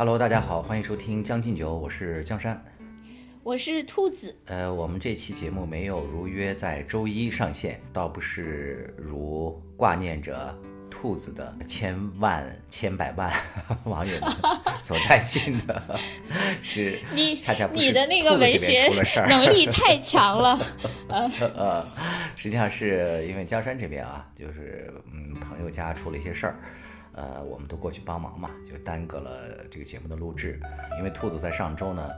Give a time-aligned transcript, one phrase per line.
[0.00, 2.64] Hello，大家好，欢迎收听《将进酒》，我是江山，
[3.42, 4.34] 我是兔子。
[4.46, 10.58] 呃，我们这期节目没有如约在周一上线，倒不是如挂念着
[10.88, 13.30] 兔子的千万千百万
[13.84, 14.30] 网友们
[14.82, 16.00] 所担心的，
[16.62, 18.90] 是你恰恰不是你的那个文学
[19.28, 20.58] 能力太强了。
[21.10, 21.86] 呃，
[22.36, 26.56] 实际上是因为江山这边啊，就是嗯朋友家出了一些事儿，
[27.12, 30.60] 呃，我们都过去帮忙嘛，就耽搁了这个节目的录制。
[30.98, 32.10] 因为兔子在上周呢，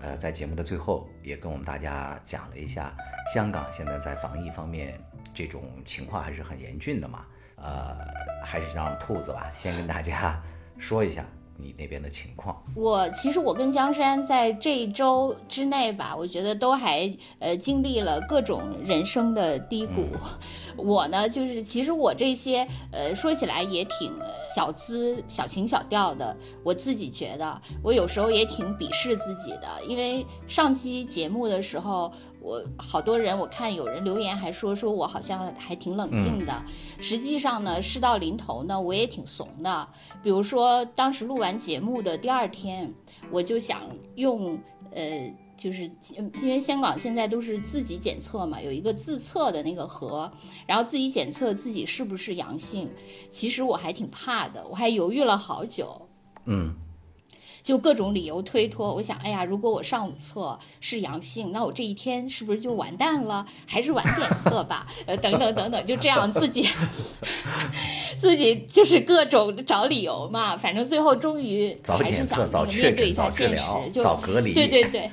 [0.00, 2.92] 呃，在节目的最后也跟我们大家讲了一下，
[3.32, 4.98] 香港现在在防疫方面
[5.32, 7.26] 这种情况还是很严峻的嘛，
[7.56, 7.96] 呃，
[8.44, 10.42] 还是让兔子吧先跟大家
[10.78, 11.24] 说一下
[11.56, 12.62] 你那边的情况。
[12.74, 20.06] 我其实我跟江山在这一周之内吧，我觉得都还呃经历了各种人生的低谷。
[20.76, 26.36] 我呢，就是其实我这些呃说起来也挺呃小资、小情小调的。
[26.62, 32.12] 我自己觉得，我有时候也挺鄙视自己的，因为上期节目的时候。
[32.44, 36.62] 我好多人，我看有人留言还说说我好像还挺冷静的，
[37.00, 39.88] 实际上呢，事到临头呢，我也挺怂的。
[40.22, 42.92] 比如说，当时录完节目的第二天，
[43.30, 43.80] 我就想
[44.16, 44.58] 用
[44.92, 50.30] 呃，就是嗯因为香港现在都是自己检测嘛，有一个自测的那个盒，
[50.66, 52.90] 然后自己检测自己是不是阳性。
[53.30, 56.08] 其实我还挺怕的，我还犹豫了好久。
[56.44, 56.74] 嗯，
[57.64, 58.94] 就各种理由推脱。
[58.94, 63.44] 我想，哎呀，如果我上午测是阳性，那我这一天是不是就完蛋了？
[63.66, 64.86] 还是晚点测吧。
[65.06, 66.68] 呃，等等等等，就这样自己
[68.16, 70.56] 自己就是各种找理由嘛。
[70.56, 74.52] 反正最后终于还是早检测、面对诊、早一下现治疗实，、就早隔离。
[74.52, 75.10] 对 对对。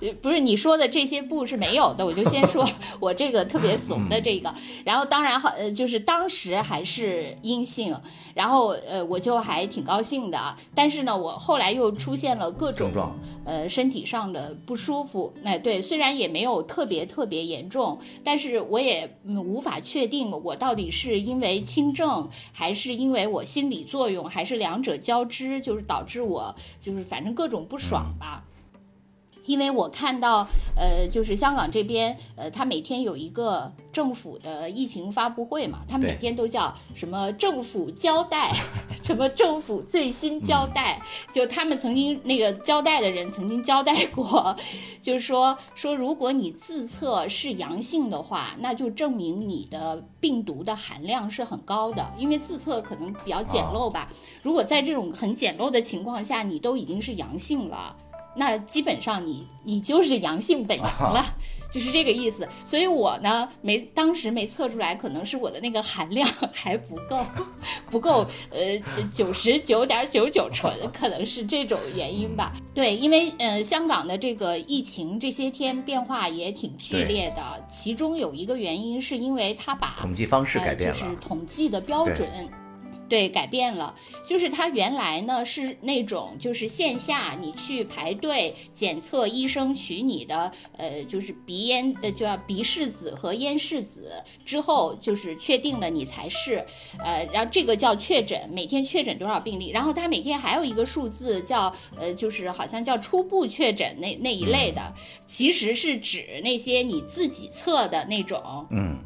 [0.00, 2.68] 呃不是你说的这些步是没有的，我就先说
[3.00, 4.52] 我这个特别怂的这个，
[4.84, 7.96] 然后当然好，呃，就是当时还是阴性，
[8.34, 13.18] 然后呃，我就还挺高兴的啊，但是呢，我后来又出现了各种症状。
[13.46, 28.42] 呃身体上的不舒服，哎，对，虽然也没有特别特别严重，但是我也嗯无法确定我到底是因为轻症，还是因为我心理作用，还是两者交织，就是导致我就是反正各种不爽吧。
[29.44, 30.46] 因为我看到，
[30.76, 38.52] 呃，就是香港这边，呃，他每天有一个政府的疫情发布会嘛，他们每天都叫什么政府交代，
[39.04, 41.00] 什么政府最新交代，
[41.32, 44.56] 就他们曾经那个交代的人曾经交代过，
[45.02, 54.10] 就是说说如果你自测是阳性的话，那就证明你的病毒的含量是很高的，因为自测可能比较简陋吧。
[54.42, 57.94] 如果在这种很简陋的情况下，你都已经是阳性了。
[58.36, 61.24] 那基本上你你就是阳性本人了，
[61.72, 62.48] 就是这个意思。
[62.64, 67.24] 所以我呢没当时没测出来，可能是我的那个含量 还不够，
[67.90, 68.78] 不够呃
[69.12, 72.52] 九十九点九九纯，可能是这种原因吧。
[72.74, 80.96] 对，因为呃香港的这个疫情这些天变化也挺剧烈的，其中有一个原因是因为它把统计方式改变了。
[80.96, 82.28] 呃，就是统计的标准。
[83.14, 83.94] 对，改变了，
[84.26, 96.66] 就是它原来呢是那种，就是线下你去排队检测，医生取你的呃，就是鼻咽呃，就要鼻拭子和咽拭子之后，就是确定了你才是，
[96.98, 104.92] 呃，然后这个叫确诊，每天确诊多少病例，然后它每天还有一个数字叫呃，就是好像叫初步确诊那那一类的，
[105.24, 108.98] 其实是指那些你自己测的那种，嗯，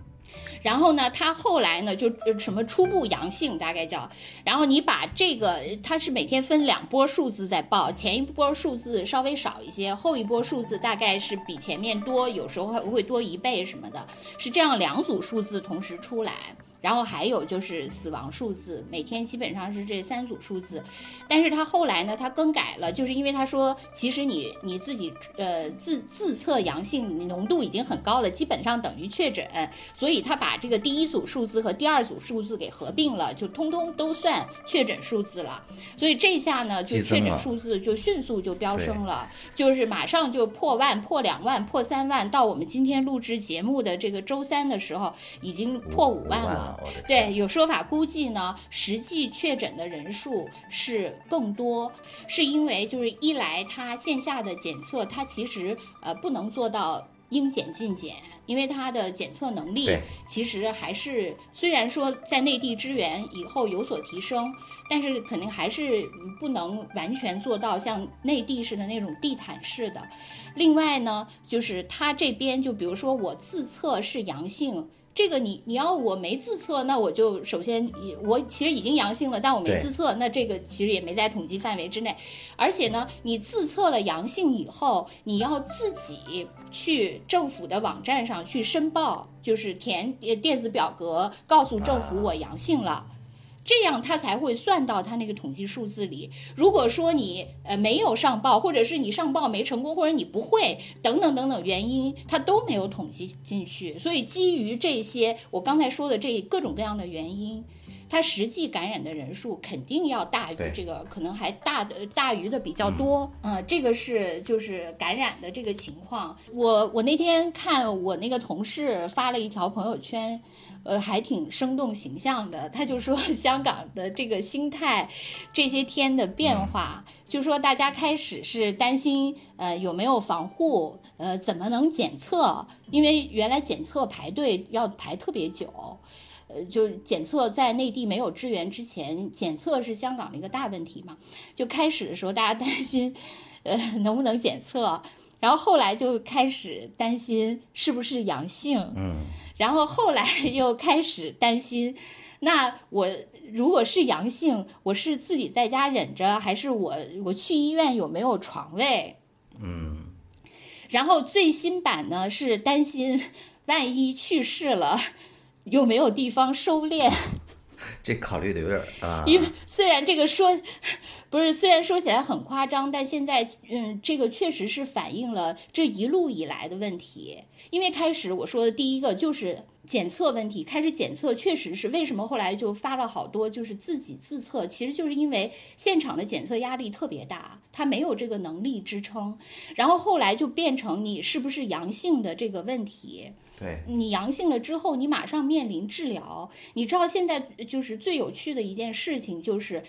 [0.63, 4.11] 然后呢，他后来呢就呃什么初步阳性大概叫，
[4.45, 14.07] 然后你把这个他是每天分两波数字在报，前一波数字稍微少一些，后一波数字大概是比前面多，有时候还会多一倍什么的，
[14.39, 16.33] 是这样两组数字同时出来。
[16.81, 20.83] 然后还有就是死亡数字，每天基本上是这三组数字，
[21.29, 29.45] 但是他后来呢，他更改了，就是因为他说，其实你你自己呃自自测阳性，你浓度已经很高了，基本上等于确诊，
[29.93, 35.61] 所以他把这个第一组数字和第二组数字给合并了，就通通都算确诊数字了。
[35.97, 46.68] 所以这下呢，就确诊数字就迅速就飙升了，就是马上就破万、破两万、破三万，到我们今天录制节目的这个周三的时候，已经破五万了。
[47.07, 51.93] 对，有说法估计呢，实际确诊的人数是更多，
[52.27, 58.17] 是因为就是一来它线下的检测，它其实呃不能做到应检尽检，
[58.47, 59.91] 因为它的检测能力
[60.27, 64.53] 其实还是虽然说在内地支援以后有所提升，
[64.89, 70.09] 但是肯定还是嗯不能完全做到像内地似的那种地毯式的。
[70.55, 74.89] 另外呢，就是它这边就比如说我自测是阳性。
[75.19, 77.91] 这个你你要我没自测，那我就首先
[78.23, 82.17] 我其实已经阳性了，但我没自测，那这个其实也没在统计范围之内。
[82.55, 93.05] 而且呢，你自测了阳性以后，你要自己去政府的网站上去申报，就是填电子表格，告诉政府我阳性了。
[93.69, 96.31] 这样他才会算到他那个统计数字里。
[96.57, 103.99] 如果说你呃没有上报，或者是你上报没成功，或者你不会等等等等原因，他都没有统计进去。
[103.99, 107.63] 所以基于这些我刚才说的这各种各样的原因，
[108.09, 113.31] 他实际感染的人数肯定要大于这个，可能还大的大于的比较多。
[113.43, 116.35] 嗯，这个是就是感染的这个情况。
[116.55, 120.41] 我我那天看我那个同事发了一条朋友圈。
[120.85, 122.69] 呃，还挺生动形象的。
[122.71, 125.09] 他就说 香港的这个心态，
[125.53, 132.67] 这些天的变化，就说大家开始是担心，呃，有没有防护，呃，怎么能检测？
[132.91, 135.99] 因为原来检测排队要排特别久，
[136.49, 141.19] 呃，就检测在内地没有支援之前，检测是香港的一个大问题嘛。
[141.55, 143.15] 就开始的时候大家担心，
[143.65, 145.03] 呃，能不能检测？
[145.41, 148.79] 然后后来就开始担心是不是阳性。
[148.97, 149.17] 嗯。
[149.59, 151.95] 然后后来 又开始担心，
[152.41, 153.07] 那我
[153.53, 159.17] 如果是阳性，我是自己在家忍着，还是我我去医院有没有床位？
[159.61, 159.97] 嗯。
[160.89, 163.23] 然后最新版呢是担心，
[163.67, 164.99] 万一去世了，
[165.65, 167.13] 有没有地方收敛？
[168.09, 169.23] 这考虑的有点啊。
[169.27, 170.59] 因为虽然这个说，
[171.29, 177.39] 不是虽然说起来很夸张，但现在嗯，这个确实是反映了这一路以来的问题。
[177.71, 189.37] 因为开始我说的第一个就是检测问题，开始检测确实是为什么后来就发了好多就是自己自测，其实就是因为现场的检测压力特别大，他没有这个能力支撑，
[189.75, 193.33] 然后后来就变成你是不是阳性的这个问题。
[193.59, 196.49] 对你阳性了之后，你马上面临治疗。
[196.75, 199.83] 你知道现在就是最有趣的一件事情，就是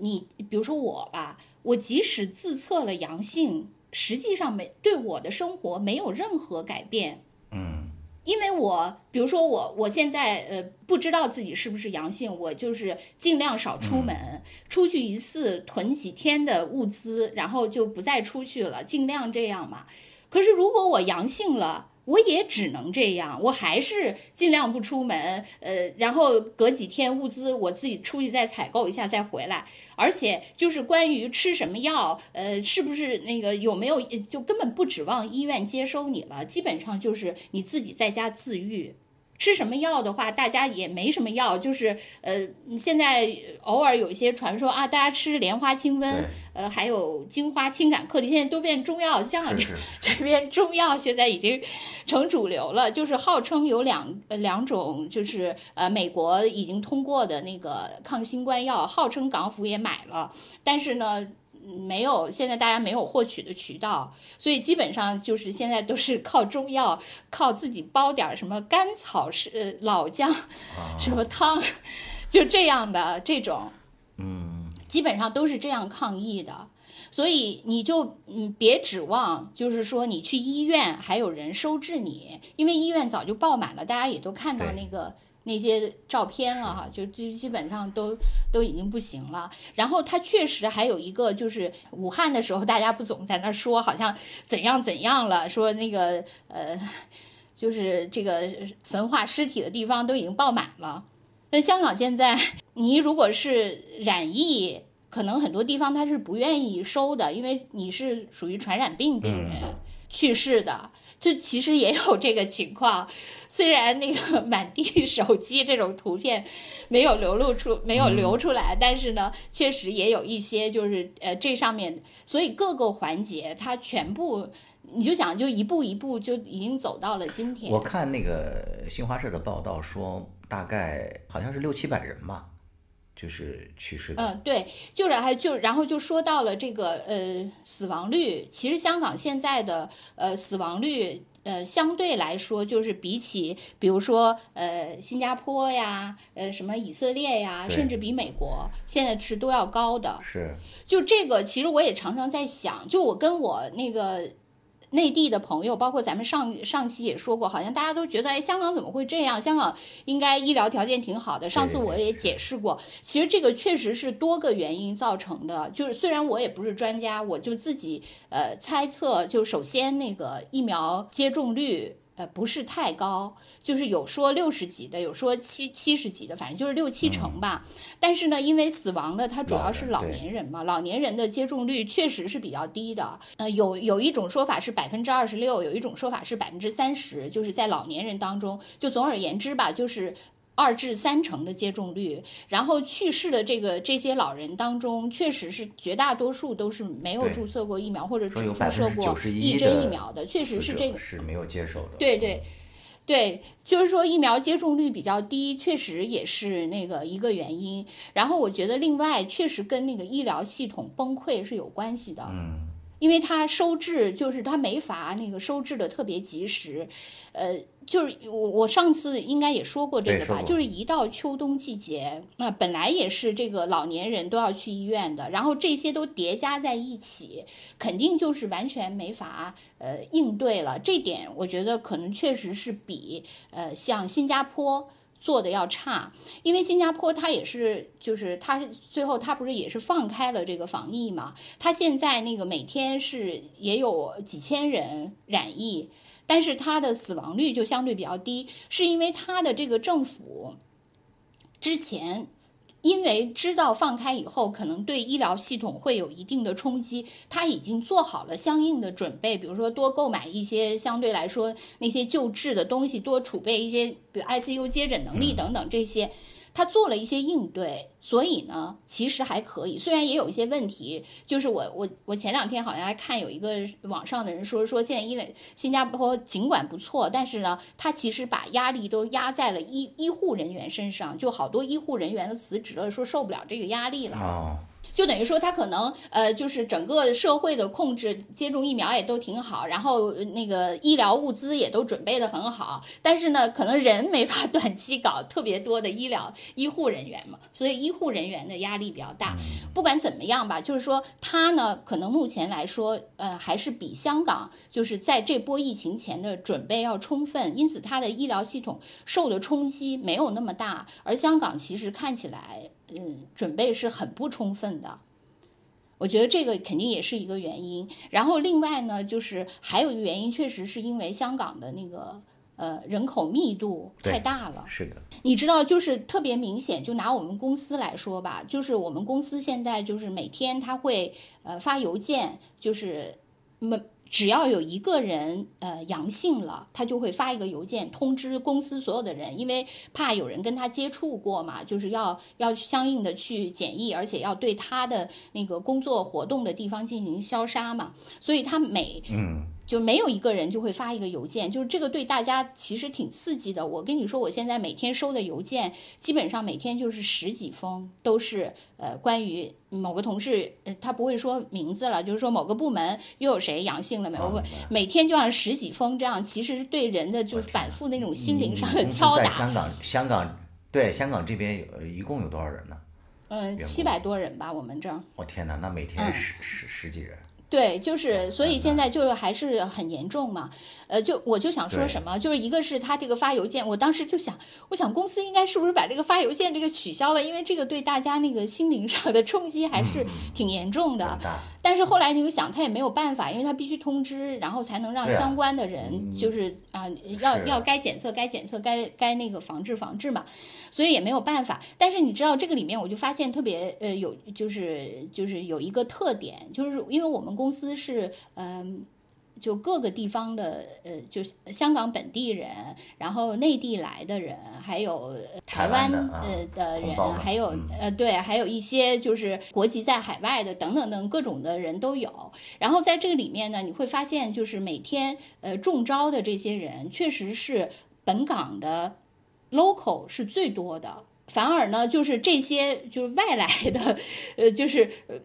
[0.00, 7.22] 你比如说我吧，我即使自测了阳性，实际上没对我的生活没有任何改变。
[7.52, 7.90] 嗯，
[8.24, 19.86] 因为我比如说我我现在呃不知道自己是不是阳性，我就是尽量少出门，出去一次囤几天的物资，然后就不再出去了，尽量这样嘛。
[20.28, 29.64] 可是如果我阳性了，我也只能这样，我还是尽量不出门，呃，然后隔几天物资我自己出去再采购一下再回来，
[29.94, 38.94] 而且就是关于吃什么药，呃，是不是那个有没有，就根本不指望医院接收你了，基本上就是你自己在家自愈。
[39.42, 42.46] 吃什么药的话，大家也没什么药，就是呃，
[42.78, 43.28] 现在
[43.62, 46.14] 偶尔有一些传说啊，大家吃莲花清瘟，
[46.52, 49.20] 呃，还有金花清感颗粒，现在都变中药。
[49.20, 49.64] 香港这
[50.00, 51.60] 这边中药现在已经
[52.06, 61.26] 成主流了，就是号称有两两种，就是呃，美国已经通过的那个抗新冠药，号称港府也买了，但是呢。
[61.62, 67.00] 没有，现在大家没有获取的渠道，所以基本上就是现在都是靠中药，
[67.30, 70.34] 靠自己煲点什么甘草是老姜，
[70.98, 71.62] 什么汤，
[72.28, 73.70] 就这样的这种，
[74.18, 76.66] 嗯，基本上都是这样抗疫的，
[77.10, 85.14] 所以你就嗯别指望，就是说你去医院还有人收治你，因为医院早就爆满了，大家也都看到那个。
[85.44, 88.16] 那些照片了哈，就基基本上都
[88.52, 89.50] 都已经不行了。
[89.74, 96.78] 然后它确实还有一个，就是武汉的时候，大家不总在那说好像怎样怎样了，说那个呃，
[97.56, 98.48] 就是这个
[98.82, 101.04] 焚化尸体的地方都已经爆满了。
[101.50, 102.38] 那香港现在，
[102.74, 104.80] 你如果是染疫，
[105.10, 109.74] 可能很多地方它是不愿意收的，因为你是属于传染病病人
[110.08, 110.90] 去世的。
[111.22, 113.06] 就其实也有这个情况，
[113.48, 116.44] 虽然那个 满地手机这种图片
[116.88, 124.48] 没有流露出，没有流出来，但是呢，确实也有一些就是呃这上面，所以各个环节它全部，
[124.92, 127.70] 你就想就一步一步就已经走到了今天。
[127.70, 132.48] 我看那个新华社的报道说，大概好像是六七百人吧。
[133.14, 150.54] 就是去世的，嗯，对，就是还就然后就说到了这个呃死亡率，其实香港现在的呃死亡率呃相对来说就是比起比如说呃新加坡呀，呃什么以色列呀，甚至比美国现在是都要高的，是，
[150.86, 154.30] 就这个其实我也常常在想，就我跟我那个。
[154.92, 159.42] 内地的朋友，包括咱们上上期也说过，好像大家都觉得，哎，香港怎么会这样？
[159.42, 161.50] 香港应该医疗条件挺好的。
[161.50, 165.70] 上次我也解释过，其实这个确实是多个原因造成的。
[165.70, 177.64] 就是虽然我也不是专家，我就自己呃猜测，就首先那个疫苗接种率呃，不是太高，就是有说六十几的，有说七七十几的，反正就是六七成吧。
[177.98, 183.18] 但是呢，因为死亡的它主要是老年人嘛，老年人的接种率确实是比较低的。
[183.38, 190.14] 呃，有有一种说法是百分之二十六，有一种说法是百分之三十，就是在老年人当中，就总而言之吧，就是
[190.54, 192.22] 二至三成的接种率。
[192.48, 201.96] 然后去世的这个这些老人当中，确实是绝大多数都是没有注射过疫苗或者只注射过一针疫苗的，确实是这个是没有接受的。
[201.98, 202.42] 对对。
[203.04, 207.84] 对，就是说疫苗接种率比较低，确实也是那个一个原因。
[208.12, 212.24] 然后我觉得另外确实跟那个医疗系统崩溃是有关系的。
[212.30, 212.60] 嗯。
[213.02, 216.86] 因为它收治就是它没法那个收治的特别及时，
[217.32, 227.44] 呃，就是我我上次应该也说过这个吧，就是一到秋冬季节，那本来也是这个老年人都要去医院的，然后这些都叠加在一起，
[227.76, 230.78] 肯定就是完全没法呃应对了。
[230.78, 234.88] 这点我觉得可能确实是比呃像新加坡。
[235.22, 236.12] 做的要差，
[236.42, 238.60] 因为新加坡它也是，就是它
[238.90, 241.34] 最后它不是也是放开了这个防疫嘛？
[241.60, 245.90] 它现在那个每天是也有几千人染疫，
[246.26, 250.56] 但是它的死亡率就相对比较低，是因为它的这个政府
[251.60, 252.26] 之前。
[252.82, 266.10] 因为知道放开以后可能对医疗系统会有一定的冲击，他已经做好了相应的准备，比如说多购买一些相对来说那些救治的东西，多储备一些，比如 ICU 接诊能力等等这些。
[266.54, 269.78] 他做了一些应对，所以呢，其实还可以。
[269.78, 284.58] 虽然也有一些问题，就是我我我前两天好像还看有一个网上的人说说，现在因为新加坡尽管不错，但是呢，他其实把压力都压在了医医护人员身上，就好多医护人员都辞职了，说受不了这个压力了。
[284.94, 299.36] 就等于说，他可能呃，就是整个社会的控制，接种疫苗也都挺好，然后那个医疗物资也都准备的很好，但是呢，可能人没法 短期搞特别多的医疗医护人员嘛，所以医护人员的压力比较大。
[299.72, 312.71] 不管怎么样吧，就是说他呢，可能目前来说，呃，还是比香港就是在这波疫情前的准备要充分，因此他的医疗系统受的冲击没有那么大，而香港其实看起来。
[312.98, 315.00] 嗯，准备是很不充分的，
[315.98, 317.88] 我觉得这个肯定也是一个原因。
[318.10, 322.20] 然后另外呢，就是还有一个原因，确实是因为香港的那个
[322.56, 324.64] 呃人口密度太大了。
[324.66, 333.16] 是的，你知道，就是特别明显，就拿我们公司来说吧，就是我们公司现在就是每天他会呃发邮件，就是
[333.58, 333.80] 每。
[334.12, 349.46] 只要有一个人呃阳性了，他就会发一个邮件通知公司所有的人，因为怕有人跟他接触过嘛，就是要要相应的去检疫，而且要对他的那个工作活动的地方进行消杀嘛，所以他每嗯。
[349.72, 353.66] 就没有一个人就会发一个邮件，就是这个对大家其实挺刺激的。
[353.66, 364.42] 我跟你说，我现在每天收的邮件，基本上每天就是十几封，都是呃关于某个同事，呃他不会说名字了，就是说某个部门又有谁阳性了没有？
[364.68, 369.24] 每天就像十几封这样，其实对人的就反复那种心灵上的敲打。
[369.24, 370.38] 在香港，香港
[370.70, 372.76] 对香港这边有一共有多少人呢？
[373.28, 375.00] 嗯，七百多人吧，我们这儿。
[375.16, 377.16] 我天哪，那每天十十十几人。
[377.52, 380.48] 对，就是所以现在就是还是很严重嘛，
[380.86, 384.34] 呃，就我就想说什么，就是一个是他这个发邮件，我当时就想，
[384.70, 391.18] 我想公司应该是不是把这个发邮件这个取消了，因为这个对大家那个心灵上的冲击还是挺严重的。
[391.62, 396.86] 但是后来你又想，他也没有办法，因为他必须通知，然后才能让相关的人，就是啊，
[397.20, 400.24] 要要该检测该检测，该该那个防治防治嘛，
[400.70, 401.60] 所以也没有办法。
[401.78, 408.84] 但是你知道这个里面，我就发现特别呃有，就是就是有一个特点，就是因为我们公司是嗯。
[409.40, 411.22] 就各个地方的，呃，就
[411.52, 412.50] 香港本地人，
[412.98, 415.90] 然后内地来的人，还有台湾
[416.22, 422.32] 呃的人，还有呃对，还有一些就是国籍在海外的等等等各种的人都有。
[422.58, 427.70] 然后在这个里面呢，你会发现，就是每天呃中招的这些人，确实是
[428.04, 428.96] 本港的
[429.50, 431.04] local 是最多的。
[431.32, 433.98] 反而呢，就是这些就是外来的，
[434.36, 435.16] 呃，就是呃，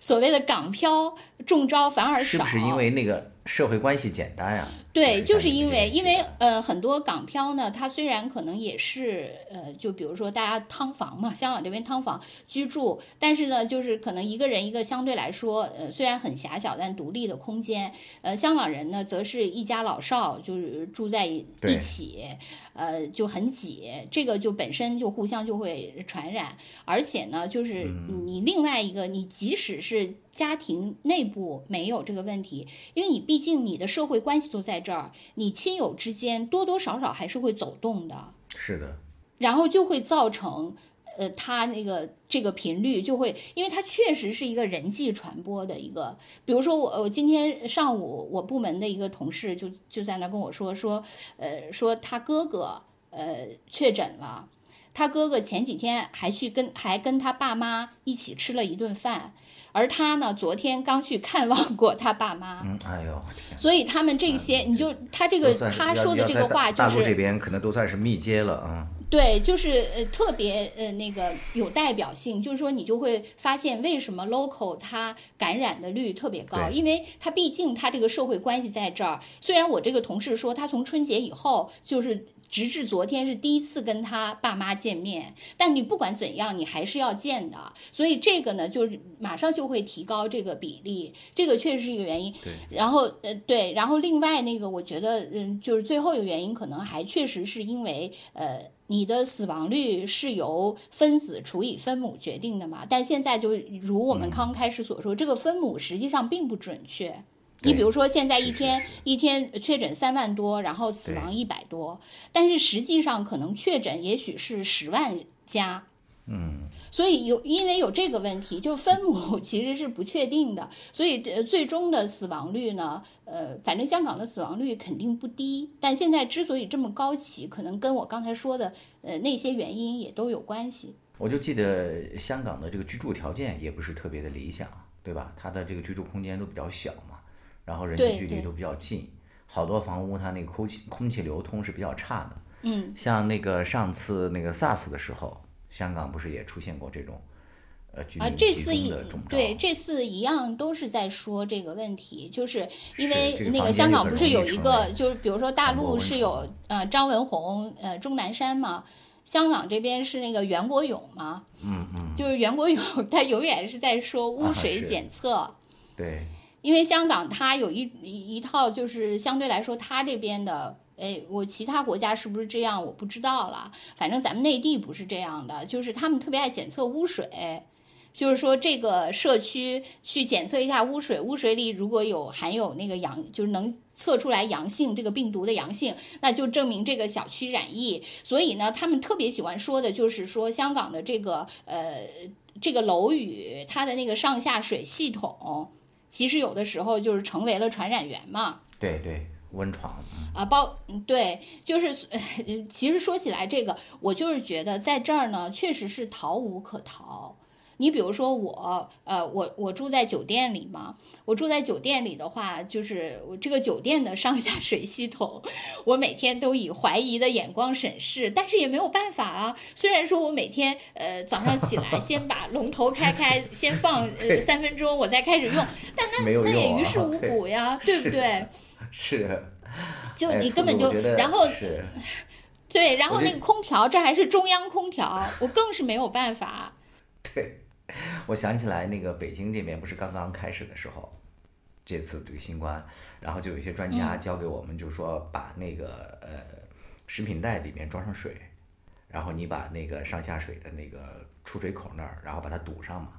[0.00, 1.14] 所谓的港漂
[1.46, 2.22] 中招反而少。
[2.22, 4.68] 是不是因为那个社会关系简单呀？
[4.92, 17.92] 对，就是因为因为呃很多港漂呢，他虽然可能也是呃，就比如说大家汤房嘛，香港这边汤房居住，但是呢，就是可能一个人一个相对来说呃虽然很狭小但独立的空间。
[18.22, 21.46] 呃，香港人呢，则是一家老少就是住在一
[21.80, 22.24] 起，
[22.74, 27.84] 呃就很挤，这个就本身就互相就会传染，而且呢，就是
[28.24, 38.32] 你另外一个，你即使是家庭内部没有这个问题，因为你毕竟你的社会关系都在这儿，你亲友之间多多少少还是会走动的。
[38.56, 38.96] 是的，
[39.36, 40.74] 然后就会造成，
[41.18, 46.16] 呃，他那个这个频率就会，因为它确实是一个人际传播的一个。
[46.46, 51.04] 比如说我我今天上午我部门的一个同事就就在那跟我说说，
[51.36, 52.80] 呃，说他哥哥
[53.10, 54.48] 呃确诊了。
[54.92, 59.32] 他哥哥前几天还去跟还跟他爸妈一起吃了一顿饭，
[59.72, 62.60] 而他呢，昨天刚去看望过他爸妈。
[62.64, 63.58] 嗯，哎呦天！
[63.58, 68.86] 所以他们这些，你就他这个他说的这个话，就是大陆这边可能都算是密接了啊。
[69.08, 79.20] 对，就是呃特别呃那个有代表性，就是说你就会发现为什么 local 它感染的率特别高，因为它毕竟它这个社会关系在这儿。
[79.40, 82.26] 虽然我这个同事说他从春节以后就是。
[82.50, 87.72] 直至昨天是第一次跟他爸妈见面，但你不管怎样，你还是要见的。
[87.92, 92.34] 所以这个呢，就是马上就会提高这个比例，这个确实是一个原因。
[92.42, 92.52] 对。
[92.70, 107.22] 然后呃对，然后另外那个我觉得嗯，就是最后一个原因可能还确实是因为呃你的死亡率是由分子除以分母决定的嘛，但现在就如我们刚开始所说，这个分母实际上并不准确。
[107.62, 112.00] 你比如说，现在一天一天确诊三万多，然后死亡一百多，
[112.32, 115.84] 但是实际上可能确诊也许是十万加，
[116.26, 130.94] 嗯，所以有因为有这个问题，就分母 其实是不确定的，所以这最终的死亡率呢，呃，反正香港的死亡率肯定不低，但现在之所以这么高起，可能跟我刚才说的呃那些原因也都有关系。
[131.18, 134.66] 我就记得香港的这个居住条件也不是特别的理想，
[135.02, 135.34] 对吧？
[135.36, 137.09] 它的这个居住空间都比较小嘛。
[137.64, 139.08] 然后人际距离都比较近，
[139.46, 142.36] 好多房屋它那个空气空气流通是比较差的。
[142.62, 145.40] 嗯，像那个上次那个 SARS 的时候，
[145.70, 147.20] 香港不是也出现过这种
[147.94, 149.36] 呃居民集中的中招？
[149.36, 158.84] 对，这次一样都是在说这个问题，就是因为那个香港不是有一个，就是比如说大陆是有呃张文宏呃钟南山嘛，
[159.24, 165.54] 香港这边是那个袁国勇嘛，嗯嗯，就是袁国勇他永远是在说污水检测，
[165.96, 166.26] 对。
[166.62, 173.72] 因为香港它有一一套，就是相对来说，它这边的，哎，我其他国家是不是这样，我不知道了。
[173.96, 177.62] 反正咱们内地不是这样的，就是他们特别爱检测污水，
[178.12, 188.02] 就是说这个社区去检测一下污水，污水里如果有含有那个阳，就是能测出来阳性这个病毒的阳性，那就证明这个小区染疫。
[188.22, 192.06] 所以呢，他们特别喜欢说的就是说香港的这个呃
[192.60, 195.68] 这个楼宇它的那个上下水系统。
[196.10, 198.60] 其实有的时候就是成为了传染源嘛。
[198.78, 201.94] 对对，温床啊，包对，就是
[202.68, 207.36] 其实说起来这个，我就是觉得在这儿呢，确实是逃无可逃。
[207.80, 215.42] 你比如说我，呃，我我住在酒店里嘛，我住在酒店里的话，就是我这个酒店的上下水系统，
[215.86, 219.56] 我每天都以怀疑的眼光审视，但是也没有办法啊。
[219.74, 225.66] 虽然说我每天呃早上起来先把龙头开开，先放呃三分钟，我再开始用，
[225.96, 228.46] 但那那也于事无补呀， 对不对？
[228.90, 229.42] 是，
[230.14, 231.46] 就你根本就然后
[232.68, 236.74] 对，然后那个空调，这还是中央空调，我更是没有办法。
[237.34, 237.59] 对。
[238.26, 241.12] 我想起来，那个北京这边不是刚刚开始的时候，
[241.84, 242.84] 这次这个新冠，
[243.20, 246.30] 然后就有一些专家教给我们，就是说把那个呃
[247.06, 248.36] 食品袋里面装上水，
[249.08, 253.12] 然后你把那个上下水的那个出水口那儿，然后把它堵上嘛，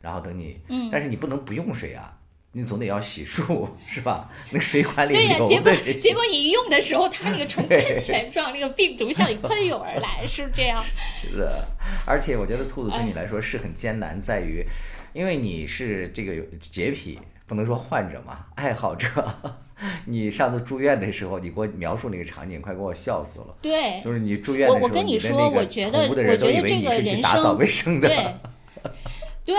[0.00, 0.60] 然后等你，
[0.90, 2.18] 但是你不能不用水啊。
[2.56, 4.30] 你总得要洗漱是吧？
[4.50, 10.80] 那水管里对呀，结果结果你用的时候，它那个呈喷泉状，那个病毒向你喷涌而来，是不是这样。
[11.20, 11.66] 是的，
[12.06, 14.64] 而且我觉得兔子对你来说是很艰难，在于，
[15.12, 19.08] 因为你是这个洁癖，不能说患者嘛，爱好者。
[20.06, 23.46] 你上次住院的时候，你给我描述那个场景，快给我笑死了。
[23.60, 28.16] 对，就是你住院的时候，我跟你说，我觉得我觉得这个人生对。
[29.44, 29.54] 对，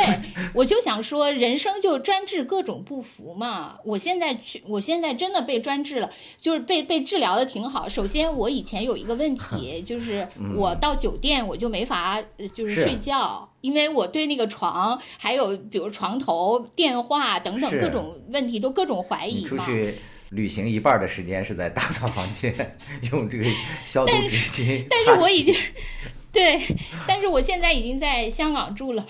[0.54, 3.78] 我就想说，人生就专治各种不服嘛。
[3.86, 6.10] 我现在去，我现在真的被专治了，
[6.42, 7.88] 就是被被治疗的挺好。
[7.88, 12.20] 首先，我以前有一个问题，就 是我到酒店我就没法
[12.52, 19.50] 就是睡觉，因为我对那个床，还有比如床头、电话等等各种问题都各种怀疑嘛。
[19.50, 22.76] 出去旅行一半的时间是在打扫房间，
[23.14, 23.46] 用这个
[23.86, 24.84] 消毒纸巾。
[24.90, 25.56] 但是我已经
[26.32, 26.60] 对，
[27.08, 29.06] 但是我现在已经在香港住了。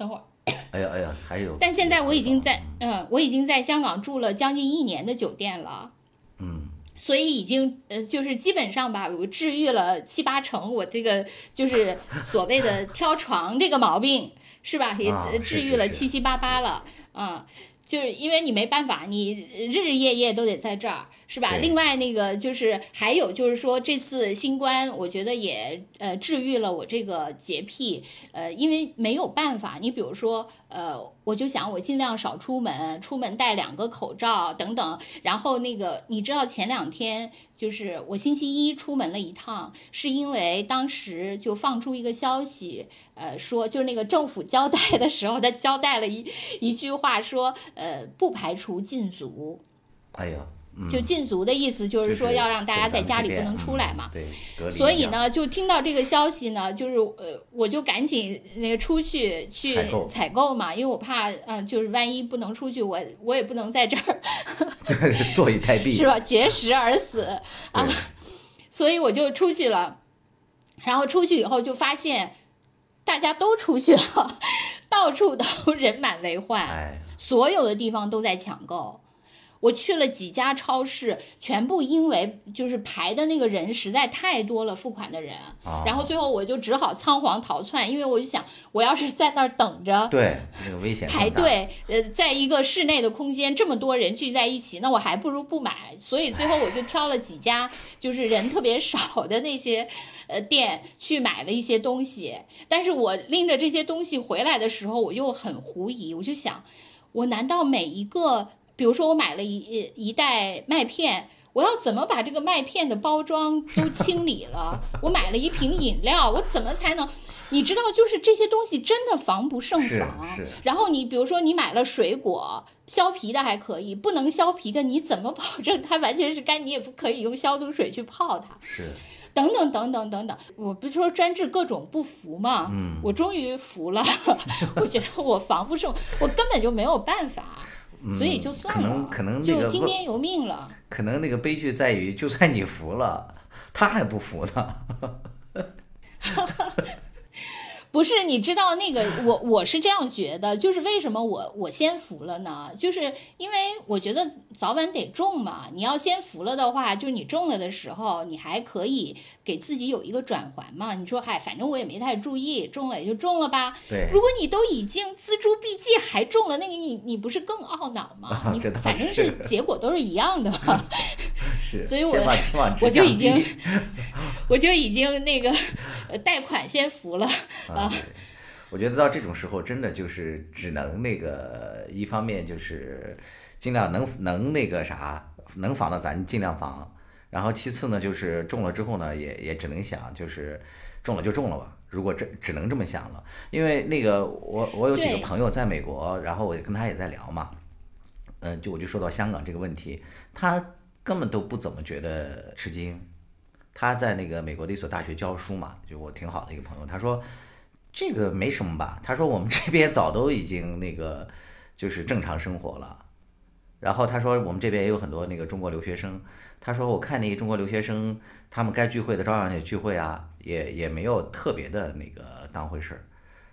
[0.00, 0.22] 等会儿，
[0.70, 1.54] 哎呀哎呀，还有。
[1.60, 5.90] 但现在我已经在，嗯，我已经在香港住了将近一年的酒店了，
[6.38, 6.62] 嗯，
[6.96, 14.32] 所以已经，呃，就是基本上吧，我治愈了七八成，我这个就是所谓的挑床这个毛病，
[14.62, 14.96] 是吧？
[14.98, 16.82] 也治愈了七七八八了，
[17.12, 17.44] 啊。
[17.90, 19.32] 就是因为你没办法，你
[19.68, 21.56] 日日夜夜都得在这儿，是吧？
[21.60, 46.24] 另外那个就是还有就是说，这次新冠，我觉得也呃治愈了我这个洁癖，呃，因为没有办法，你比如说呃，我就想我尽量少出门，出门戴两个口罩等等，然后那个你知道前两天就是我星期一出门了一趟，是因为当时就放出一个消息，呃，说就是那个政府交代的时候，他交代了一
[46.60, 49.60] 一句话说，呃，不排除禁足。
[50.12, 50.46] 哎呀，
[50.88, 54.10] 就禁足的意思就是说要让大家在家里不能出来嘛。
[54.12, 59.76] 对，所以，呢，就听到这个消息呢，就是呃，我就赶紧那个出去去
[60.08, 64.20] 采购嘛，因为我怕，嗯、就是万一不能出去，我我也不能在这儿
[64.86, 65.94] 对， 坐以待毙。
[65.98, 67.26] 是吧，绝食而死
[67.72, 67.86] 啊，
[68.70, 69.98] 所以我就出去了，
[70.84, 72.36] 然后出去以后就发现
[73.04, 74.38] 大家都出去了，
[74.88, 76.66] 到处都人满为患。
[76.66, 79.00] 哎，所有的地方都在抢购。
[79.60, 95.94] 我去了几家超市，全部因为就是排的那个人实在太多了，付款的人，啊然后最后我就只好仓皇逃窜，因为我就想，我要是在那儿等着对，那个危险，排队，呃，在一个室内的空间，这么多人聚在一起，那我还不如不买。
[95.98, 99.86] 所以最后我就挑了几家就是人特别少的那些
[100.26, 102.34] 呃店去买了一些东西。
[102.66, 106.64] 但是我拎着这些东西回来的时候，我又很狐疑，我就想，
[107.12, 108.48] 我难道每一个，
[108.80, 111.28] 比如说我买了一一袋麦片。
[111.52, 114.80] 我要怎么把这个麦片的包装都清理了？
[115.02, 117.08] 我买了一瓶饮料，我怎么才能？
[117.50, 120.24] 你知道，就是这些东西真的防不胜是防。
[120.24, 126.64] 是然后你比如说你买了水果，削皮的还可以，不能削皮的你怎么保证它完全是干？
[126.64, 128.84] 你也不可以用消毒水去泡它，是，
[129.34, 130.38] 等等等等等等。
[130.54, 134.04] 我不是说专治各种不服嘛，嗯我终于服了。
[134.80, 137.58] 我觉得我防不胜，我根本就没有办法，
[138.12, 140.68] 所以就算了，嗯可能可能那个就听天由命了。
[140.88, 143.34] 可能那个悲剧在于，就算你服了，
[143.72, 144.76] 他还不服呢。
[147.92, 152.70] 不是，你知道那个我我是这样觉得，就是为什么我我先服了呢？
[152.78, 155.66] 就是因为我觉得早晚得中嘛。
[155.72, 160.94] 你要先服了的话，就是你中了的时候，你还可以给自己有一个转环嘛。
[160.94, 163.76] 你说，嗨，反正我也没太注意，中了也就中了吧。
[163.88, 168.50] 对，如果你都已经锱铢必较还中了，那个你你不是更懊恼吗？
[168.52, 170.84] 你这反正是是结果都是一样的嘛。
[171.60, 172.16] 是，所以我
[172.80, 173.44] 我就已经
[174.48, 175.50] 我就已经那个
[176.08, 177.28] 呃贷款先服了。
[177.80, 178.00] 啊，对，
[178.70, 183.16] 我觉得到这种时候，真的就是只能那个，一方面就是
[183.58, 186.94] 尽量能能那个啥，能防的咱尽量防，
[187.30, 190.60] 然后其次呢，就是中了之后呢，也也只能想，就是
[191.02, 191.76] 中了就中了吧。
[191.88, 197.50] 如果这只能这么想了，因为那个我我有几个朋友在美国，然后我跟他也在聊嘛，
[198.40, 200.00] 嗯，就我就说到香港这个问题，
[200.32, 200.64] 他
[201.02, 203.00] 根本都不怎么觉得吃惊。
[203.74, 207.22] 他在那个美国的一所大学教书嘛，就我挺好的一个朋友，他说
[207.92, 211.28] 这个没什么吧，他说我们这边早都已经那个
[211.76, 213.06] 就是正常生活了。
[213.80, 216.20] 然后他说我们这边也有很多那个中国留学生，
[216.60, 223.04] 他说我看那些中国留学生，他们该聚会的照样也聚会啊，也也没有特别的那个当回事儿。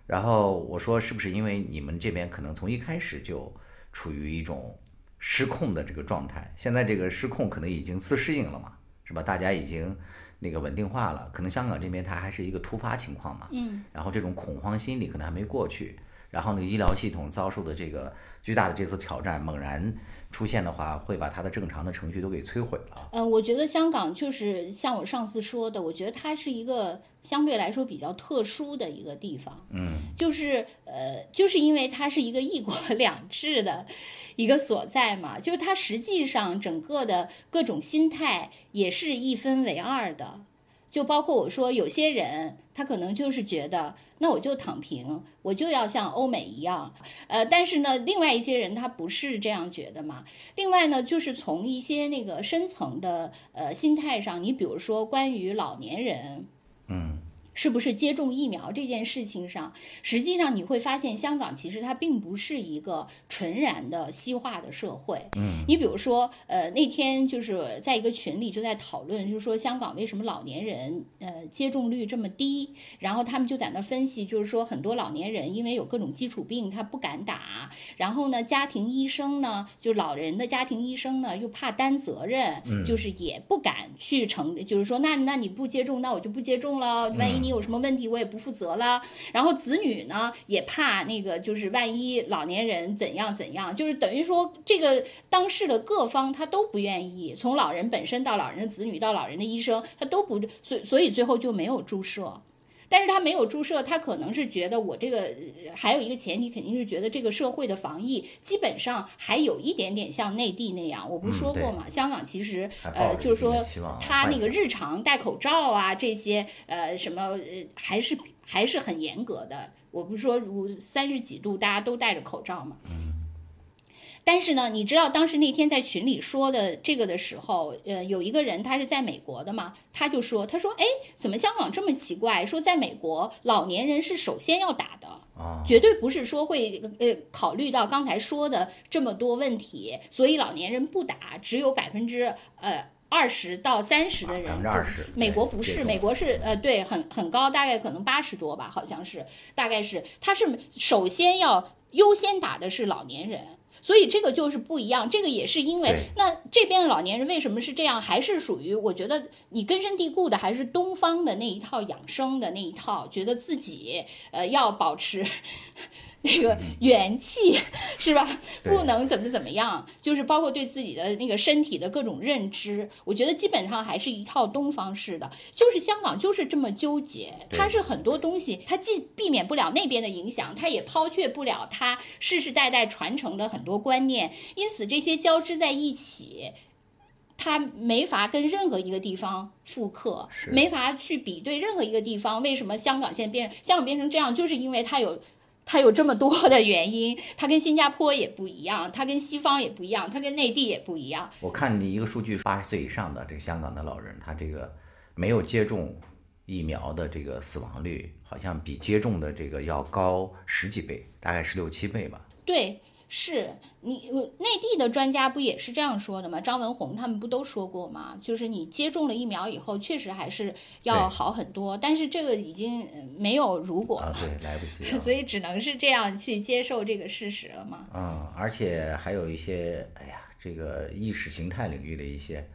[0.06, 3.54] 然后我说是不是因为你们这边可能从一开始就
[3.94, 4.78] 处于一种
[5.18, 8.74] 失控的这个状态，现在这个失控可能已经自适应了嘛，
[9.06, 9.24] 是吧？
[9.24, 9.98] 大家已经
[10.40, 15.98] 那个稳定化了，可能香港这边它还是一个突发情况嘛，嗯，然后这种恐慌心理可能还没过去，
[16.30, 19.94] 然后那个医疗系统遭受的这个巨大的这次挑战猛然
[20.32, 23.10] 出现的话，会把它的正常的程序都给摧毁了。
[23.14, 33.86] 嗯，我觉得香港就是像我上次说的，我觉得它是一个相对来说比较特殊的一个地方，嗯，就是呃，就是因为它是一个一国两制的
[34.38, 40.40] 一个所在嘛，就是它实际上整个的各种心态也是一分为二的。
[40.90, 46.94] 就包括我说，有些人他可能就是觉得，那我就躺平，我就要像欧美一样，
[47.28, 50.24] 呃，但是呢，另外一些人他不是这样觉得嘛。
[50.56, 56.48] 另外呢，就是从一些那个深层的呃心态上，你比如说关于老年人，
[56.88, 57.17] 嗯，
[57.58, 65.20] 是不是接种疫苗这件事情上，实际上你会发现，香港其实它并不是一个纯然的西化的社会。
[65.36, 89.02] 嗯，你比如说，呃，那天就是在一个群里就在讨论，就是说香港为什么老年人呃接种率这么低，然后他们就在那分析，就是说很多老年人因为有各种基础病，他不敢打，然后呢，家庭医生呢，就老人的家庭医生呢又怕担责任，就是也不敢去承，就是说那那你不接种，那我就不接种了，万一你你有什么问题我也不负责了。
[89.32, 102.42] 然后子女呢也怕那个就是万一老年人怎样怎样，就是等于说这个当事的各方他都不愿意，从老人本身到老人的子女到老人的医生，他都不所所以最后就没有注射。
[102.90, 105.34] 但是他没有注射，他可能是觉得我这个
[105.76, 111.10] 还有一个前提，肯定是觉得这个社会的防疫基本上还有一点点像内地那样。
[111.10, 113.56] 我不是说过嘛，香港其实呃就是说
[114.00, 117.40] 他那个日常戴口罩啊这些呃什么呃
[117.76, 119.72] 还是还是很严格的。
[119.92, 120.40] 我不是说
[120.80, 122.78] 三十几度大家都戴着口罩嘛。
[124.28, 130.84] 但是呢，你知道当时那天在群里说的这个的时候，呃，有一个人他是在美国的嘛，他就说，他说，哎，
[131.16, 132.46] 怎么香港这么奇怪？
[132.46, 135.08] 说在美国老年人是首先要打的，
[135.66, 153.56] 绝对不是说会呃考虑到刚才说的这么多问题，所以老年人不打，只有百分之呃二十到三十的人，百分之二十，美国不是，美国是呃对，很很高，大概可能八十多吧，好像是，大概是，他是首先要优先打的是老年人。
[153.82, 165.26] 所以这个就是不一样，这个也是因为那这边的老年人为什么是这样，还是属于我觉得你根深蒂固的还是东方的那一套养生的那一套，觉得自己呃要保持。
[166.24, 167.60] 那个元气
[167.98, 168.28] 是吧？
[168.64, 175.30] 不能怎么怎么样，就是包括对自己的那个身体的各种认知，我觉得基本上还是一套东方式的。
[175.54, 186.52] 就是香港就是这么纠结，它是很多东西，它既避免不了那边的影响，它也抛却不了它世世代代传承的很多观念，因此这些交织在一起，
[187.38, 192.42] 它没法跟任何一个地方复刻，没法去比对任何一个地方。
[192.42, 195.22] 为什么香港现在变香港变成这样，就是因为它有。
[195.68, 201.30] 它有这么多的原因，它跟新加坡也不一样，它跟西方也不一样，它跟内地也不一样。
[201.42, 204.74] 我看你一个数据，八十岁以上的这个香港的老人，他这个
[205.14, 205.94] 没有接种
[206.46, 212.26] 疫苗的这个死亡率，好像比接种的这个要高十几倍，大概十六七倍吧。
[212.46, 212.80] 对。
[213.10, 216.42] 是你，内地的专家不也是这样说的吗？
[216.42, 218.18] 张文宏他们不都说过吗？
[218.22, 221.78] 就是你接种了疫苗以后，确实还是要好很多。
[221.78, 222.86] 但是这个已经
[223.18, 227.88] 没有如果了，对，来不及， 所以只能是这样去接受这个事实了嘛。
[227.94, 232.46] 嗯，而且还有一些，哎呀，这个意识形态领域的一些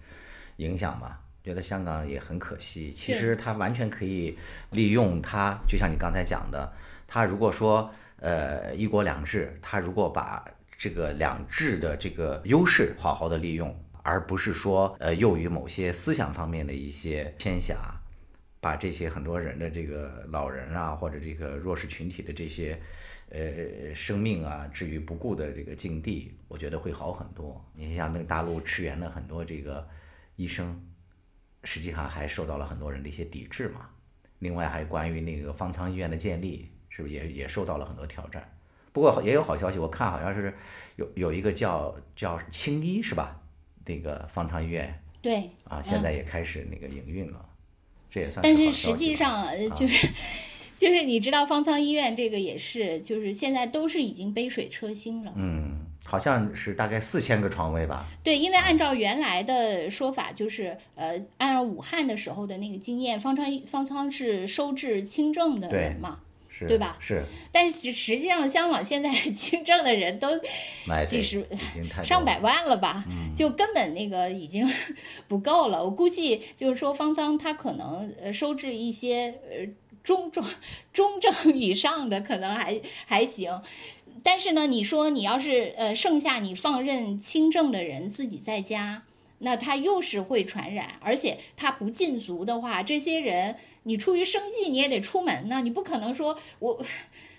[0.59, 1.19] 影响吧。
[1.43, 2.91] 觉得香港也很可惜。
[2.91, 4.37] 其实他完全可以
[4.71, 6.71] 利用它，就像你刚才讲的，
[7.09, 7.91] 他如果说。
[8.23, 10.45] 呃，一国两制，他如果把
[10.79, 18.01] 这个两制的这个优势好好的利用，而不是说呃囿于某些思想方面的一些偏狭，
[18.61, 22.81] 把这些很多人的这个老人啊或者这个弱势群体的这些
[23.31, 27.61] 呃生命啊置于不顾的这个境地，我觉得会好很多。
[27.75, 29.85] 你像那个大陆驰援的很多这个
[30.37, 30.81] 医生，
[31.65, 33.89] 实际上还受到了很多人的一些抵制嘛。
[34.39, 36.71] 另外还关于那个方舱医院的建立。
[36.95, 38.47] 是不是也也受到了很多挑战？
[38.93, 40.55] 不过也有好消息，我看好像是
[40.97, 43.41] 有有一个叫叫青衣是吧？
[43.87, 47.43] 那个方舱医院对啊，现在也开始那个营运了，
[48.11, 48.43] 这也算。
[48.43, 50.07] 但是实际上就是
[50.77, 55.33] 就是你知道方舱医院这个也是，就是现在都是已经杯水车薪了。
[55.37, 58.07] 嗯，好像是大概四千个床位吧。
[58.23, 66.21] 对，因为按照原来的说法，就是呃，按照武汉的时候的那个经验，方舱方舱是收治轻症的人嘛。
[66.69, 66.97] 对吧？
[67.01, 70.29] 是，但是实际上，香港现在 轻症的人都
[71.07, 71.47] 几十、
[72.05, 73.05] 上百万了吧？
[73.35, 74.69] 就根本那个已经
[75.29, 75.83] 不够了。
[75.85, 79.67] 我估计就是说，方舱他可能呃收治一些呃
[80.05, 80.45] 中 中
[80.93, 83.61] 中症以上的，可能还还行。
[84.23, 89.03] 但是呢，你说你要是呃剩下你放任轻症的人自己在家。
[89.43, 96.85] 那他又是会传染，而且他不禁足的话，这些人你出于生计你也得出门呢，你不可能说我。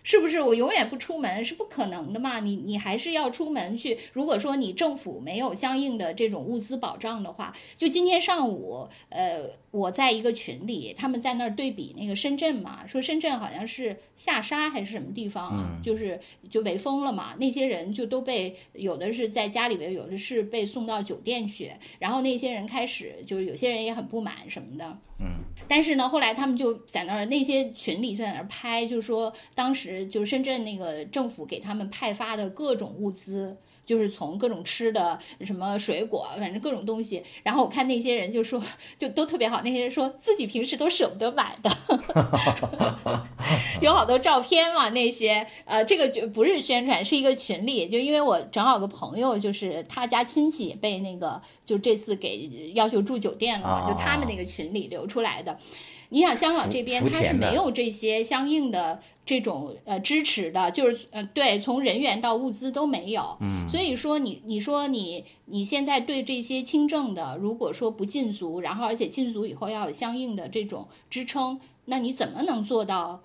[0.04, 2.42] 是不是我永远不出门是不可能的嘛？
[2.42, 3.98] 你你还是要出门去。
[4.12, 29.93] 如果说你政府没有相应的这种物资保障的话，就今天上午，呃，我在一个群里，他们在那儿对比那个深圳嘛，说深圳好像是下沙还是什么地方啊，就是就围封了嘛，那些人就都被有的是在家里边，有的是被送到酒店去，然后那些人开始就是有些人也很不满什么的，嗯，但是呢，后来他们就在那儿那些群里就在那儿拍，就是说当时。
[30.08, 37.24] 就是深圳那个政府给他们派发的各种物资，就是从各种吃的什么水果，反正各种东西。
[37.44, 38.62] 然后我看那些人就说，
[38.98, 39.62] 就都特别好。
[39.64, 41.70] 那些人说自己平时都舍不得买的，
[43.82, 55.58] 有好多照片嘛，那些呃，这个就不是宣传，是一个群里，就因为我正好有个朋友，就是他家亲戚也被那个就这次给要求住酒店了嘛，就他们那个群里流出来的。
[56.14, 63.36] 你想香港这边它是没有这些相应的这种呃支持的，就是呃对，从人员到物资都没有。
[63.42, 73.22] 嗯，所以说你你说你你现在对这些轻症的，如果说不禁足，然后而且禁足以后要有相应的这种支撑，那你怎么能做到？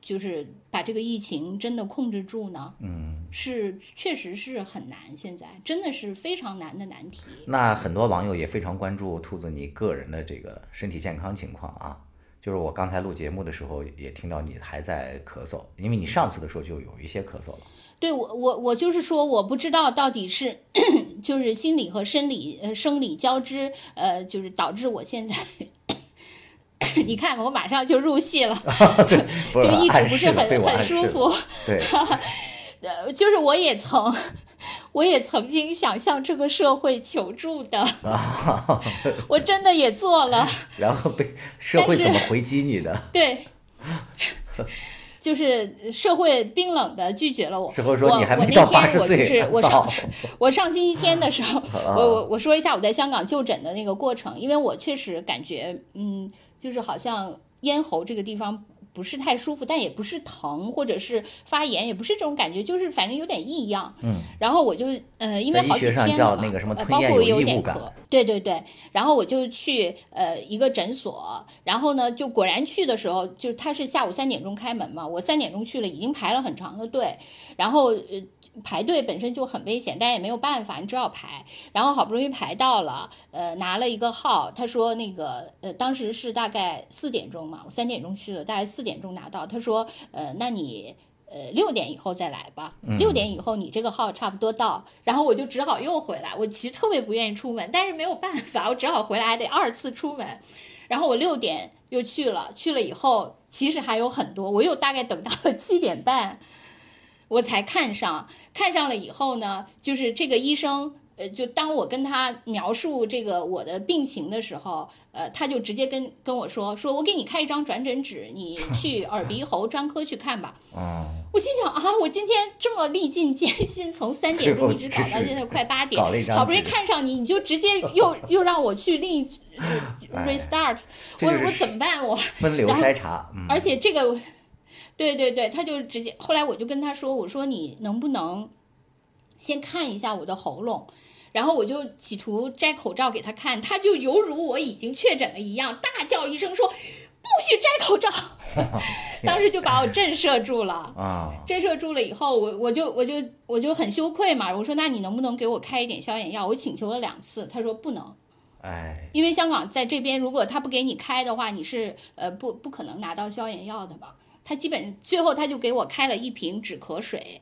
[0.00, 2.74] 就是把这个疫情真的控制住呢？
[2.80, 7.30] 嗯，是确实是很难，现在真的是非常难的难题。
[7.46, 11.98] 那很多网友也非常关注兔子你个人的这个身体健康情况啊。
[12.42, 17.58] 就是我刚才录节目的时候也听到你还在咳嗽，因为你上次的时候就有一些咳嗽了。
[17.98, 20.58] 对我我我就是说我不知道到底是
[21.22, 25.36] 就是心理和生理呃生理交织呃就是导致我现在。
[27.06, 28.56] 你看，我马上就入戏了
[29.54, 31.32] 就一直不是很很舒服。
[31.66, 31.78] 对，
[32.80, 34.12] 呃，就是我也曾，
[34.92, 37.86] 我也曾经想向这个社会求助的，
[39.28, 40.48] 我真的也做了。
[40.78, 42.98] 然后被社会怎么回击你的？
[43.12, 43.46] 对，
[45.20, 47.70] 就是社会冰冷的拒绝了我。
[47.70, 49.86] 社会说你还没到八十岁，我上
[50.38, 51.62] 我上星期天的时候，
[51.94, 56.32] 我我我说一下我在香港就诊的那个过程，因为我确实感觉，嗯。
[56.60, 63.94] 就是好像咽喉这个地方不是太舒服，但也不是疼，或者是发炎，也不是这种感觉，就是反正有点异样。
[64.02, 64.86] 嗯，然后我就
[65.18, 77.16] 呃，因为好几天了嘛，包括我有点咳，对对对，然后我就去呃一个诊所，然后呢，就果然去的时候，就他是下午三点钟开门嘛，我三点钟去了，已经排了很长的队，
[77.56, 78.22] 然后呃。
[78.64, 81.44] 排队本身就很危险，但也没有办法，你只好排。
[81.72, 84.50] 然后好不容易排到了，呃，拿了一个号。
[84.50, 89.46] 他说那个，呃，当时是大概四点钟嘛，我三点钟去的，大概四点钟拿到。
[89.46, 92.74] 他说，呃，那你，呃，六点以后再来吧。
[92.98, 96.34] 六点以后你这个号差不多到，然后我就只好又回来。
[96.36, 100.26] 我其实特别不愿意出门，但是没有办法，我只好回来，还得二次出门。
[100.88, 106.40] 然后我六点又去了，去了以后其实还有很多，我又大概等到了七点半。
[107.30, 120.56] 我才看上，看上了以后呢，就是这个医生，呃，就当我跟他描述这个我的病情的时候，呃，他就直接跟跟我说，说我给你开一张转诊纸，你去耳鼻喉专科去看吧。
[120.74, 126.02] 啊，我心想啊，我今天这么历尽艰辛，从三点钟一直搞到现在快八点，
[126.34, 129.30] 好不容易看上你，你就直接又 又让我去另一
[130.12, 130.80] restart，
[131.22, 132.04] 我我怎么办？
[132.04, 134.18] 我分流筛查，而且这个。
[135.00, 138.50] 对对对，他就直接后来我就跟他说，我说你能不能
[139.38, 140.86] 先看一下我的喉咙，
[141.32, 146.74] 然后我就企图摘口罩给他看，他就犹如我已经确诊了一样，大叫一声说不
[147.48, 148.10] 许摘口罩
[149.24, 153.14] 当时就把我震慑住了 啊，震慑住了以后，我我就我就
[153.46, 156.46] 我就很羞愧嘛，我说那你能不能给我开一点消炎药？
[156.46, 158.14] 我请求了两次，他说不能，
[158.60, 164.16] 哎，因为香港在这边，如果他不给你开的话，你是呃不不可能拿到消炎药的吧。
[164.50, 167.40] 他基本最后他就给我开了一瓶止咳水，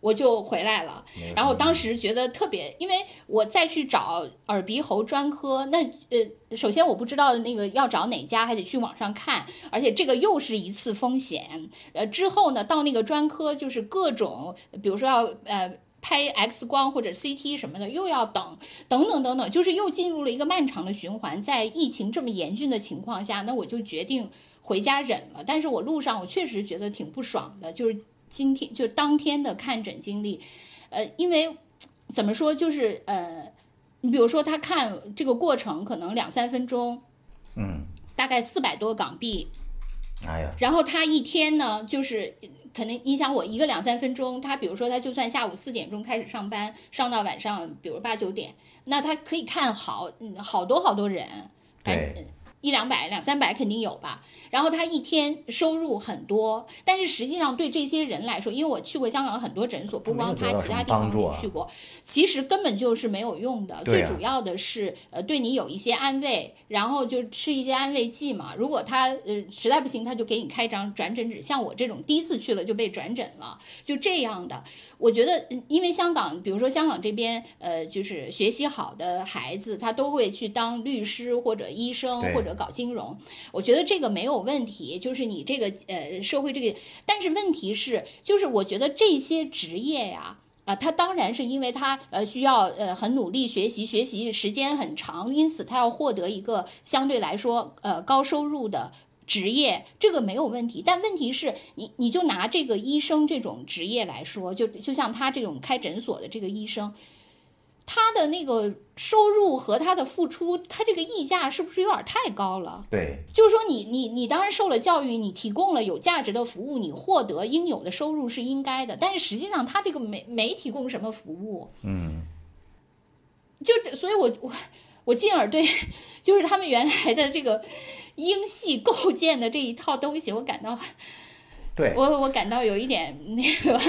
[0.00, 1.04] 我就回来了。
[1.36, 2.94] 然后当时觉得特别，因为
[3.26, 11.68] 我再去找耳鼻喉专科，那呃，首先我不知道那个要找哪家，还得去网上看，而且这个又是一次风险。
[11.92, 18.56] 呃，之后呢，到那个专科就是各种，比如说要呃拍 X 光或者 CT 什么的，又要等
[18.88, 21.42] 等等等等，就是又进入了一个漫长的循环。
[21.42, 24.30] 在疫情这么严峻的情况下，那我就决定。
[24.68, 27.96] 回家忍了，但是我路上我确实觉得挺不爽的，就是
[28.28, 30.38] 今天就当天的看诊经历，
[30.90, 31.56] 呃，因为
[32.08, 33.50] 怎么说就是呃，
[34.02, 37.00] 你比如说他看这个过程可能两三分钟，
[37.56, 39.48] 嗯，大概四百多港币，
[40.26, 42.34] 哎呀，然后他一天呢，就是
[42.74, 48.54] 可能你想我一个两三分钟，他比如说他就算下午四点钟开始上班，上到晚上比如八九点，
[48.84, 51.26] 那他可以看好好多好多人，
[51.82, 52.26] 对。
[52.60, 61.70] 一两百、两三百肯定有吧，然后他一天收入很多，但是实际上对这些人来说，因为我去过香港很多诊所，不光他，其他地方也去过，
[62.02, 63.82] 其实根本就是没有用的。
[63.84, 68.54] 最主要的是，呃，对你有一些安慰，然后就吃一些安慰剂嘛。
[68.56, 71.40] 如果他呃实在不行，他就给你开张转诊纸。
[71.40, 74.64] 像我这种第一次去了就被转诊了，就这样的。
[74.98, 83.16] 我觉得，因为香港，比如说香港这边，呃，就是学习好的孩子，他都会去当律师或者医生或者搞金融。
[83.52, 86.76] 我觉得这个没有问题，就是你这个呃社会这个，
[87.06, 98.90] 但是问题是，就是我觉得这些职业呀，啊，他当然是因为他呃需要呃很努力学习，学习时间很长，因此他要获得一个相对来说呃高收入的。
[99.28, 100.82] 职业，这个没有问题。
[100.84, 106.94] 但问题是你，你就拿这个医生这种职业来说，就就像他这种开诊所的这个医生，
[107.86, 112.84] 他的那个收入和他的付出，他这个溢价是不是有点太高了？
[112.90, 118.96] 对，就是说你你你当然受了教育，你提供了有价值的服务，你获得应有的收入是应该的。
[119.00, 122.22] 但是实际上他这个没没提供什么服务，嗯，
[123.64, 124.52] 就所以我我
[125.04, 125.64] 我进而对
[126.22, 127.62] 就是他们原来的这个
[128.18, 130.78] 英系构建的这一套东西，我感到
[131.74, 133.80] 对，我我感到有一点 那个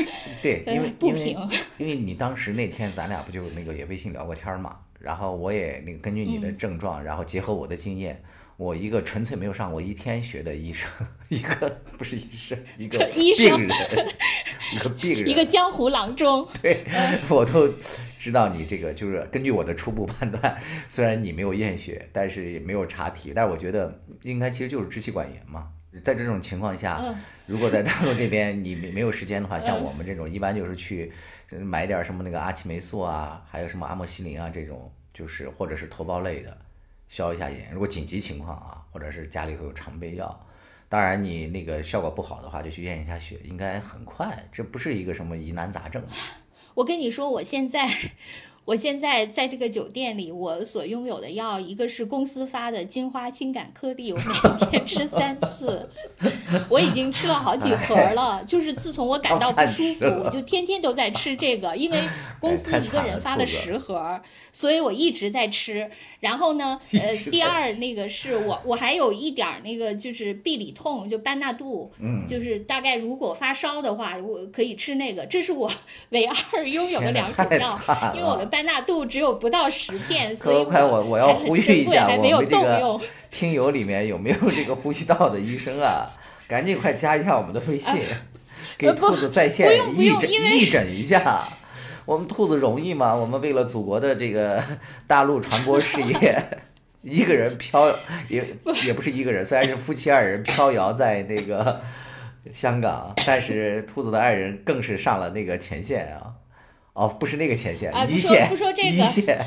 [0.44, 1.50] 对，因为呃不因为平。
[1.80, 8.22] 因为你当时那天咱俩不就那个也微信聊过天嘛，然后我也那个根据你嗯的症状，然后结合我的经验，
[8.60, 10.90] 我一个纯粹没有上过一天学的医生，
[11.30, 14.08] 一个不是医生，一个 医生病人，
[14.74, 16.84] 一个病人， 一个江湖郎中，对，
[17.32, 17.74] 我都
[18.18, 25.70] 知道你这个就是根据我的初步判断，虽然你没有验血，但是也没有查体，但是我觉得应该其实就是支气管炎嘛。
[26.04, 31.10] 在这种情况下，嗯如果在大陆这边你没没有时间的话，像嗯我们这种一般就是去
[31.52, 36.56] 呃买点什么那个阿奇霉素啊，还有什么阿莫西林啊这种，就是或者是头孢类的
[37.10, 37.70] 消一下炎。
[37.74, 40.46] 如果紧急情况啊，或者是家里头有常备药。
[40.88, 44.48] 当然，你那个效果不好的话，就去验一下血，应该很快。
[44.52, 46.02] 这不是一个什么疑难杂症。
[46.74, 47.88] 我跟你说，我现在，
[48.70, 55.90] 我现在在这个酒店里，我所拥有的药，一个是公司发的金花清感颗粒，我每天吃三次，
[56.70, 58.44] 我已经吃了好几盒了。
[58.46, 61.98] 就是自从我感到不舒服，我就天天都在吃这个，因为
[62.40, 64.22] 公司一个人发了十盒，
[64.54, 65.90] 所以我一直在吃。
[66.20, 75.72] 然后呢，呃第二那个是我我还有一点儿那个就是必理痛，就班纳度，嗯就是大概如果发烧的话，我可以吃那个，这是我
[76.12, 83.00] 唯二拥有的两种药，因为我的了班纳度只有不到十片，所以快快，我我要呼吁一下，我们这个。
[83.32, 86.12] 听友里面有没有这个呼吸道的医生啊？
[86.46, 88.02] 赶紧快加一下我们的微信，
[88.78, 91.48] 给兔子在线义诊义诊一下。
[92.06, 93.16] 我们兔子容易吗？
[93.16, 94.62] 我们为了祖国的这个
[95.08, 96.44] 大陆传播事业，
[97.02, 97.88] 一个人飘
[98.28, 98.44] 也
[98.84, 101.80] 也不是一个人，虽然是夫妻二人飘摇在那个
[102.52, 106.34] 香港，但是兔子的爱人更是上了那个前线啊。
[106.94, 109.46] 哦，不是那个前线，啊一线，不说这个一线。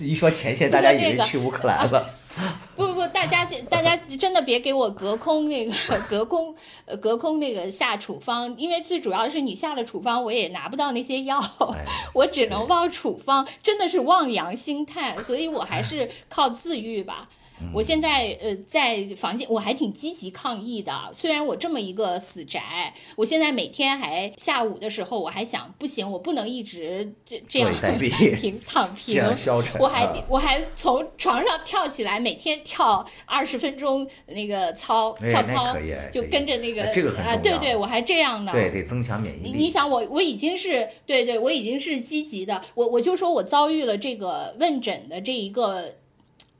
[0.00, 2.10] 一说前线，大家以为去乌克兰了。
[2.76, 5.72] 不不不，大家大家真的别给我隔空那个
[6.08, 11.38] 隔空呃隔空那个下处方，因为最主要是你下了处方，我也拿不到那些药，
[11.74, 17.28] 哎 我只能望处方，真的是望洋兴叹，所以我还是靠自愈吧。
[17.72, 20.92] 我现在呃在房间，我还挺积极抗疫的。
[21.12, 29.80] 虽然我这么一个死宅，我现在每天还下午的时候，我还想不行，我不能一直这这样坐以待毙平躺这平样，消沉。
[29.80, 35.76] 我还啊我还从床上跳起来，每天跳二十分钟那个操跳操
[36.12, 38.52] 就跟着那个哎这个很啊，对对，我还这样呢。
[38.52, 39.50] 对，得增强免疫力。
[39.52, 45.94] 你你想我我已经是对对，我已经是积极的，我我就说我遭遇了这个问诊的这一个，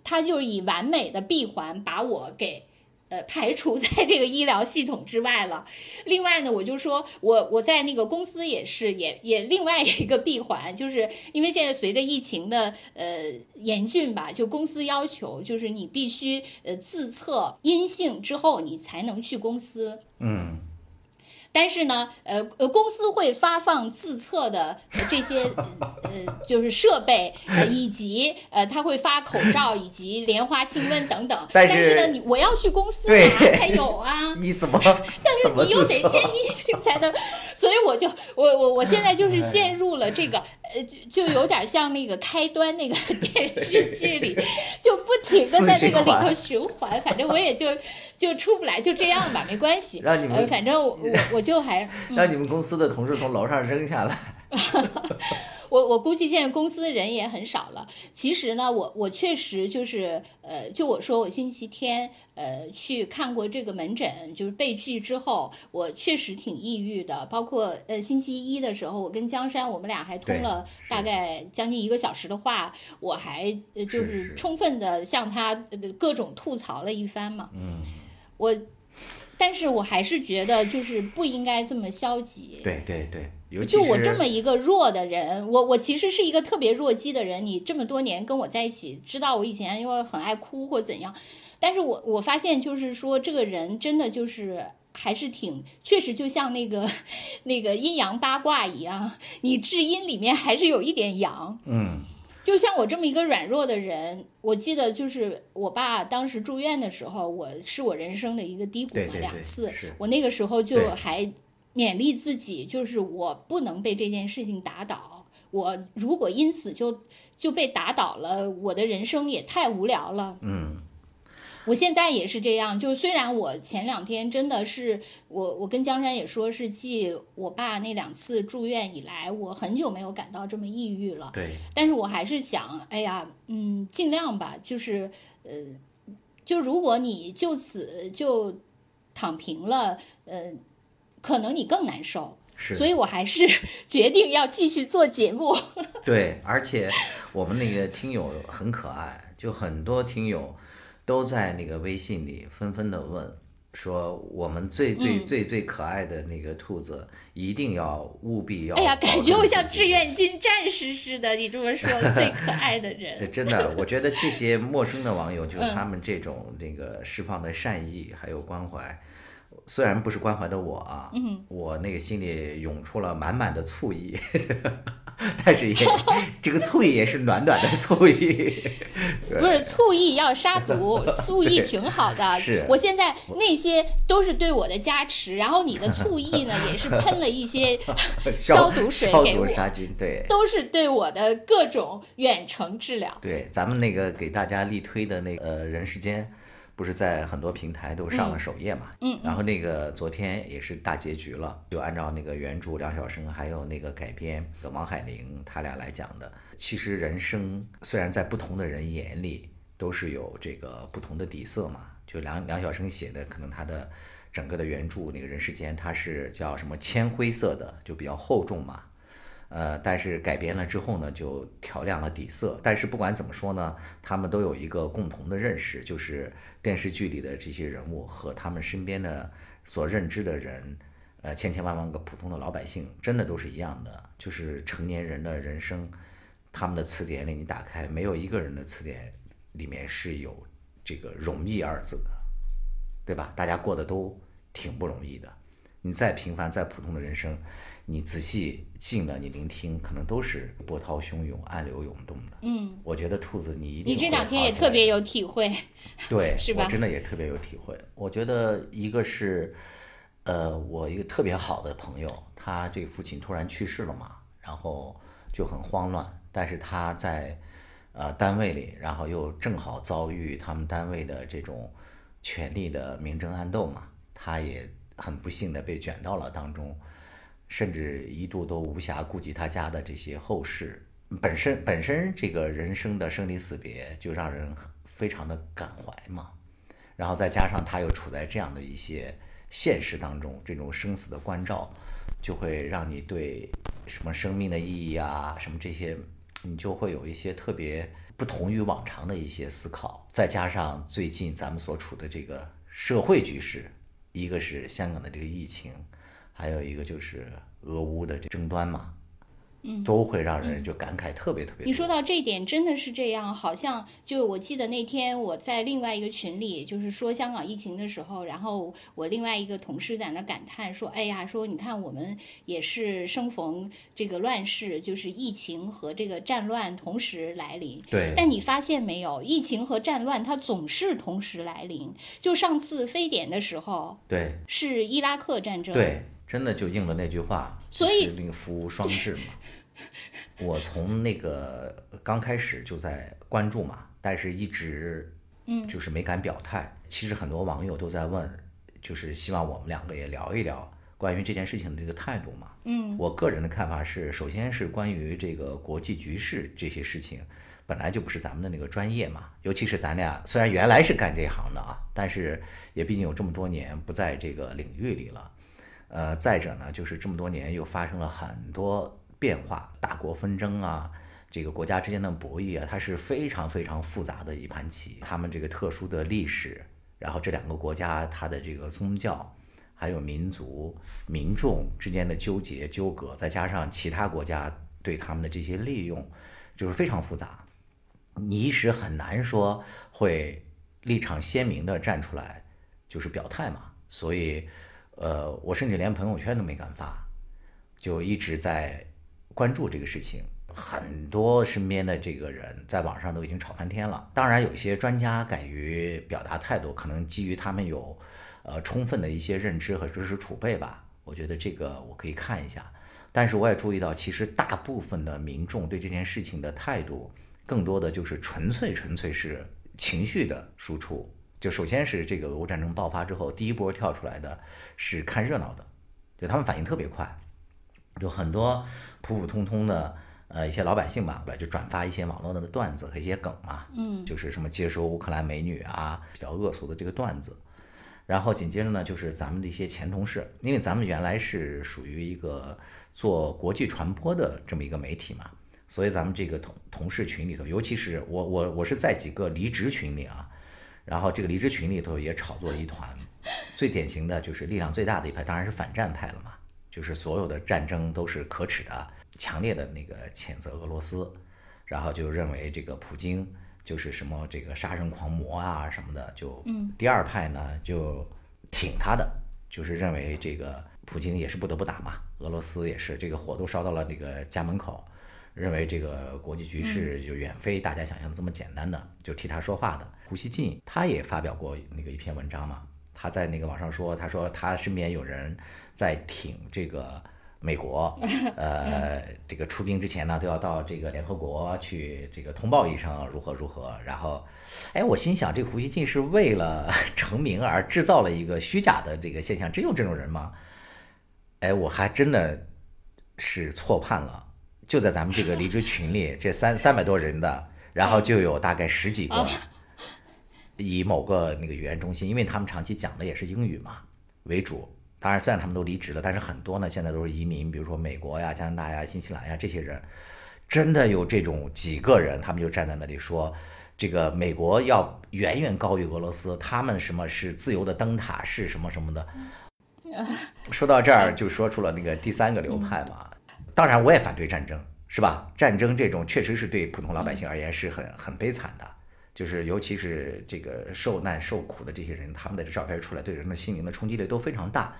[0.06, 2.62] 他就以完美的闭环把我给。
[3.08, 5.64] 呃，排除在这个医疗系统之外了。
[6.06, 20.00] 另外呢，我就说我我在那个公司也是，也也另外一个闭环，就是因为现在随着疫情的呃严峻吧，就公司要求就是你必须呃自测阴性之后，你才能去公司。
[20.18, 20.58] 嗯，
[21.58, 25.42] 但是呢，呃呃，公司会发放自测的呃这些
[26.02, 26.10] 呃
[26.46, 31.48] 就是设备，呃以及呃他会发口罩以及莲花清瘟等等。
[31.52, 34.34] 但是是呢，你我要去公司对拿才有啊。
[34.38, 34.78] 你怎么
[35.24, 37.10] 但是你又得先阴性 才能，
[37.54, 40.38] 所以我就我我我现在就是陷入了这个
[40.74, 44.36] 呃，就就有点像那个开端那个电视剧里，
[44.82, 47.66] 就不停的在那个里头循环，反正我也就
[48.16, 50.00] 就出不来，就这样吧，没关系。
[50.00, 54.18] 让你们呃，反正我我我就还 让你们公司的同事从楼上扔下来？
[55.68, 57.86] 我我估计现在公司人也很少了。
[58.14, 67.26] 其实呢，我我确实就是呃，就我说我星期天呃去看过这个门诊，就是被拒之后，我确实挺抑郁的。
[67.26, 77.50] 包括呃星期一的时候，我跟江山我们俩还通了大概将近一个小时的话，我还呃就是充分的向他呃各种吐槽了一番嘛。
[77.52, 77.82] 嗯，
[78.36, 78.56] 我，
[79.38, 82.60] 但是我还是觉得就是不应该这么消极。
[82.64, 87.44] 对对对，尤其就我这么一个弱的人，我我其实是一个特别弱鸡的人。
[87.44, 91.14] 你这么多年跟我在一起，知道我以前因为很爱哭或怎样，
[91.60, 96.90] 但是我我发现就是说，这个人真的就是还是挺，确实就像那个
[97.44, 99.12] 那个阴阳八卦一样，
[99.42, 101.58] 你至阴里面还是有一点阳。
[101.66, 102.00] 嗯，
[102.46, 109.68] 就像我这么一个软弱的人，我记得就是我爸当时住院的时候，我是我人生的一个低谷嘛，两次，
[109.98, 111.24] 我那个时候就还
[111.74, 115.26] 勉励自己，就是我不能被这件事情打倒。
[115.50, 117.00] 我如果因此就
[117.36, 120.38] 就被打倒了，我的人生也太无聊了。
[120.40, 120.76] 嗯，
[121.66, 131.30] 我现在也是这样，就虽然我前两天真的是我，我跟江山也说是继我爸那两次住院以来，我很久没有感到这么抑郁了。
[131.34, 135.10] 对，但是我还是想，哎呀，嗯，尽量吧，就是
[135.42, 135.52] 呃，
[136.44, 138.58] 就如果你就此就
[139.14, 140.52] 躺平了，呃，
[141.20, 142.36] 可能你更难受。
[142.58, 143.46] 是，所以我还是
[143.86, 145.54] 决定要继续做节目。
[146.02, 146.90] 对，而且
[147.34, 150.56] 我们那个听友很可爱，就很多听友
[151.06, 153.32] 都在那个微信里纷纷的问，
[153.72, 158.76] 说我们最最嗯最最可爱的那个兔子，一定要务必要。
[158.76, 159.86] 哎呀，感觉我像志。
[159.86, 161.36] 愿军战士似的。
[161.36, 163.16] 你这么说，最可爱的人。
[163.20, 169.00] 呃真的，我觉得这些陌生的网友，就是嗯他们这种那个释放的善意还有关怀，
[169.66, 174.18] 虽然不是关怀的我啊，嗯，我那个心里涌出了满满的醋意，
[175.44, 175.74] 但是也
[176.42, 178.62] 这个醋意也是暖暖的醋意。
[179.38, 182.38] 不是醋意要杀毒，醋意挺好的。
[182.38, 187.78] 是我现在那些都是对我的加持，然后你的醋意呢，也是喷了一些
[188.36, 190.24] 消毒水消给我，毒杀菌，对。
[190.28, 193.16] 都是对我的各种远程治疗。
[193.20, 196.30] 对，咱们那个给大家力推的那个呃人世间，
[196.76, 198.94] 不是在很多平台都上了首页嘛？
[199.00, 206.30] 嗯然后那个昨天也是大结局了，就按照那个原著梁晓声还有那个改编的王海玲他俩来讲的。
[206.58, 209.48] 其实人生虽然在不同的人眼里
[209.78, 213.90] 都是有这个不同的底色嘛，就梁梁晓声写的，可能他的
[214.30, 218.82] 整个的原著那个人世间，它是叫什么铅灰色的，就比较厚重嘛。
[219.48, 222.58] 呃，但是改编了之后呢，就调亮了底色。
[222.62, 229.30] 但是不管怎么说呢，他们都有一个共同的认识，就是电视剧里的这些人物和他们身边的
[229.64, 230.76] 所认知的人，
[231.22, 234.10] 呃，千千万万个普通的老百姓，真的都是一样的。
[234.18, 235.90] 就是成年人的人生，
[236.52, 239.12] 他们的词典里你打开，没有一个人的词典
[239.52, 240.46] 里面是有
[240.82, 242.10] 这个“容易”二字的，
[243.04, 243.32] 对吧？
[243.36, 244.18] 大家过得都
[244.52, 245.32] 挺不容易的。
[245.82, 247.38] 你再平凡、再普通的人生，
[247.84, 252.36] 你仔细静的你聆听，可能都是波涛汹涌、暗流涌动的。
[252.42, 255.52] 嗯，我觉得兔子你一定你这两天也特别有体会。
[256.08, 257.76] 对，是吧我真的也特别有体会。
[257.96, 259.52] 我觉得一个是，
[260.22, 264.94] 呃，我一个特别好的朋友，他这个父亲突然去世了嘛，然后
[265.32, 267.36] 就很慌乱，但是他在
[267.90, 271.68] 呃单位里，然后又正好遭遇他们单位的这种
[272.22, 276.78] 权力的明争暗斗嘛，他也很不幸的被卷到了当中，
[277.48, 280.82] 甚至一度都无暇顾及他家的这些后事。
[281.20, 284.52] 本身本身这个人生的生离死别就让人
[284.84, 286.32] 非常的感怀嘛，
[286.96, 289.16] 然后再加上他又处在这样的一些
[289.48, 291.72] 现实当中，这种生死的关照，
[292.20, 293.48] 就会让你对
[293.86, 295.96] 什么生命的意义啊，什么这些，
[296.42, 300.08] 你就会有一些特别不同于往常的一些思考。
[300.10, 303.70] 再加上最近咱们所处的这个社会局势，
[304.10, 305.72] 一个是香港的这个疫情，
[306.38, 307.26] 还有一个就是
[307.62, 308.92] 俄乌的这争端嘛，
[309.62, 311.66] 嗯，都会让人就感慨特别特别多。
[311.66, 331.92] 你说到这一点，真的是这样，好像就我记得那天我在另外一个群里，就是说香港疫情的时候，然后我另外一个同事在那感叹说：“哎呀，说你看我们也是生逢这个乱世，就是疫情和这个战乱同时来临。”对，但你发现没有，疫情和战乱它总是同时来临。
[332.20, 339.22] 就上次非典的时候对是伊拉克战争，对，真的就应了那句话，所以是那个福无双至嘛。
[340.40, 345.14] 我从那个刚开始就在关注嘛，但是一直
[345.46, 346.76] 嗯就是没敢表态。
[346.88, 348.28] 其实很多网友都在问，
[348.80, 352.50] 就是希望我们两个也聊一聊关于这件事情的这个态度嘛。
[352.64, 357.20] 嗯，我个人的看法是，首先是关于这个国际局势这些事情，
[357.66, 359.30] 本来就不是咱们的那个专业嘛。
[359.42, 362.42] 尤其是咱俩虽然原来是干这行的啊，但是
[362.74, 365.30] 也毕竟有这么多年不在这个领域里了。
[365.88, 370.90] 呃，再者呢，就是这么多年又发生了很多变化，大国纷争啊，
[371.30, 374.98] 这个国家之间的博弈啊，它是非常非常复杂的一盘棋。
[375.00, 376.64] 他们这个特殊的历史，
[376.98, 379.34] 然后这两个国家它的这个宗教，
[379.74, 380.76] 还有民族、
[381.06, 386.10] 民众之间的纠结纠葛，再加上其他国家对他们的这些利用，
[386.56, 387.44] 就是非常复杂。
[388.14, 390.44] 你一时很难说会
[390.82, 392.44] 立场鲜明的站出来，
[392.88, 393.72] 就是表态嘛。
[393.88, 394.48] 所以，
[394.96, 397.06] 呃，我甚至连朋友圈都没敢发，
[397.76, 398.84] 就一直在
[399.34, 400.22] 关注这个事情。
[400.48, 404.08] 很多身边的这个人在网上都已经吵翻天了。
[404.14, 407.98] 当然，有些专家敢于表达态度，可能基于他们有
[408.42, 410.84] 呃充分的一些认知和知识储备吧。
[411.04, 412.72] 我觉得这个我可以看一下。
[413.12, 417.10] 但是我也注意到，其实大部分的民众对这件事情的态度，
[417.44, 421.12] 更多的就是纯粹纯粹是情绪的输出。
[421.46, 424.36] 就首先是这个俄乌战争爆发之后，第一波跳出来的
[424.76, 425.64] 是看热闹的，
[426.18, 427.08] 就他们反应特别快，
[428.00, 428.66] 有很多
[429.00, 437.36] 普普通通的呃一些老百姓吧，就转发一些网络的段子和一些梗嘛，嗯，就是什么接收乌克兰美女啊，比较恶俗的这个段子。
[438.06, 442.58] 然后紧接着呢，就是咱们的一些前同事，因为咱们原来是属于一个
[442.92, 445.30] 做国际传播的这么一个媒体嘛，
[445.68, 450.28] 所以咱们这个同同事群里头，尤其是我我我是在几个离职群里啊。
[450.86, 452.88] 然后这个离职群里头也炒作了一团，
[453.52, 456.32] 最典型的就是力量最大的一派，当然是反战派了嘛，
[456.70, 461.12] 就是所有的战争都是可耻的，强烈的那个谴责俄罗斯，
[461.64, 463.28] 然后就认为这个普京
[463.64, 466.42] 就是什么这个杀人狂魔啊什么的，就
[466.78, 468.08] 第二派呢就
[468.52, 469.10] 挺他的，
[469.50, 474.84] 就是认为这个普京也是不得不打嘛，俄罗斯也是这个火都烧到了那个家门口。
[475.34, 482.62] 认为这个国际局势就远非大家想象的这么简单的，就替他说话的胡锡进，他也发表过那个一篇文章嘛。
[482.94, 485.36] 他在那个网上说，他说他身边有人
[485.74, 487.02] 在挺这个
[487.40, 487.98] 美国，
[488.36, 493.76] 呃，这个出兵之前呢，都要到这个联合国去这个通报一声如何如何。
[493.84, 494.24] 然后，
[494.72, 500.32] 哎，我心想，这个胡锡进是为了 成名而制造了一个虚假的这个现象，真有这种人吗？
[501.40, 502.46] 哎，我还真的
[503.18, 504.24] 是错判了。
[504.66, 509.28] 就在咱们这个离职群里，这三三百多人的，然后就有大概十几个
[510.56, 513.78] 以某个那个语言中心，因为他们长期讲的也是英语嘛
[514.24, 514.68] 为主。
[514.98, 519.80] 当然，虽然他们都离职了，但是很多呢现在都是移民，比如说美国呀、加拿大呀、新西兰呀这些人，
[520.48, 523.32] 真的有这种几个人，他们就站在那里说，
[523.76, 529.06] 这个美国要远远高于俄罗斯，他们什么是自由的灯塔，是什么什么的。
[530.50, 533.08] 说到这儿，就说出了那个第三个流派嘛。
[533.54, 535.30] 当然，我也反对战争，是吧？
[535.36, 538.66] 战争这种确实是对普通老百姓而言是很很悲惨的，
[539.16, 544.76] 就是尤其是这个受难受苦的这些人，他们的照片出来，对人的心灵的冲击力都非常大。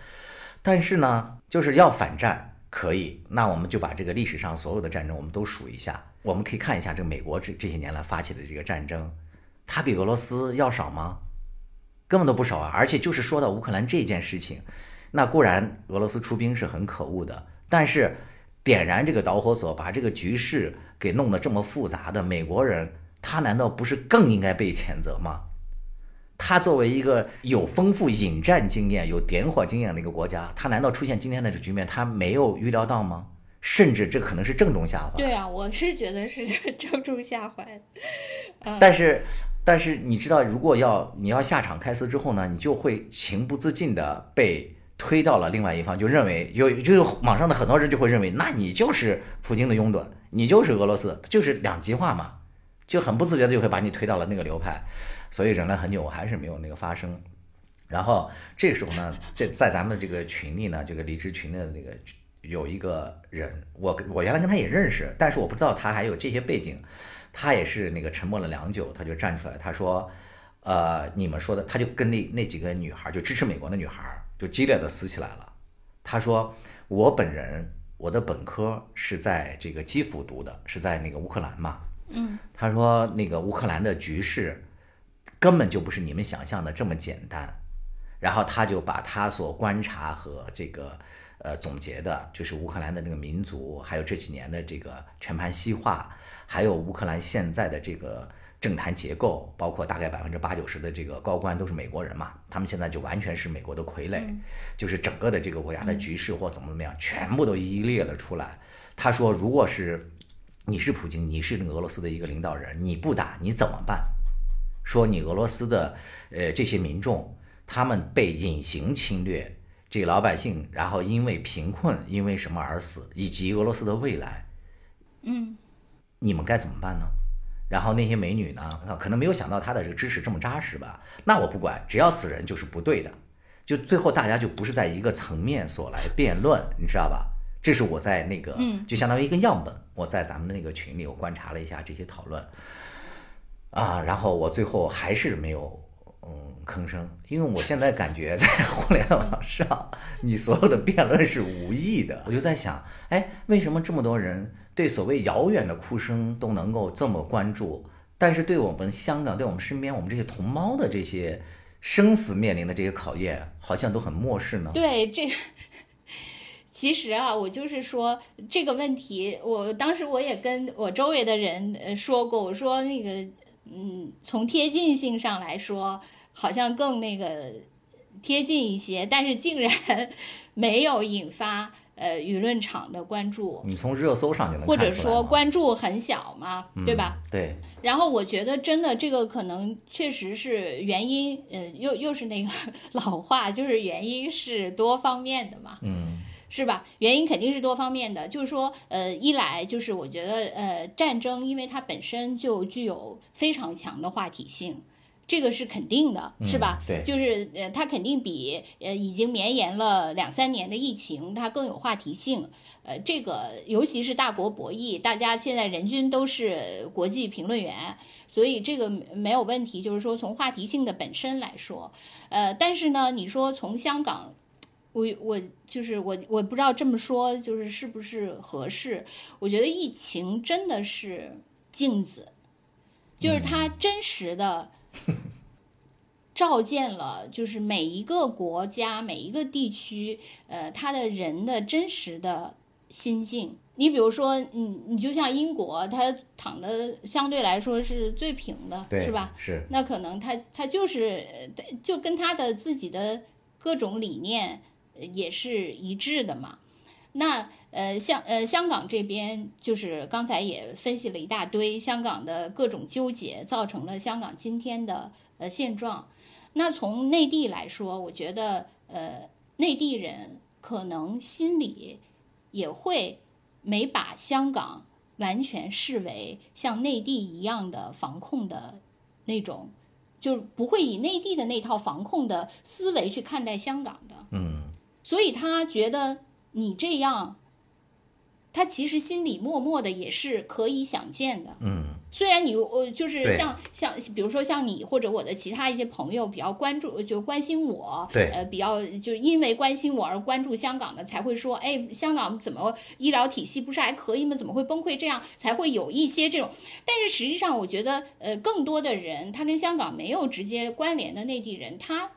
[0.63, 9.11] 但是呢，就是要反战可以，那我们就把这个历史上所有的战争我们都数一下，我们可以看一下这个美国这这些年来发起的这个战争，
[9.67, 11.19] 它比俄罗斯要少吗？
[12.07, 12.71] 根本都不少啊！
[12.75, 14.61] 而且就是说到乌克兰这件事情，
[15.11, 18.15] 那固然俄罗斯出兵是很可恶的，但是。
[18.67, 22.93] 点燃这个导火索，把这个局势给弄得这么复杂的美国人，
[23.29, 25.41] 他难道不是更应该被谴责吗？
[26.39, 33.27] 他作为一个有丰富引战经验、有点火经验的一个国家，他难道出现今天的这局面，他没有预料到吗？
[33.61, 35.19] 甚至这可能是正中下怀。
[35.19, 36.47] 对啊，我是觉得是
[36.79, 37.83] 正中下怀。
[38.79, 39.23] 但是，
[39.65, 44.73] 但是你知道，如果要你要下场开撕之后呢，你就会情不自禁的被。
[44.99, 52.36] 推到了另外一方，就认为有就是网上的很多人就会认为，那你就是普京的拥趸，你就是俄罗斯，就是两极化嘛，
[52.87, 54.83] 就很不自觉的就会把你推到了那个流派，
[55.31, 57.21] 所以忍了很久，我还是没有那个发声。
[57.89, 61.97] 然后这个时候呢，这在咱们这个群里呢，这个离职群的那个
[62.43, 66.83] 有一个人，我我原来跟他也认识，但是我不知道他还有这些背景，
[67.33, 70.11] 他也是那个沉默了良久，他就站出来，他说，
[70.61, 74.03] 呃，你们说的，他就跟那那几个女孩，就支持美国的女孩。
[74.39, 75.51] 就激烈的撕起来了。
[76.05, 76.55] 他说
[76.89, 81.81] ：“我本人，我的本科是在这个基辅读的，是在那个乌克兰嘛。
[82.09, 84.65] 嗯，他说那个乌克兰的局势
[85.39, 87.63] 根本就不是你们想象的这么简单。
[88.19, 90.99] 然后他就把他所观察和这个
[91.39, 98.29] 呃总结的，就是乌克兰的那个民族，还有这几年的这个全盘西化，还有乌克兰现在的这个。”
[98.59, 104.35] 政坛结构包括大概百分之八九十的这个高官都是美国人嘛，他们现在就完全是美国的傀儡，
[104.79, 108.59] 就是整个的这个国家的局势或怎么怎么样，全部都一一列了出来。
[108.97, 110.11] 他说，如果是
[110.69, 114.05] 你是普京，你是那个俄罗斯的一个领导人，你不打你怎么办？
[114.83, 115.97] 说你俄罗斯的
[116.31, 117.37] 呃这些民众，
[117.67, 119.57] 他们被隐形侵略，
[119.89, 124.49] 这老百姓，然后因为贫困，因为什么而死，以及俄罗斯的未来，
[125.23, 125.57] 嗯，
[126.19, 127.07] 你们该怎么办呢？
[127.69, 128.81] 然后那些美女呢？
[128.99, 131.01] 可能没有想到他的这个支持这么扎实吧？
[131.25, 133.13] 那我不管，只要死人就是不对的。
[133.65, 137.29] 就最后大家就不是在一个层面所来辩论，你知道吧？
[137.67, 138.57] 这是我在那个，
[138.87, 139.75] 就相当于一个样本。
[139.93, 142.41] 我在咱们的那个群里，我观察了一下这些讨论，
[143.71, 145.77] 啊，然后我最后还是没有
[146.23, 146.31] 嗯
[146.65, 149.91] 吭声，因为我现在感觉在互联网上，
[150.21, 152.23] 你所有的辩论是无意的。
[152.29, 154.55] 我就在想，哎，为什么这么多人？
[154.77, 157.85] 对所谓遥远的哭声都能够这么关注，
[158.17, 161.43] 但是对我们香港，对我们身边我们这些同胞的这些
[161.81, 164.71] 生死面临的这些考验，好像都很漠视呢？
[164.73, 165.35] 对这个。
[166.77, 168.19] 其实啊，我就是说
[168.51, 173.27] 这个问题，我当时我也跟我周围的人呃说过，我说那个，
[173.65, 175.99] 嗯，从贴近性上来说，
[176.35, 177.51] 好像更那个
[178.21, 179.73] 贴近一些，但是竟然
[180.53, 183.63] 没有引发呃舆论场的关注。
[183.65, 187.17] 你从热搜上就能或者说关注很小嘛，对吧？
[187.33, 187.57] 对。
[187.81, 192.51] 然后我觉得真的这个可能确实是原因，呃，又又是那个
[192.93, 195.79] 老话，就是原因是多方面的嘛。
[195.81, 196.19] 嗯。
[196.49, 196.87] 是吧？
[196.99, 204.81] 原因肯定是多方面的，就是说，呃，一来就是我觉得，呃，战争因为它本身就具有非常强的话题性，
[205.27, 206.79] 这个是肯定的，是吧？
[206.87, 212.49] 对，就是呃，它肯定比呃已经绵延了两三年的疫情它更有话题性。
[212.85, 217.97] 呃，这个尤其是大国博弈，大家现在人均都是国际评论员，
[218.29, 219.83] 所以这个没有问题。
[219.83, 221.91] 就是说从话题性的本身来说，
[222.29, 224.33] 呃，但是呢，你说从香港。
[224.97, 229.05] 我我就是我，我不知道这么说就是是不是合适。
[229.41, 231.37] 我觉得疫情真的是
[231.71, 232.29] 镜子，
[233.19, 234.71] 就是它真实的
[236.35, 240.19] 照见了，就是每一个国家、每一个地区，
[240.49, 242.55] 呃，他的人的真实的
[242.89, 243.55] 心境。
[243.75, 249.35] 你比如说，你你就像英国，它躺的相对来说是最平的，是吧？
[249.37, 249.67] 是。
[249.69, 251.51] 那可能他他就是
[251.83, 253.21] 就跟他的自己的
[253.59, 254.63] 各种理念。
[255.13, 256.59] 也是一致的嘛，
[257.13, 266.09] 那呃香呃香港这边就是刚才也分析了一大堆香港的各种纠结，造成了香港今天的呃现状。
[266.55, 271.99] 那从内地来说，我觉得呃内地人可能心里
[272.51, 273.19] 也会
[273.63, 274.87] 没把香港
[275.19, 278.81] 完全视为像内地一样的防控的
[279.27, 279.71] 那种，
[280.19, 284.15] 就不会以内地的那套防控的思维去看待香港的。
[284.31, 284.63] 嗯。
[285.07, 286.19] 所以他觉得
[286.51, 287.37] 你这样，
[288.53, 291.57] 他其实心里默默的也是可以想见的。
[291.61, 304.35] 嗯，虽然你我就是像像比如说像你或者我的其他一些朋友比较关注就关心我，对，呃，比较就因为关心我而关注香港的才会说，哎，香港怎么医疗体系不是还可以吗？
[304.35, 304.97] 怎么会崩溃？
[304.99, 306.51] 这样才会有一些这种。
[306.85, 312.11] 但是实际上，我觉得呃，更多的人他跟香港没有直接关联的内地人，他，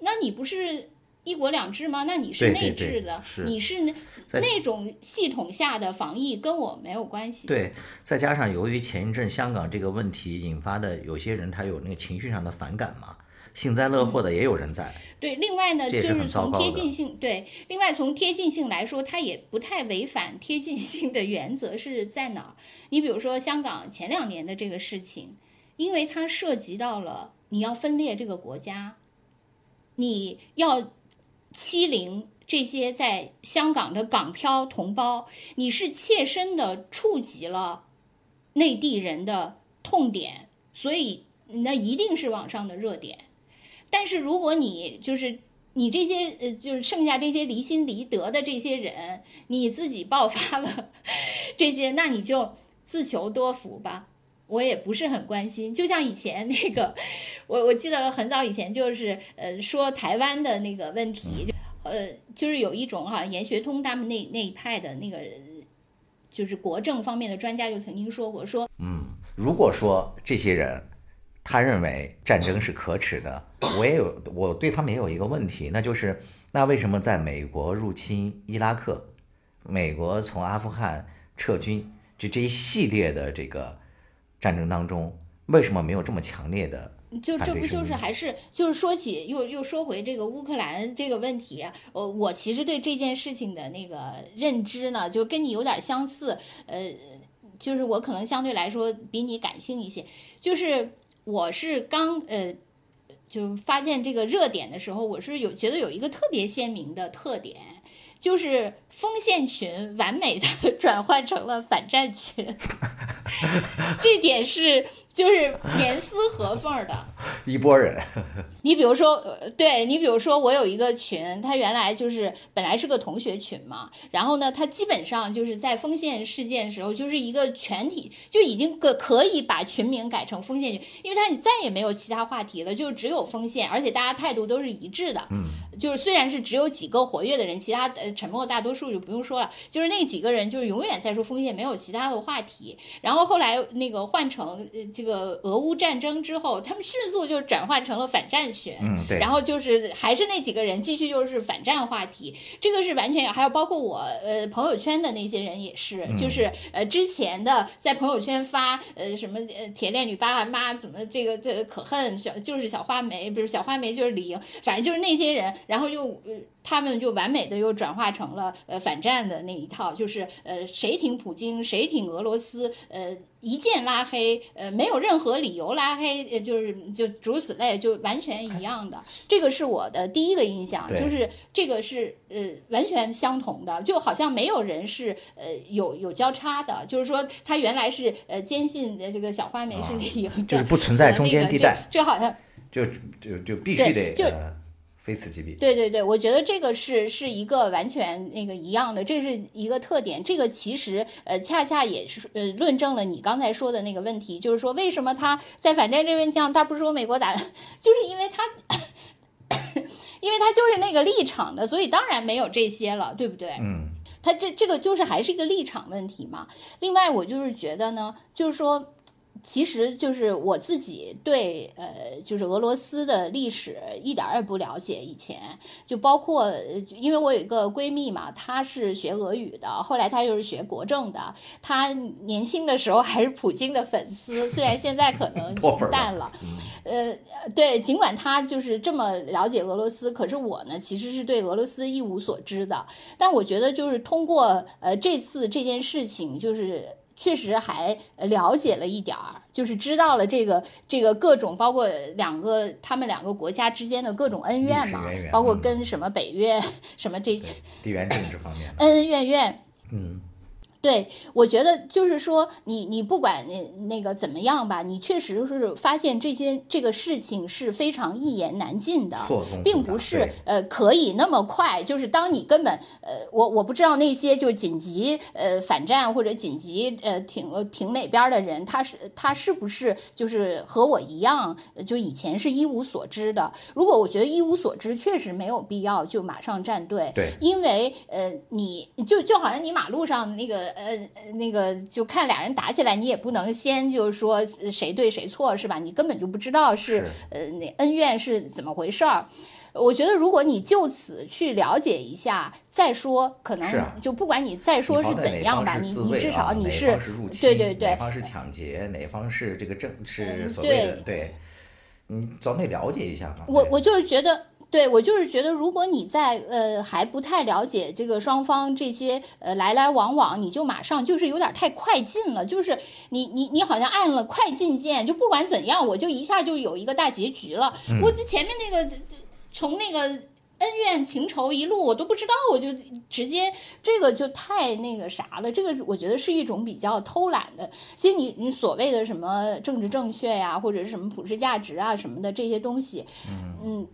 [0.00, 0.90] 那你不是？
[1.24, 2.04] 一国两制吗？
[2.04, 3.94] 那你是内置的，你是那
[4.34, 7.46] 那种系统下的防疫，跟我没有关系。
[7.46, 7.72] 对，
[8.02, 13.16] 再加上由于前一阵香港这个问题引发的，有些人他有那个情绪上的反感嘛，
[13.54, 14.94] 幸灾乐祸的也有人在。
[15.18, 22.54] 对，另外呢，就是从贴近性，对，另外从贴近性来说，它也不太违反贴近性的原则是在哪儿？
[22.90, 25.36] 你比如说香港前两年的这个事情，
[25.78, 28.96] 因为它涉及到了你要分裂这个国家，
[29.94, 30.92] 你要。
[31.54, 37.84] 欺凌这些在香港的港漂同胞，你是切身的触及了
[38.52, 43.18] 内地人的痛点，所以那一定是网上的热点。
[43.88, 45.38] 但是如果你就是
[45.74, 50.90] 你这些呃，就是剩下这些离心离德的这些人，你自己爆发了
[51.56, 54.08] 这些，那你就自求多福吧。
[54.54, 56.94] 我也不是很关心，就像以前那个，
[57.48, 61.52] 我我记得很早以前就是呃说台湾的那个问题，
[61.82, 65.18] 呃就是有一种哈严学通他们那那一派的那个，
[66.30, 69.02] 就是国政方面的专家就曾经说过说，嗯，
[69.34, 70.80] 如果说这些人
[71.42, 73.44] 他认为战争是可耻的，
[73.76, 76.20] 我也有我对他们也有一个问题，那就是
[76.52, 79.04] 那为什么在美国入侵伊拉克，
[79.64, 81.04] 美国从阿富汗
[81.36, 83.82] 撤军，就这一系列的这个。
[84.44, 85.10] 战争当中
[85.46, 86.92] 为什么没有这么强烈的？
[87.22, 91.64] 就这不就是还是就是说起又又说回这个乌克兰这个问题，
[91.94, 96.36] 呃，我其实对这件事情的那个认知呢，就跟你有点相似，
[96.66, 96.92] 呃，
[97.58, 100.04] 就是我可能相对来说比你感性一些，
[100.42, 100.90] 就是
[101.24, 102.54] 我是刚呃，
[103.30, 107.56] 就发现这个热点的时候，我是有觉得有一个特别鲜明的特点。
[108.20, 110.46] 就是锋线群完美的
[110.80, 112.46] 转换成了反战群，
[114.02, 116.94] 这点是就是严丝合缝的
[117.46, 118.00] 一拨人。
[118.62, 119.22] 你比如说，
[119.58, 135.22] 对你比如说，我有一个群，他原来就是本来是个同学群嘛，然后呢，他基本上就是在锋线事件的时候，就是一个全体就已经可可以把群名改成锋线群，因为他你再也没有其他话题了，就只有锋线，而且大家态度都是一致的。
[135.30, 135.44] 嗯。
[135.78, 142.78] 就是虽然是只有几个活跃的人，其他呃沉默大多数就不用说了，就是那几个人就是永远在说锋线，没有其他的话题。
[143.00, 149.18] 然后后后来那个换成呃这个俄乌战争之后，他们迅速就转换成了反战学，嗯，对。
[149.18, 173.03] 然后就是还是那几个人继续就是反战话题，这个是完全还有包括我呃朋友圈的那些人也是，就是呃之前的在朋友圈发呃什么呃铁链女爸妈怎么这个这个可恨小就是小花梅比如小花梅就是李莹，反正就是那些人，然后又呃他们就完美的又转化成了呃反战的那一套，就是呃谁挺普京谁挺俄罗斯呃。
[173.40, 179.02] 一键拉黑，呃，没有任何理由拉黑，呃，就是就诸如此类，就完全一样的。
[179.28, 192.34] 这个是我的第一个印象，就是这个是呃完全相同的，就好像没有人是呃有有交叉的，就是说他原来是呃坚信的这个小花梅是李莹，就是不存在中间地带，这好像
[192.70, 192.84] 就
[193.20, 194.24] 就就必须得就。
[195.04, 195.54] 非此即彼。
[195.56, 200.24] 对对对，我觉得这个是是一个完全那个一样的，这是一个特点。
[200.24, 207.42] 这个其实呃，恰恰也是呃，论证了你刚才说的那个问题，就是说为什么他在反战这问题上，他不是说美国打，就
[207.92, 208.44] 是因为他，
[210.20, 213.50] 因为他就是那个立场的，所以当然没有这些了，对不对？
[213.60, 213.90] 嗯，
[214.22, 216.46] 他这这个就是还是一个立场问题嘛。
[216.80, 218.93] 另外，我就是觉得呢，就是说。
[219.46, 224.94] 其实就是我自己对呃，就是俄罗斯的历史一点儿也不了解。
[224.94, 225.38] 以前
[225.86, 226.50] 就包括，
[226.88, 231.34] 因为我有一个闺蜜嘛，她是学俄语的，后来她又是学国政的。
[231.60, 231.92] 她
[232.22, 235.54] 年轻的时候还是普京的粉丝，虽然现在可能
[235.92, 236.32] 淡了。
[236.82, 237.14] 呃，
[237.54, 242.86] 对，尽管她就是这么了解俄罗斯，可是我呢，其实是对俄罗斯一无所知的。
[243.18, 246.88] 但我觉得就是通过呃这次这件事情，就是。
[247.16, 256.60] 确实还了解了一点儿，就是知道了这个这个各种，包括两个他们两个国家之间的各种恩怨嘛，包括跟什么北约
[256.96, 257.48] 什么这些
[257.82, 260.20] 地缘政治方面恩恩怨怨，嗯。
[260.84, 269.16] 对，我觉得就是说，你你不管那那个怎么样吧，你确实是发现这些这个事情是非常一言难尽的，
[269.64, 271.82] 并不是呃可以那么快。
[271.82, 281.56] 就是当你根本呃，我我不知道那些就紧急呃反战或者紧急呃挺挺哪边的人，他是他是不是就是和我一样，
[281.86, 283.50] 就以前是一无所知的？
[283.72, 290.73] 如果我觉得一无所知，确实没有必要就马上站队，对，因为呃你就就好像你马路上那个。
[290.74, 295.78] 呃，那个就看俩人打起来，你也不能先就是说谁对谁错，是吧？
[295.78, 299.26] 你根本就不知道是呃那恩怨是怎么回事儿。
[299.72, 306.96] 我觉得如果你就此去了解一下再说，可能就不管你再说是怎样吧，你你至少你是
[307.40, 311.34] 对对对，哪方是抢劫，哪方是这个正是所谓的对，
[312.06, 313.44] 你总得了解一下嘛。
[313.48, 314.46] 我我就是觉得。
[314.74, 322.76] 对我就是觉得，如果你在呃还不太了解这个双方这些呃来来往往，你就马上就是有点太快进了，就是
[323.10, 327.72] 你你你好像按了快进键，就不管怎样，我就一下就有一个大结局了。
[328.02, 328.90] 我这前面那个
[329.52, 332.74] 从那个恩怨情仇一路我都不知道，我就
[333.08, 335.52] 直接这个就太那个啥了。
[335.52, 337.70] 这个我觉得是一种比较偷懒的。
[337.94, 343.06] 其实你你所谓的什么政治正确呀，或者是什么普世价值啊什么的这些东西，
[343.64, 343.86] 嗯。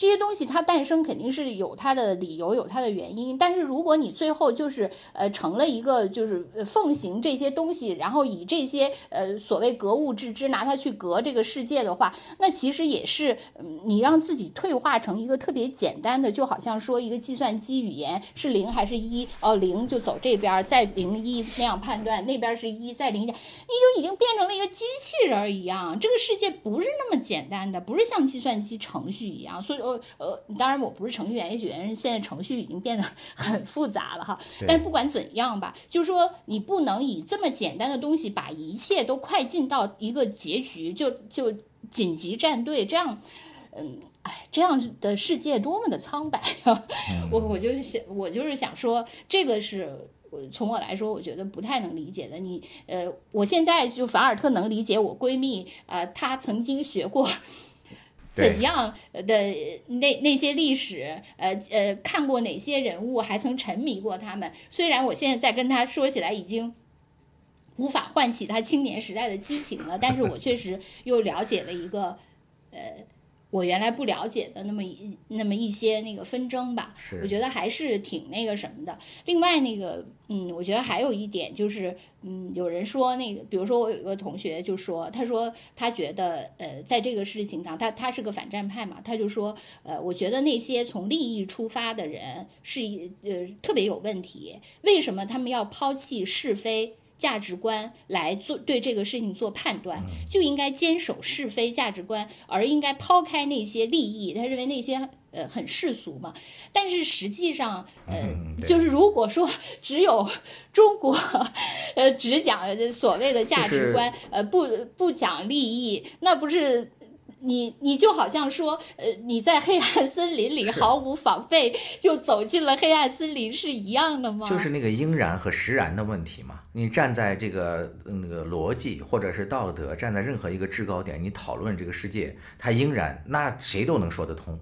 [0.00, 3.36] 这些东西它诞生肯定是有它的理由，有它的原因。
[3.36, 13.36] 但是如果你最后就是呃成了一个就是奉行这些东西，然后以这些呃所谓格物致知拿它去格这个世界的话，那其实也是
[13.84, 26.00] 你让自己退化成一个特别简单的，就好像说一个计算机语言是零还是一哦零就走这边，再零一那样判断，那边是一再零点，你就已经变成了一个机器人一样。
[26.00, 29.89] 这个世界不是那么简单的，不是像计算机程序一样，所以。
[30.18, 34.38] 呃，当然我不是程序员，也觉得现在程序已经变得 很复杂了哈。
[34.66, 41.52] 但不管怎样吧，就是说你不能以这么简单的东西把一切都快进到一个结局，就就
[41.90, 43.18] 紧急站队这样，
[43.76, 46.84] 嗯，哎，这样的世界多么的苍白啊！
[47.32, 49.96] 我我就是想，我就是想说，这个是
[50.30, 52.38] 我从我来说，我觉得不太能理解的。
[52.38, 57.28] 你呃，我现在就反而特能理解我闺蜜啊，她曾经学过。
[58.34, 59.54] 怎样的
[59.88, 64.52] 那那些历史，呃呃，看过哪些人物，还曾沉迷过他们？
[64.70, 66.72] 虽然我现在在跟他说起来，已经
[67.76, 72.18] 无法唤起他青年时代的激情了，但是我确实又了解了一个，
[72.70, 73.04] 呃，
[73.50, 78.96] 我原来不了解的那么一那么一些那个纷争吧，我觉得还是挺那个什么的。
[79.26, 96.94] 另外那个，嗯，我觉得还有一点就是，嗯，有人说那个，比如说我有一个同学就说，他说他觉得，呃，在这个事情上，他他是个反战派嘛，他就说，呃，我觉得那些从利益出发的人是一呃特别有问题，为什么他们要抛弃是非？
[97.20, 104.32] 价值观来做对这个事情做判断，就应该坚守是非价值观，而应该抛开那些利益。
[104.32, 106.32] 他认为那些呃很世俗嘛，
[106.72, 109.46] 但是实际上，呃，就是如果说
[109.82, 110.26] 只有
[110.72, 111.14] 中国，
[111.94, 112.58] 呃，只讲
[112.90, 114.66] 所谓的价值观，呃，不
[114.96, 116.90] 不讲利益，那不是。
[117.40, 124.48] 你你就好像说，呃，你在黑暗森林里毫无防备就走进了黑暗森林是一样的吗？
[124.48, 126.60] 就是那个应然和实然的问题嘛。
[126.72, 134.58] 你站在这个那个逻辑或者是道德，站在任何一个制高点，你讨论这个世界，它应然，那谁都能说得通。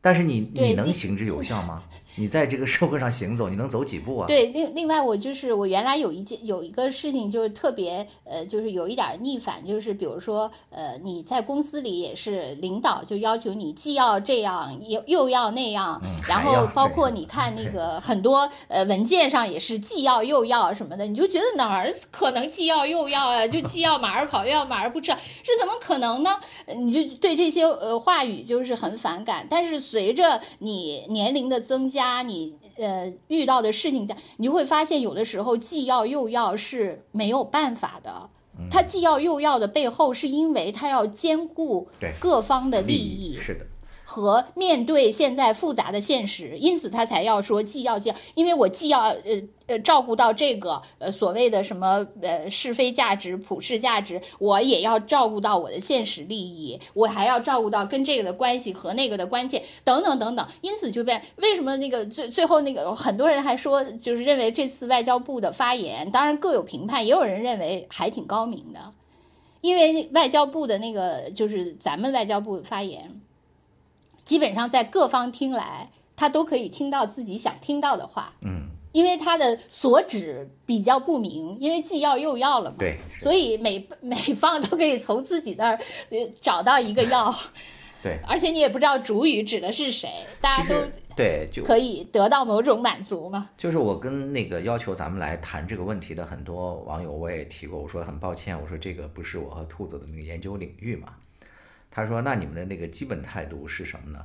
[0.00, 1.82] 但是你你能行之有效吗？
[2.16, 4.26] 你在这个社会上行走，你能走几步啊？
[4.28, 23.44] 对，另另外我就是我原来有一件有一个事情就是特别呃，就是有一点逆反，就是比如说呃，你在公司里也是领导就要求你既要这样又又要那样，然后包括你看那个很多呃文件上也是既要又要什么的，你就觉得哪儿可能既要又要啊？
[23.48, 25.10] 就既要马儿跑又要马儿不吃，
[25.42, 26.30] 这怎么可能呢？
[26.76, 29.44] 你就对这些呃话语就是很反感。
[29.50, 32.03] 但是随着你年龄的增加。
[32.04, 38.28] 他你呃遇到的事情，你就会发现有的时候既要又要是没有办法的。
[38.70, 41.88] 他既要又要的背后，是因为他要兼顾
[42.20, 43.66] 各方的利益，是的，
[44.14, 49.42] 和面对现在复杂的现实，因此他才要说既要既要，因为我既要呃。
[49.66, 68.92] 呃，照顾到这个呃所谓的什么呃是非价值、普世价值，我也要照顾到我的现实利益，我还要照顾到跟这个的关系和那个的关切等等等等，因此就变为什么那个最最后那个很多人还说，就是认为这次外交部的发言，当然各有评判，也有人认为还挺高明的，
[69.62, 73.22] 因为外交部的那个就是咱们外交部发言，
[74.24, 78.68] 基本上在各方听来，他都可以听到自己想听到的话，嗯。
[78.92, 85.78] 因为他的所指比较不明，因为既要又要了嘛，对，所以每 每方都可以从自己那儿
[86.40, 87.34] 找到一个要，
[88.00, 90.08] 对， 而且你也不知道主语指的是谁，
[90.40, 90.76] 大家都
[91.16, 93.50] 对就可以得到某种满足嘛。
[93.58, 101.08] 就是我跟那个要求咱们来谈这个问题的很多网友，我也提过，我说很抱歉，我说这个不是我和兔子的那个研究领域嘛。
[101.94, 104.18] 他说那你们的那个基本态度是什么呢？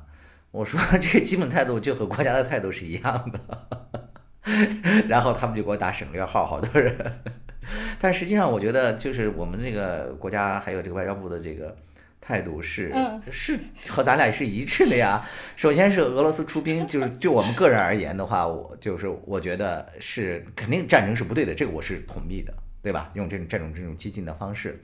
[0.50, 3.40] 我说 这个基本态度就和国家的态度是一样的。
[5.06, 6.96] 然后他们就给我打省略号，好多人。
[8.00, 11.76] 但实际上，我觉得就是我们这个国家还有这个外交部的这个
[12.20, 12.92] 态度是
[13.30, 13.56] 是
[13.88, 15.24] 和咱俩是一致的呀。
[15.54, 22.52] 首先是俄罗斯出兵，就是就我们个人而言的话，我就是我觉得是肯定战争是不对的，这个我是同意的，
[22.82, 23.10] 对吧？
[23.14, 24.82] 用这种这种这种激进的方式。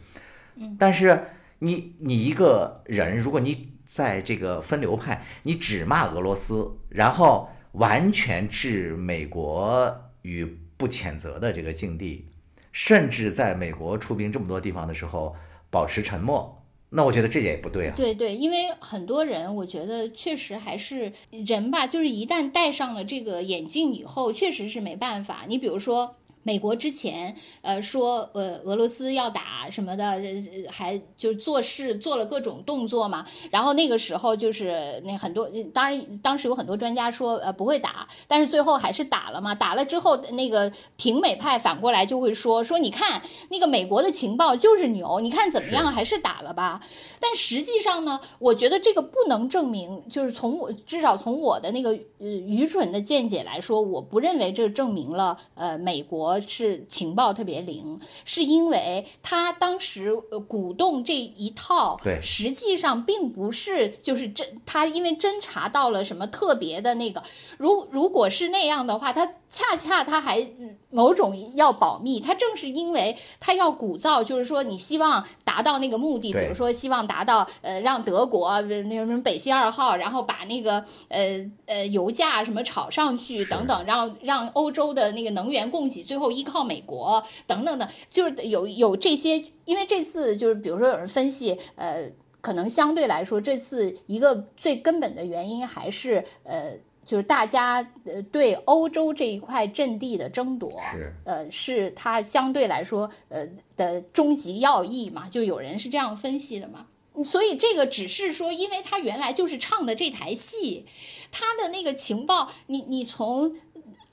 [0.78, 1.20] 但是
[1.59, 7.48] 你你一个人，如果你在这个分流派，你只骂俄罗斯，然后。
[7.76, 10.46] 完全置美国于
[10.78, 12.24] 不谴责的这个境地，
[12.72, 15.36] 甚至在美国出兵这么多地方的时候
[15.68, 17.94] 保持沉默，那我觉得这也不对啊。
[17.94, 25.44] 对对，因为很多人，我觉得确实还是人吧，就是一旦戴上了这个眼镜以后，确实是没办法。
[25.46, 26.16] 你比如说。
[26.47, 30.22] 美国之前，呃，说，呃，俄罗斯要打什么的，
[30.70, 33.26] 还就做事做了各种动作嘛。
[33.51, 39.57] 然后那个时候就是那很多，当然当时有很多专家说，呃，不会打，但是最后还是打了嘛。
[39.57, 46.80] 打了之后，那个平美派反过来就会说，说你看那个美国的情报就是牛，你看怎么样，还是打了吧。
[47.18, 51.90] 但实际上呢，我觉得这个不能证明，就是从我至少从我的那个
[52.20, 56.36] 呃愚蠢的见解来说，我不认为这证明了，呃，美国。
[56.41, 60.14] 是情报特别灵，是因为他当时
[60.49, 67.22] 鼓动这一套，对，实际上并不是就是侦他因为侦查到了什么特别的那个，
[67.59, 70.46] 如如果是那样的话，他恰恰他还
[70.90, 86.26] 某种要保密，他正是因为他要鼓噪，就是说你希望达到那个目的，比如说希望达到呃让德国那什么北溪二号，然后把那个呃呃油价什么炒上去等等，让让欧洲的那个能源供给最后。
[86.36, 92.11] 依靠美国等等的，就是有有这些，因为这次就是比如说有人分析，呃，
[92.42, 96.74] 可能相对来说这次一个最根本的原因还是呃，
[97.07, 103.46] 就是大家呃对欧洲这一块阵地的争夺，是呃是它相对来说呃
[103.76, 106.88] 的终极要义嘛，就有人是这样分析的嘛。
[107.24, 110.84] 所以这个只是说，因为他原来就是唱的这台戏，
[111.30, 113.57] 他的那个情报，你你从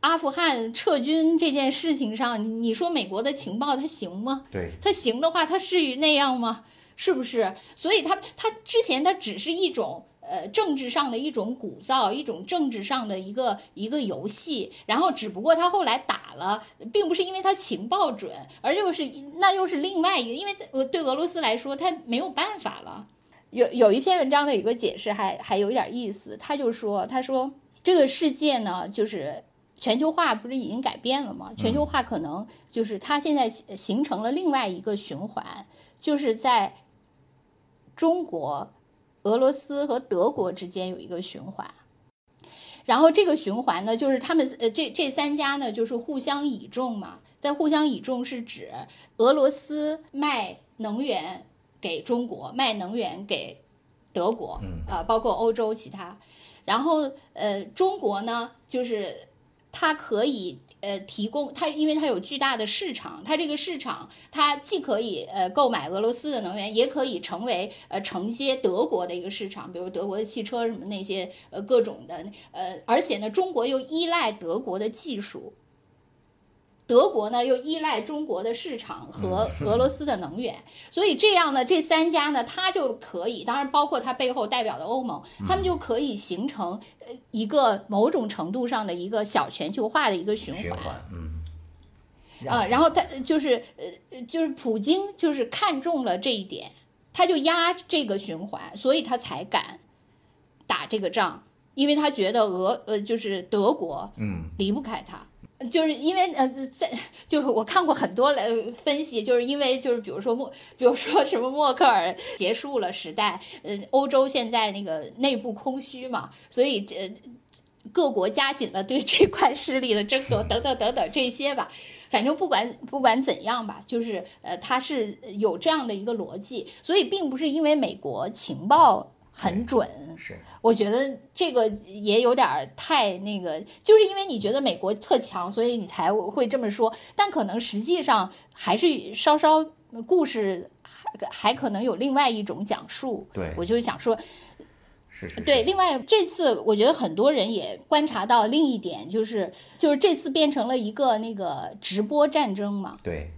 [0.02, 4.44] 阿富汗撤军这件事情上，你你说美国的情报它行吗？
[4.52, 6.64] 对，它行的话，它至于那样吗？
[6.96, 7.56] 是不是？
[7.76, 10.06] 所以他他之前他只是一种。
[10.26, 16.64] 呃，政治上的一种鼓噪，一种政治上的一个一个游戏，然后只不过他后来打了，
[16.94, 19.06] 并不是因为他情报准，而又是
[19.36, 23.06] 那又是另外一个，因为呃对俄罗斯来说，他没有办法了。
[23.50, 27.52] 有有一篇文章的一个解释还还有点意思，他就说，他说
[27.84, 29.44] 这个世界呢，就是
[29.80, 31.52] 全球化不是已经改变了吗？
[31.58, 35.68] 全球化可能就是它现在形成了另外一个循环，
[36.00, 36.74] 就是在
[37.96, 38.72] 中国。
[39.24, 41.70] 俄罗斯和德国之间有一个循环，
[42.86, 47.20] 然后这个循环呢，就是他们呃这这三家呢，就是互相倚重嘛。
[47.42, 48.72] 在互相倚重是指
[49.18, 51.46] 俄罗斯卖能源
[51.82, 53.62] 给中国，卖能源给
[54.14, 56.18] 德国，啊，包括欧洲其他。
[56.66, 59.28] 然后呃，中国呢，就是。
[59.74, 75.54] 它可以呃提供它，因为它有巨大的市场，它这个市场它既可以呃购买俄罗斯的能源，也可以成为呃承接德国的一个市场，比如德国的汽车什么那些呃各种的呃，而且呢，中国又依赖德国的技术。
[76.86, 91.02] 德国呢又依赖中国的市场和俄罗斯的能源，所以这样呢，这三家呢，它就可以，当然包括它背后代表的欧盟，他们就可以形成呃一个某种程度上的一个小全球化的一个循环。
[91.12, 91.32] 嗯。
[92.46, 96.72] 啊，然后他就是呃，就是普京就是看中了这一点，
[97.14, 99.80] 他就压这个循环，所以他才敢
[100.68, 105.26] 打这个仗，因为他觉得俄呃就是德国嗯离不开他。
[105.70, 106.90] 就是因为呃，在
[107.28, 117.10] 就是我看过很多来分析，就是因为就是比如说默，比如说什么默克尔结束了时代，呃，欧洲现在那个内部空虚嘛，所以呃，
[117.92, 121.72] 各国加紧了对这块势力的争夺，等等等等这些吧。
[122.10, 129.13] 反正不管不管怎样吧，就是呃，它是有这样的一个逻辑，所以并不是因为美国情报。
[129.36, 136.94] 很准，是，我觉得这个也有点太那个，就是因为你觉得美国特强，所以你才会这么说。
[137.16, 139.66] 但可能实际上还是稍稍
[140.06, 143.28] 故事还还可能有另外一种讲述。
[143.34, 144.16] 对，我就是想说，
[145.10, 145.42] 是是。
[145.42, 152.98] 对，另外这次我觉得很多人也观察到另一点，就是就是这次变成了一个那个直播战争嘛。
[153.04, 153.32] 对，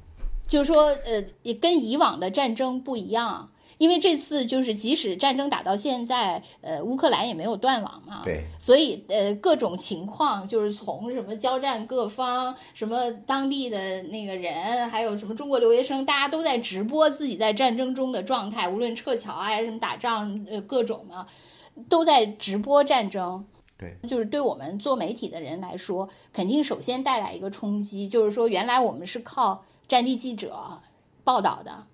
[0.46, 3.50] 就是说呃，也跟以往的战争不一样。
[3.78, 8.22] 因为这次就是，即使战争打到现在，呃，乌克兰也没有断网嘛。
[8.24, 8.44] 对。
[8.58, 21.26] 所以，呃，各种情况就是从什么交战各方，什么当地的那个人，还有什么中国留学生，大家都在直播自己在战争中的状态，无论撤侨啊，还是什么打仗，呃，各种嘛，
[21.90, 23.46] 都在直播战争。
[23.78, 23.98] 对。
[24.08, 30.82] 就是对我们做媒体的人来说，肯定首先带来一个冲击，就是说，原来我们是靠战地记者
[31.26, 31.88] 报道的。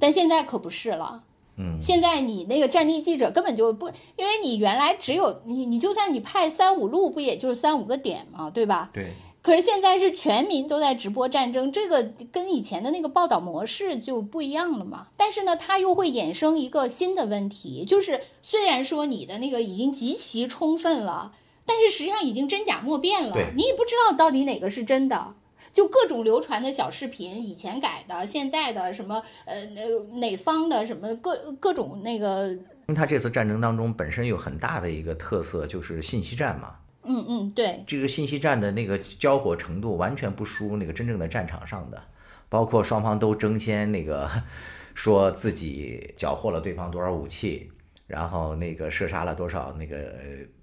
[0.00, 1.22] 但现在可不是了，
[1.56, 8.90] 嗯，现在你那个战地记者根本就不，因为你原来只有你，你就算你派三五路，不也就是三五个点嘛，对吧？
[8.92, 9.10] 对。
[9.42, 15.06] 可是现在是全民都在直播战争，这个跟以前的那个报道模式就不一样了嘛。
[15.16, 21.32] 但是呢，它又会衍生一个新的问题，就是虽然说你的那个已经极其充分了，
[21.64, 25.32] 但是实际上已经真假莫辨了，你也不知道到底哪个是真的。
[25.72, 29.82] 就各种流传的小视频，以前改的，现在的什么呃哪
[30.18, 32.56] 哪方的什么各各种那个。
[32.94, 36.74] 他这次战争当中本身有很大的一个特色，就是信息战嘛。
[37.04, 37.84] 嗯嗯，对。
[37.86, 42.02] 这个信息战的那个交火程度完全不输那个真正的战场上的，
[42.48, 44.28] 包括双方都争先那个
[44.92, 47.70] 说自己缴获了对方多少武器，
[48.08, 50.12] 然后那个射杀了多少那个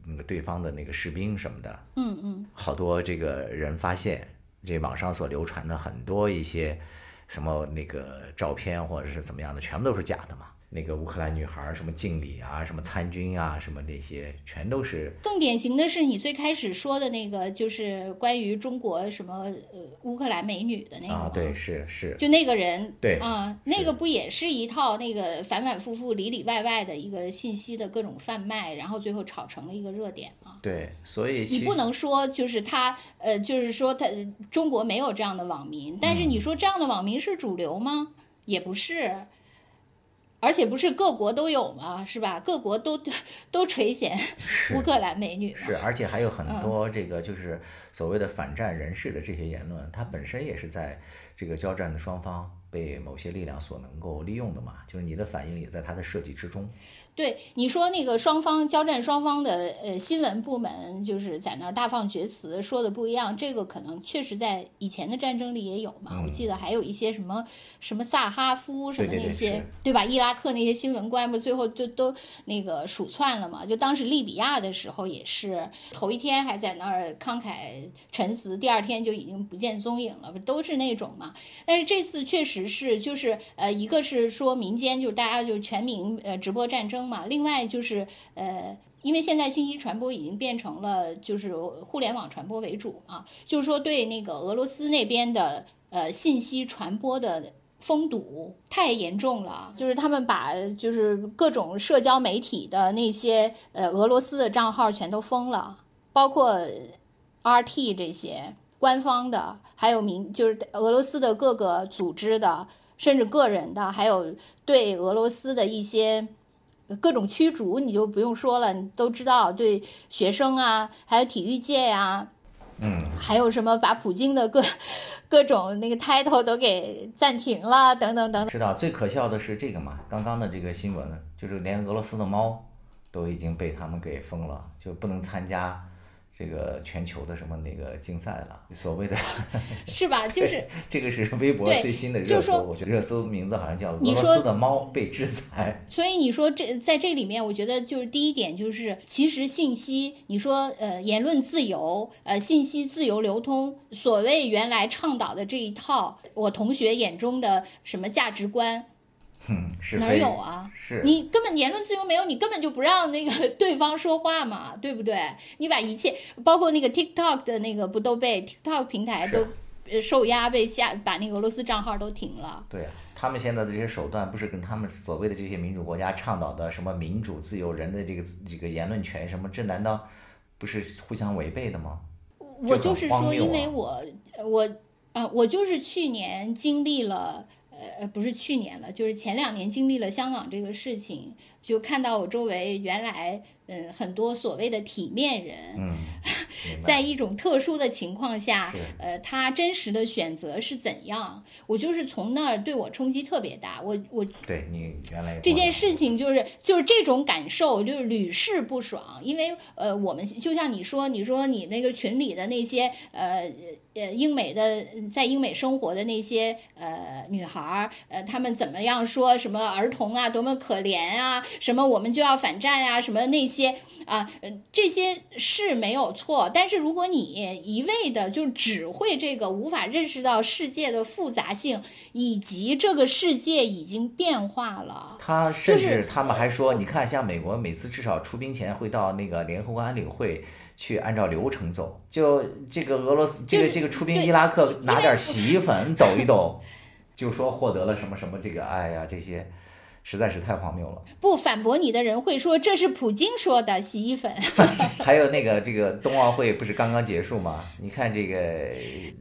[0.05, 1.79] 那个对方的那个士兵什么的。
[1.95, 2.45] 嗯嗯。
[2.51, 4.27] 好多这个人发现。
[4.65, 6.79] 这网上所流传的很多一些
[7.27, 10.47] 什么那个照片或者是怎么样的，全部都是假的嘛。
[10.70, 15.15] 那个乌克兰女孩什么敬礼啊，什么参军啊，什么那些全都是。
[15.24, 30.60] 更典型的是你最开始说的那个，就是关于中国什么呃乌克兰美女的那个啊，对，是是，就那个人，对啊，那个不也是一套那个反反复复里里外外的一个信息的各种贩卖，然后最后炒成了一个热点嘛？
[30.61, 34.06] 对，所以你不能说就是他呃，就是说他
[34.52, 38.10] 中国没有这样的网民，但是你说这样的网民是主流吗？
[38.44, 39.15] 也不是。
[40.39, 42.05] 而且不是各国都有吗？
[42.05, 42.39] 是吧？
[42.39, 42.99] 各国都
[43.51, 44.15] 都垂涎
[44.76, 45.55] 乌克兰美女。
[45.55, 47.59] 是，而且还有很多这个就是
[47.91, 50.99] 所谓的反战人士的这些言论，它本身也是在
[51.35, 56.69] 这个交战的双方被某些力量所能够利用的嘛，就是你的反应也在它的设计之中。
[57.18, 63.35] 对你说那个双方交战双方的呃新闻部门就是在那儿大放厥词，说的不一样。
[63.35, 66.22] 这个可能确实在以前的战争里也有嘛。
[66.23, 67.44] 我记得还有一些什么
[67.80, 70.06] 什么萨哈夫什么那些，对吧？
[70.06, 72.14] 伊拉克那些新闻官不最后就都
[72.45, 73.65] 那个鼠窜了嘛？
[73.65, 81.34] 就当时利比亚的时候也是，头一天还在那儿慷慨陈词，第二天就已经不见踪影了，不都是那种嘛？
[81.65, 87.06] 但是这次确实是就是呃，一个是说民间就大家就全民呃直播战争。
[87.07, 105.77] 嘛，另外就是呃，因为现在信息传播已经变成了就是互联网传播为主啊，就是说对那个俄罗斯那边的呃信息传播的封堵太严重了，就是他们把就是各种社交媒体的那些呃俄罗斯的账号全都封了，
[106.11, 106.57] 包括
[107.43, 112.67] RT 这些官方的，还有民就是俄罗斯的各个组织的，
[112.97, 114.35] 甚至个人的，还有
[114.65, 116.27] 对俄罗斯的一些。
[116.95, 122.27] 各种驱逐你就不用说了，你都知道，对学生啊，还有体育界呀，
[122.80, 124.61] 嗯，还有什么把普京的各
[125.27, 128.47] 各种那个 title 都给暂停了，等等等等。
[128.47, 129.99] 知道最可笑的是这个嘛？
[130.07, 131.05] 刚刚的这个新闻，
[131.38, 132.65] 就是连俄罗斯的猫
[133.11, 135.84] 都已经被他们给封了，就不能参加。
[136.38, 139.18] 这个全球的什么那个竞赛了，所谓的
[139.88, 140.27] 是吧？
[140.27, 145.84] 就是 这个是微博最新的热搜，我觉得热搜名字好像叫“俄罗斯的猫被制裁”。
[145.89, 158.85] 所以你说这在这里面，我觉得就是第一点就是，其实信息，你说呃言论自由，呃信息自由流通，所谓原来倡导的这一套，我同学眼中的什么价值观。
[159.49, 159.69] 嗯，
[159.99, 160.69] 哪有啊？
[160.73, 165.18] 是你根本言论自由没有，你根本就不让那个 对方说话嘛，对不对？
[165.57, 169.45] 你把一切，包括那个 TikTok 的那个，不都被 TikTok 平台都
[170.01, 172.65] 受压，被下把那个俄罗斯账号都停了。
[172.68, 180.05] 对啊，他们现在的这些手段，不是跟他们所谓的这些民主国家倡导的什么民主、自由、人的这个这个言论权什么，这难道
[180.57, 181.99] 不是互相违背的吗？
[182.39, 184.03] 我就是说，因为我
[184.43, 184.69] 我
[185.14, 187.47] 啊，我就是去年经历了。
[187.99, 191.35] 呃不是去年了，就是前两年经历了香港这个事情，
[191.68, 193.44] 就看到我周围原来。
[193.69, 195.57] 嗯，很多所谓的体面人，
[196.81, 201.44] 在一种特殊的情况下，呃，他真实的选择是怎样？
[201.68, 203.81] 我就是从那儿对我冲击特别大。
[203.81, 209.19] 我我对你原来这件事情就是就是这种感受，就是屡试不爽。
[209.22, 213.52] 因为呃，我们就像你说，你说你那个群里的那些呃
[213.95, 223.57] 呃英美的在英美生活的那些呃女孩儿，呃，他们怎么样说什么儿童啊多么可怜啊，什么我们就要反战呀，什么那些。
[223.57, 223.75] 些
[224.05, 224.29] 啊，
[224.71, 231.81] 这些是没有错，但是如果你一味的就只会这个，无法认识到世界的复杂性，
[232.13, 235.17] 以及这个世界已经变化了。
[235.19, 240.45] 他甚至他们还说，你看，像美国每次至少出兵前会到那个联合国安理会
[240.77, 246.61] 去按照流程走，就这个俄罗斯这个这个出兵伊拉克拿点洗衣粉抖一抖，
[247.15, 249.49] 就说获得了什么什么这个，哎呀这些。
[250.09, 251.03] 实在是太荒谬了。
[251.19, 254.34] 不反驳你的人会说这是普京说的洗衣粉。
[255.03, 257.65] 还有那个这个冬奥会不是刚刚结束吗？
[257.77, 258.38] 你看这个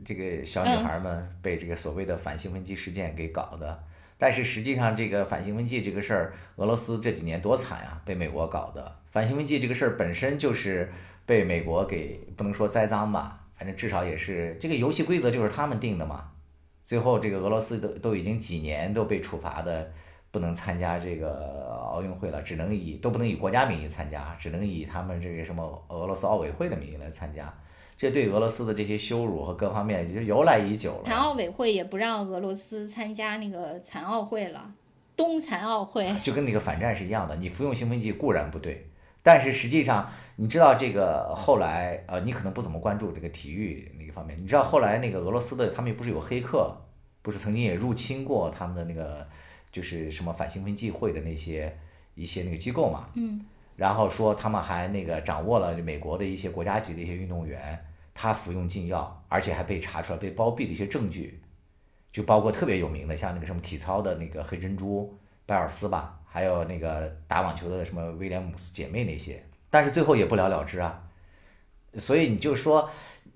[0.04, 3.82] 这个小女孩们被这个所谓的反兴奋剂事件给搞的，
[4.16, 8.98] 但是实际上这个反兴奋剂这个事儿，俄罗斯这几年多惨啊，被美国搞的。
[9.10, 10.92] 反兴奋剂这个事儿本身就是
[11.26, 16.30] 被美国给不能说栽赃吧，反正至少也是这个游戏规则就是他们定的嘛。
[16.84, 19.90] 最后这个俄罗斯都都已经几年都被处罚的。
[20.36, 27.50] 不能参加这个奥运会了，只能以都不能以国家名义参加，只能以他们这个什么俄罗斯奥委会的名义来参加。
[27.96, 31.04] 这对俄罗斯的这些羞辱和各方面，就由来已久了。
[31.04, 34.70] 残奥委会也不让俄罗斯参加那个残奥会了，
[35.16, 37.34] 冬残奥会 就跟那个反战是一样的。
[37.36, 38.90] 你服用兴奋剂固然不对，
[39.22, 40.06] 但是实际上
[40.36, 44.38] 你知道这个后来呃，你可能不怎么关注这个体育那个方面。
[44.38, 46.76] 你知道后来那个俄罗斯的他们不是有黑客，
[47.22, 49.26] 不是曾经也入侵过他们的那个。
[49.76, 51.76] 就是什么反兴奋剂会的那些
[52.14, 53.44] 一些那个机构嘛，嗯，
[53.76, 57.78] 然后说他们还那个掌握了美国的一些国家级的一些运动员，
[58.14, 61.42] 他服用禁药，而且还被查出来被包庇的一些证据，
[62.10, 71.04] 就包括特别有名的像那个什么体操的那个黑珍珠拜尔斯吧，还有那个打网球的什么威廉姆斯姐妹那些，但是最后也不了了之啊，
[71.98, 72.88] 所以你就说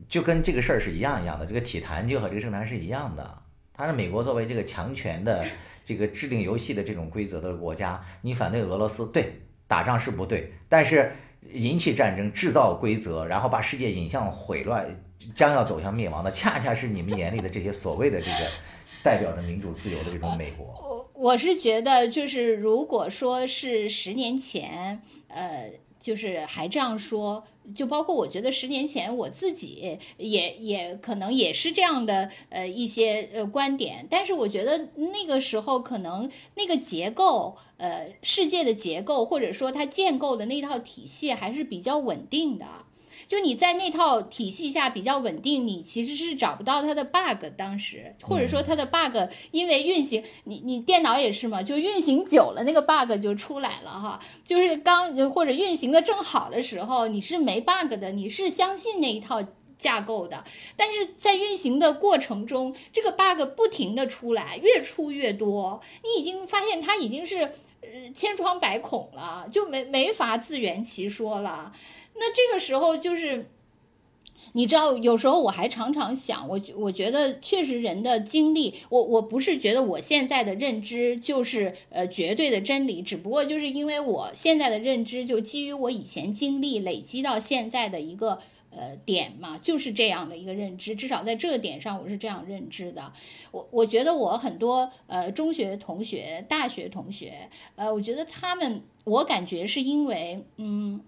[0.08, 3.42] 就跟这个事儿是一样一样的，这个体坛就和这个政坛是一样的，
[3.80, 5.42] 他是美国作为这个强权的。
[5.82, 11.10] 这个制定游戏的这种规则的国家，你反对俄罗斯，对打仗是不对，但是
[11.52, 14.86] 引起战争、制造规则，然后把世界引向毁乱，
[15.34, 18.46] 将要走向灭亡的，恰恰是你们眼里的这些所谓的这个
[19.02, 20.66] 代表着民主自由的这种美国。
[20.66, 25.72] 我我是觉得，就是如果说是十年前，呃。
[26.00, 27.44] 就是还这样说，
[27.74, 42.66] 就包括我觉得十年前我自己也也可能也是这样的呃一些呃观点，但是我觉得那个时候可能那个结构呃世界的结构或者说它建构的那套体系还是比较稳定的。
[43.30, 47.46] 就你在那套体系下比较稳定，你其实是找不到它的 bug。
[47.56, 49.16] 当时或者说它的 bug，
[49.52, 54.18] 因为运行，你你电脑也是嘛，就运行久了那个 bug 就出来了哈。
[54.42, 59.40] 就是刚或者运行的正好的时候，你是没 bug 的，你是相信那一套
[59.78, 60.42] 架构的。
[60.76, 67.42] 但是在运行的过程中，这个 bug 不停的出来，越出越多，你已经发现它已经是
[67.82, 71.70] 呃千疮百孔了，就没没法自圆其说了。
[72.14, 73.46] 那这个时候就是，
[74.52, 88.38] 你知道，有时候我还常常想，我我觉得确实人的经历，我我不是觉得我现在的认知就是呃绝对的真理，只不过就是因为我现在的认知就基于我以前经历累积到现在的一个
[88.70, 93.12] 呃点嘛，就是这样的一个认知，至少在这个点上我是这样认知的。
[93.52, 101.00] 我我觉得我很多呃中学同学、大学同学，呃，我觉得他们，我感觉是因为嗯。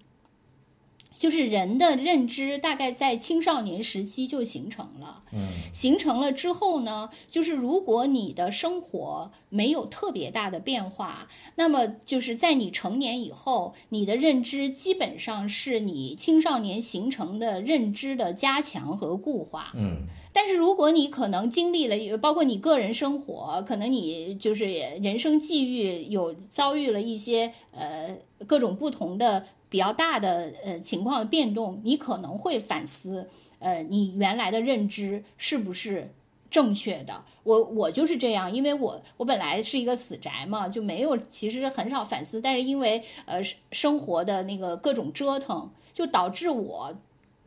[1.22, 5.38] 就是人的认知大概在青少年时期就形成了，嗯，
[5.72, 20.08] 形成了之后呢，就是如果你的生活没有特别大的变化，那么就是在你成年以后，你的认知基本上是你青少年形成的认知的加强和固化，嗯。
[20.34, 29.46] 但是如果你可能经历了，包括你个人生活，可能你就是人生际遇有遭遇了一些呃各种不同的。
[29.72, 36.12] 比较大的呃情况的变动，你可能会反思，呃，你原来的认知是不是
[36.50, 37.24] 正确的？
[37.42, 46.94] 我我就是这样，因为我我本来是一个死宅嘛，就没有其实很少反思，但是因为呃生活的那个各种折腾，就导致我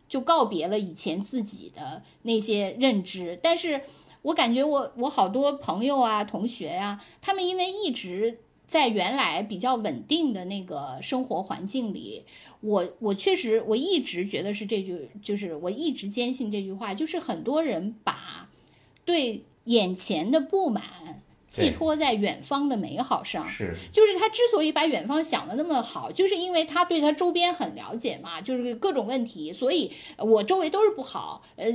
[0.10, 3.40] 就告别了以前自己的那些认知。
[3.44, 3.82] 但是
[4.24, 8.40] 我感觉我我好多朋友啊、同学呀，他们因为一直。
[8.68, 12.26] 在原来比较稳定的那个生活环境里，
[12.62, 18.50] 我我确实我一直觉得是这句，就是我一直坚信这句话，就是很多人把
[19.06, 20.84] 对眼前的不满
[21.48, 31.66] 寄托在远方的美好上，是，就是他之所以把远方想的那么好，就是因为他对他周边很了解嘛，就是各种问题，所以我周围都是不好，呃。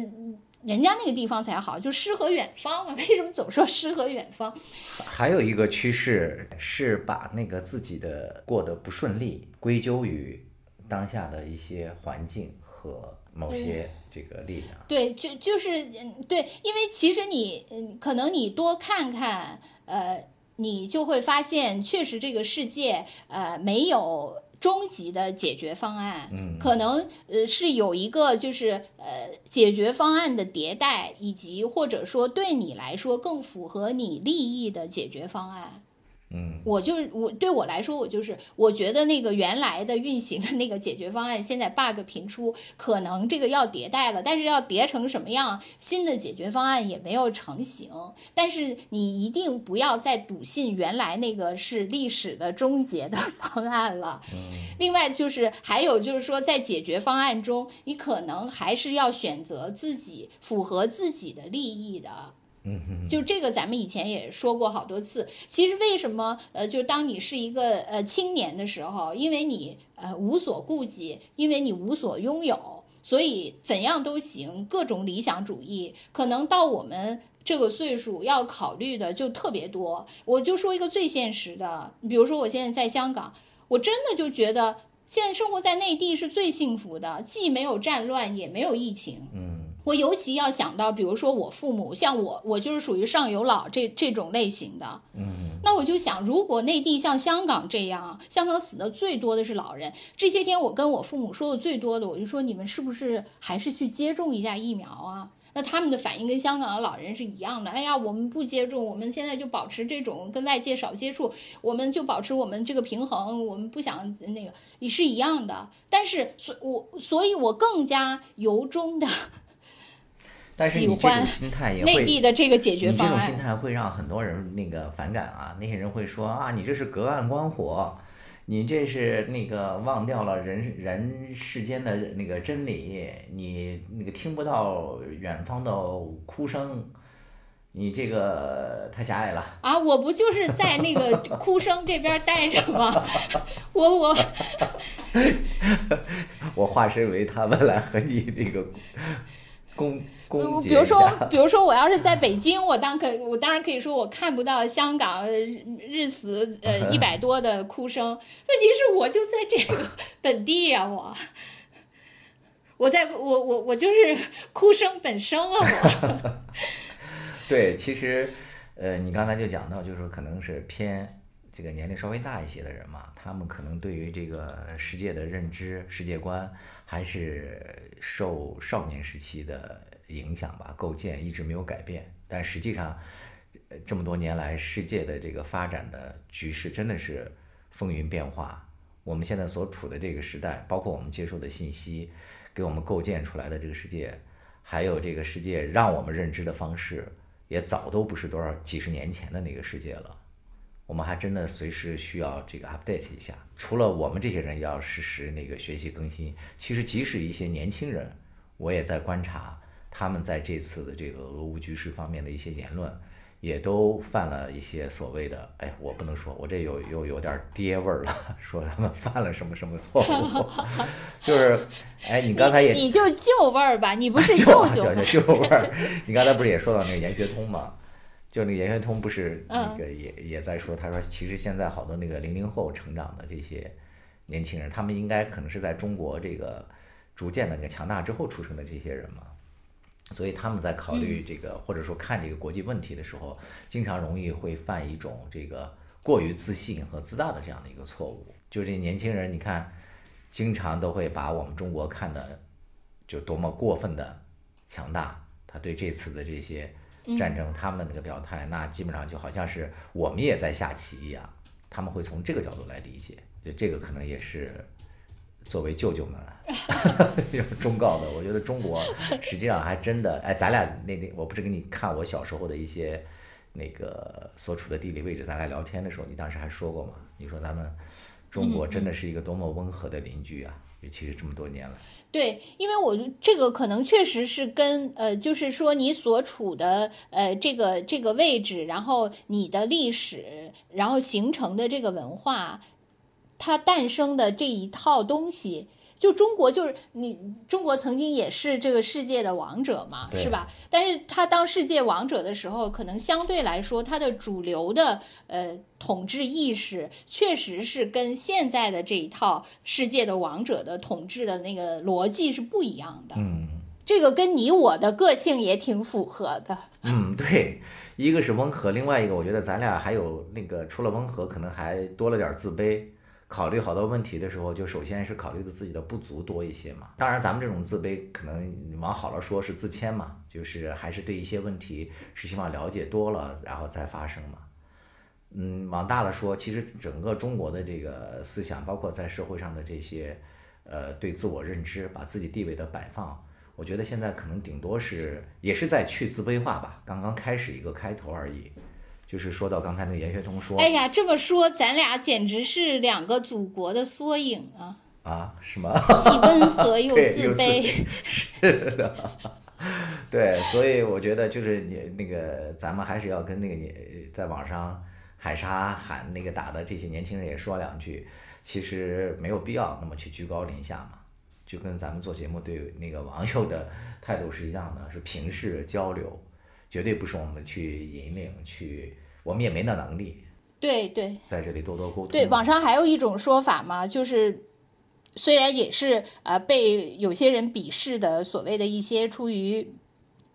[0.63, 2.95] 人家那个地方才好，就诗和远方嘛。
[2.95, 4.55] 为什么总说诗和远方？
[4.99, 10.47] 还有一个趋势是把那个自己的过得不顺利归咎于
[10.89, 14.71] 当下的一些环境和某些这个力量。
[14.87, 24.43] 对，就就是嗯，对，因为其实你嗯，可能你多看看，呃，你就会发现，确实这个世界呃没有。
[24.61, 35.83] 终极的解决方案，嗯，可能呃是有一个就是呃解决方案的迭代，以及或者说对你来说更符合你利益的解决方案。
[36.33, 47.91] 嗯，我就我对我来说，我就是我觉得那个原来的运行的那个解决方案，现在 bug 频出，可能这个要迭代了，但是要叠成什么样，新的解决方案也没有成型。
[48.33, 54.23] 但是你一定不要再笃信原来那个是历史的终结的 方案了。
[54.79, 62.35] 另外就是还有就是说，在解决方案中，你可能还是要选择自己符合自己的利益的。
[62.63, 65.27] 嗯，就这个，咱们以前也说过好多次。
[65.49, 80.05] 其实为什么，呃，就当你是一个呃青年的时候，因为你呃无所顾忌，因为你无所拥有，所以怎样都行，各种理想主义，可能到我们这个岁数要考虑的就特别多。
[80.27, 83.33] 我就说一个最现实的，比如说我现在在香港，
[83.69, 84.77] 我真的就觉得
[85.07, 89.27] 现在生活在内地是最幸福的，既没有战乱，也没有疫情。
[89.35, 89.60] 嗯。
[89.85, 95.01] 我尤其要想到，比如说我父母，像我，我就是属于上有老这这种类型的。
[95.15, 99.93] 嗯，那我就想，如果内地像香港这样，香港死的最多的是老人。
[100.17, 105.31] 这些天我跟我父母说的最多的，我就说你们是不是还是去接种一下疫苗啊？
[105.53, 107.73] 那他们的反应跟香港的老人是一样的。
[107.73, 115.69] 哎呀，我们不接种，我们现在就保持这种跟外界少接触，我们就保持我们这个平衡，我们不想那个也是一样的。
[115.89, 119.09] 但是，所我所以，我更加由衷的。
[120.61, 125.57] 但是你这种心态也会，内地的这个解决方案，你这种心态会让很多人那个反感啊。
[125.59, 127.97] 那些人会说啊，你这是隔岸观火，
[128.45, 135.73] 你这是那个忘掉了人人世间的那个真理，你那个听不到远方的
[136.27, 136.85] 哭声，
[137.73, 139.43] 你这个太狭隘了。
[139.63, 143.03] 啊，我不就是在那个 哭声这边待着吗？
[143.73, 144.17] 我我
[146.55, 148.63] 我化身为他们来和你那个
[149.75, 158.07] 攻攻击比如说，比如说我要是在北京，我当可我当然可以说我看不到香港日死呃一百多的哭声。
[158.07, 159.91] 问题是我就在这个
[160.23, 161.15] 本地呀，我
[162.77, 164.17] 我在我我我就是
[164.53, 166.33] 哭声本身啊，我。
[167.49, 168.33] 对，其实
[168.77, 171.17] 呃，你刚才就讲到，就是说可能是偏。
[171.53, 176.51] 这个年龄稍微大一些的人嘛，他们可能对于这个世界的认知、世界观，
[176.87, 177.61] 还是
[178.01, 182.13] 受少年时期的影响吧，构建一直没有改变。
[182.29, 182.99] 但实际上，
[183.87, 187.31] 这么多年来，世界的这个发展的局势真的是
[187.71, 188.67] 风云变化。
[189.03, 192.13] 我们现在所处的这个时代，包括我们接受的信息，
[192.55, 194.21] 给我们构建出来的这个世界，
[194.63, 197.11] 还有这个世界让我们认知的方式，
[197.49, 200.17] 也早都不是多少几十年前的那个世界了。
[200.87, 203.35] 我们还真的随时需要这个 update 一下。
[203.57, 208.13] 除了我们这些人要实时那个学习更新，其实即使一些年轻人，
[208.57, 209.59] 我也在观察
[209.91, 212.91] 他们在这次的这个俄乌局势方面的一些言论，
[213.41, 220.47] 也都犯了一些所谓的，哎，我不能说，我这有又有点爹味儿了， 说他们犯了什么什么错误，
[221.23, 221.59] 就是，
[222.07, 225.71] 哎，你刚才也你就旧味儿吧，你不是 舅舅舅味儿，
[226.07, 227.75] 你刚才不是也说到那个研学通吗？
[228.31, 233.69] 就那个严学通不是那个也也在说，他说其实现在好多那个零零后成长的这些
[234.27, 236.65] 年轻人，他们应该可能是在中国这个
[237.17, 239.23] 逐渐的那个强大之后出生的这些人嘛，
[240.11, 243.39] 所以他们在考虑这个或者说看这个国际问题的时候，
[243.69, 245.73] 经常容易会犯一种这个
[246.03, 248.35] 过于自信和自大的这样的一个错误。
[248.51, 249.73] 就这年轻人，你看，
[250.29, 252.41] 经常都会把我们中国看的
[253.07, 254.23] 就多么过分的
[254.67, 256.73] 强大，他对这次的这些。
[257.19, 261.29] 战争，他们的那个表态，那基本上就好像是我们也在下棋一样，
[261.69, 264.65] 他们会从这个角度来理解，就这个可能也是
[265.45, 266.15] 作为舅舅们
[267.33, 268.11] 要忠告的。
[268.17, 268.83] 我觉得中国
[269.21, 273.05] 实际上还真的，哎，咱俩那那，我不是给你看我小时候的一些
[273.53, 276.93] 那个所处的地理位置，咱俩聊天的时候，你当时还说过嘛？
[277.19, 277.71] 你说咱们
[278.31, 280.55] 中国真的是一个多么温和的邻居啊！
[280.83, 281.77] 尤其是这么多年了，
[282.11, 292.63] 对，因为我这个可能确实是跟呃，就是说你所处的呃这个这个位置，然后你的历史，然后形成的这个文化，
[293.41, 295.67] 它诞生的这一套东西。
[295.99, 300.49] 就中国就是你，中国曾经也是这个世界的王者嘛，是吧？
[300.71, 313.17] 但是他当世界王者的时候，可能相对来说，它的主流的呃统治意识确实是跟现在的这一套世界的王者的统治的那个逻辑是不一样的。
[313.19, 313.47] 嗯，
[313.85, 316.57] 这个跟你我的个性也挺符合的。
[316.83, 317.61] 嗯，对，
[317.97, 322.87] 一个是温和，另外一个我觉得咱俩还有那个除了温和，可能还多了点自卑。
[323.31, 326.91] 考虑好多问题的时候，就首先是考虑的自己的不足多一些嘛。
[326.99, 334.39] 当然，咱们这种自卑，可能往好了说是自谦嘛，就是还是对一些问题是希望了解多了，然后再发生嘛。
[335.31, 340.21] 嗯，往大了说，其实整个中国的这个思想，包括在社会上的这些，
[340.65, 343.25] 呃，对自我认知、把自己地位的摆放，
[343.55, 348.51] 我觉得现在可能顶多是也是在去自卑化吧，刚刚开始一个开头而已。
[349.11, 354.79] 就是说到刚才那个严学通说，哎呀，这么说咱俩简直是两个祖国的缩影啊！
[355.03, 355.75] 啊，是吗？
[356.01, 359.11] 既温和又 自卑，是的，
[360.13, 363.75] 对，所以我觉得就是你那个，咱们还是要跟那个你
[364.13, 364.81] 在网上
[365.17, 368.07] 喊杀喊那个打的这些年轻人也说两句，
[368.45, 371.01] 其实没有必要那么去居高临下嘛，
[371.45, 373.69] 就跟咱们做节目对那个网友的
[374.01, 376.23] 态度是一样的，是平视交流。
[376.71, 380.23] 绝对不是我们去引领，去我们也没那能力。
[380.61, 382.09] 对对，在这里多多沟通。
[382.09, 384.45] 对，网上还有一种说法嘛，就是
[385.17, 389.73] 虽然也是呃被有些人鄙视的，所谓的一些出于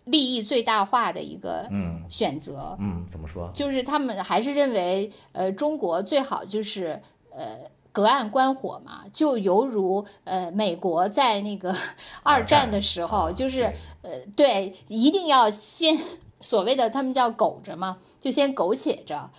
[0.04, 2.76] 利益最大化的一个嗯选择。
[2.80, 3.50] 嗯，怎么说？
[3.54, 7.00] 就是他们还是认为，呃，中国最好就是
[7.30, 7.60] 呃
[7.92, 11.72] 隔岸观火嘛，就犹如呃美国在那个
[12.24, 13.72] 二战的时候，就是
[14.02, 15.96] 呃对，一定要先。
[16.40, 19.30] 所谓的他们叫苟着嘛，就先苟且着，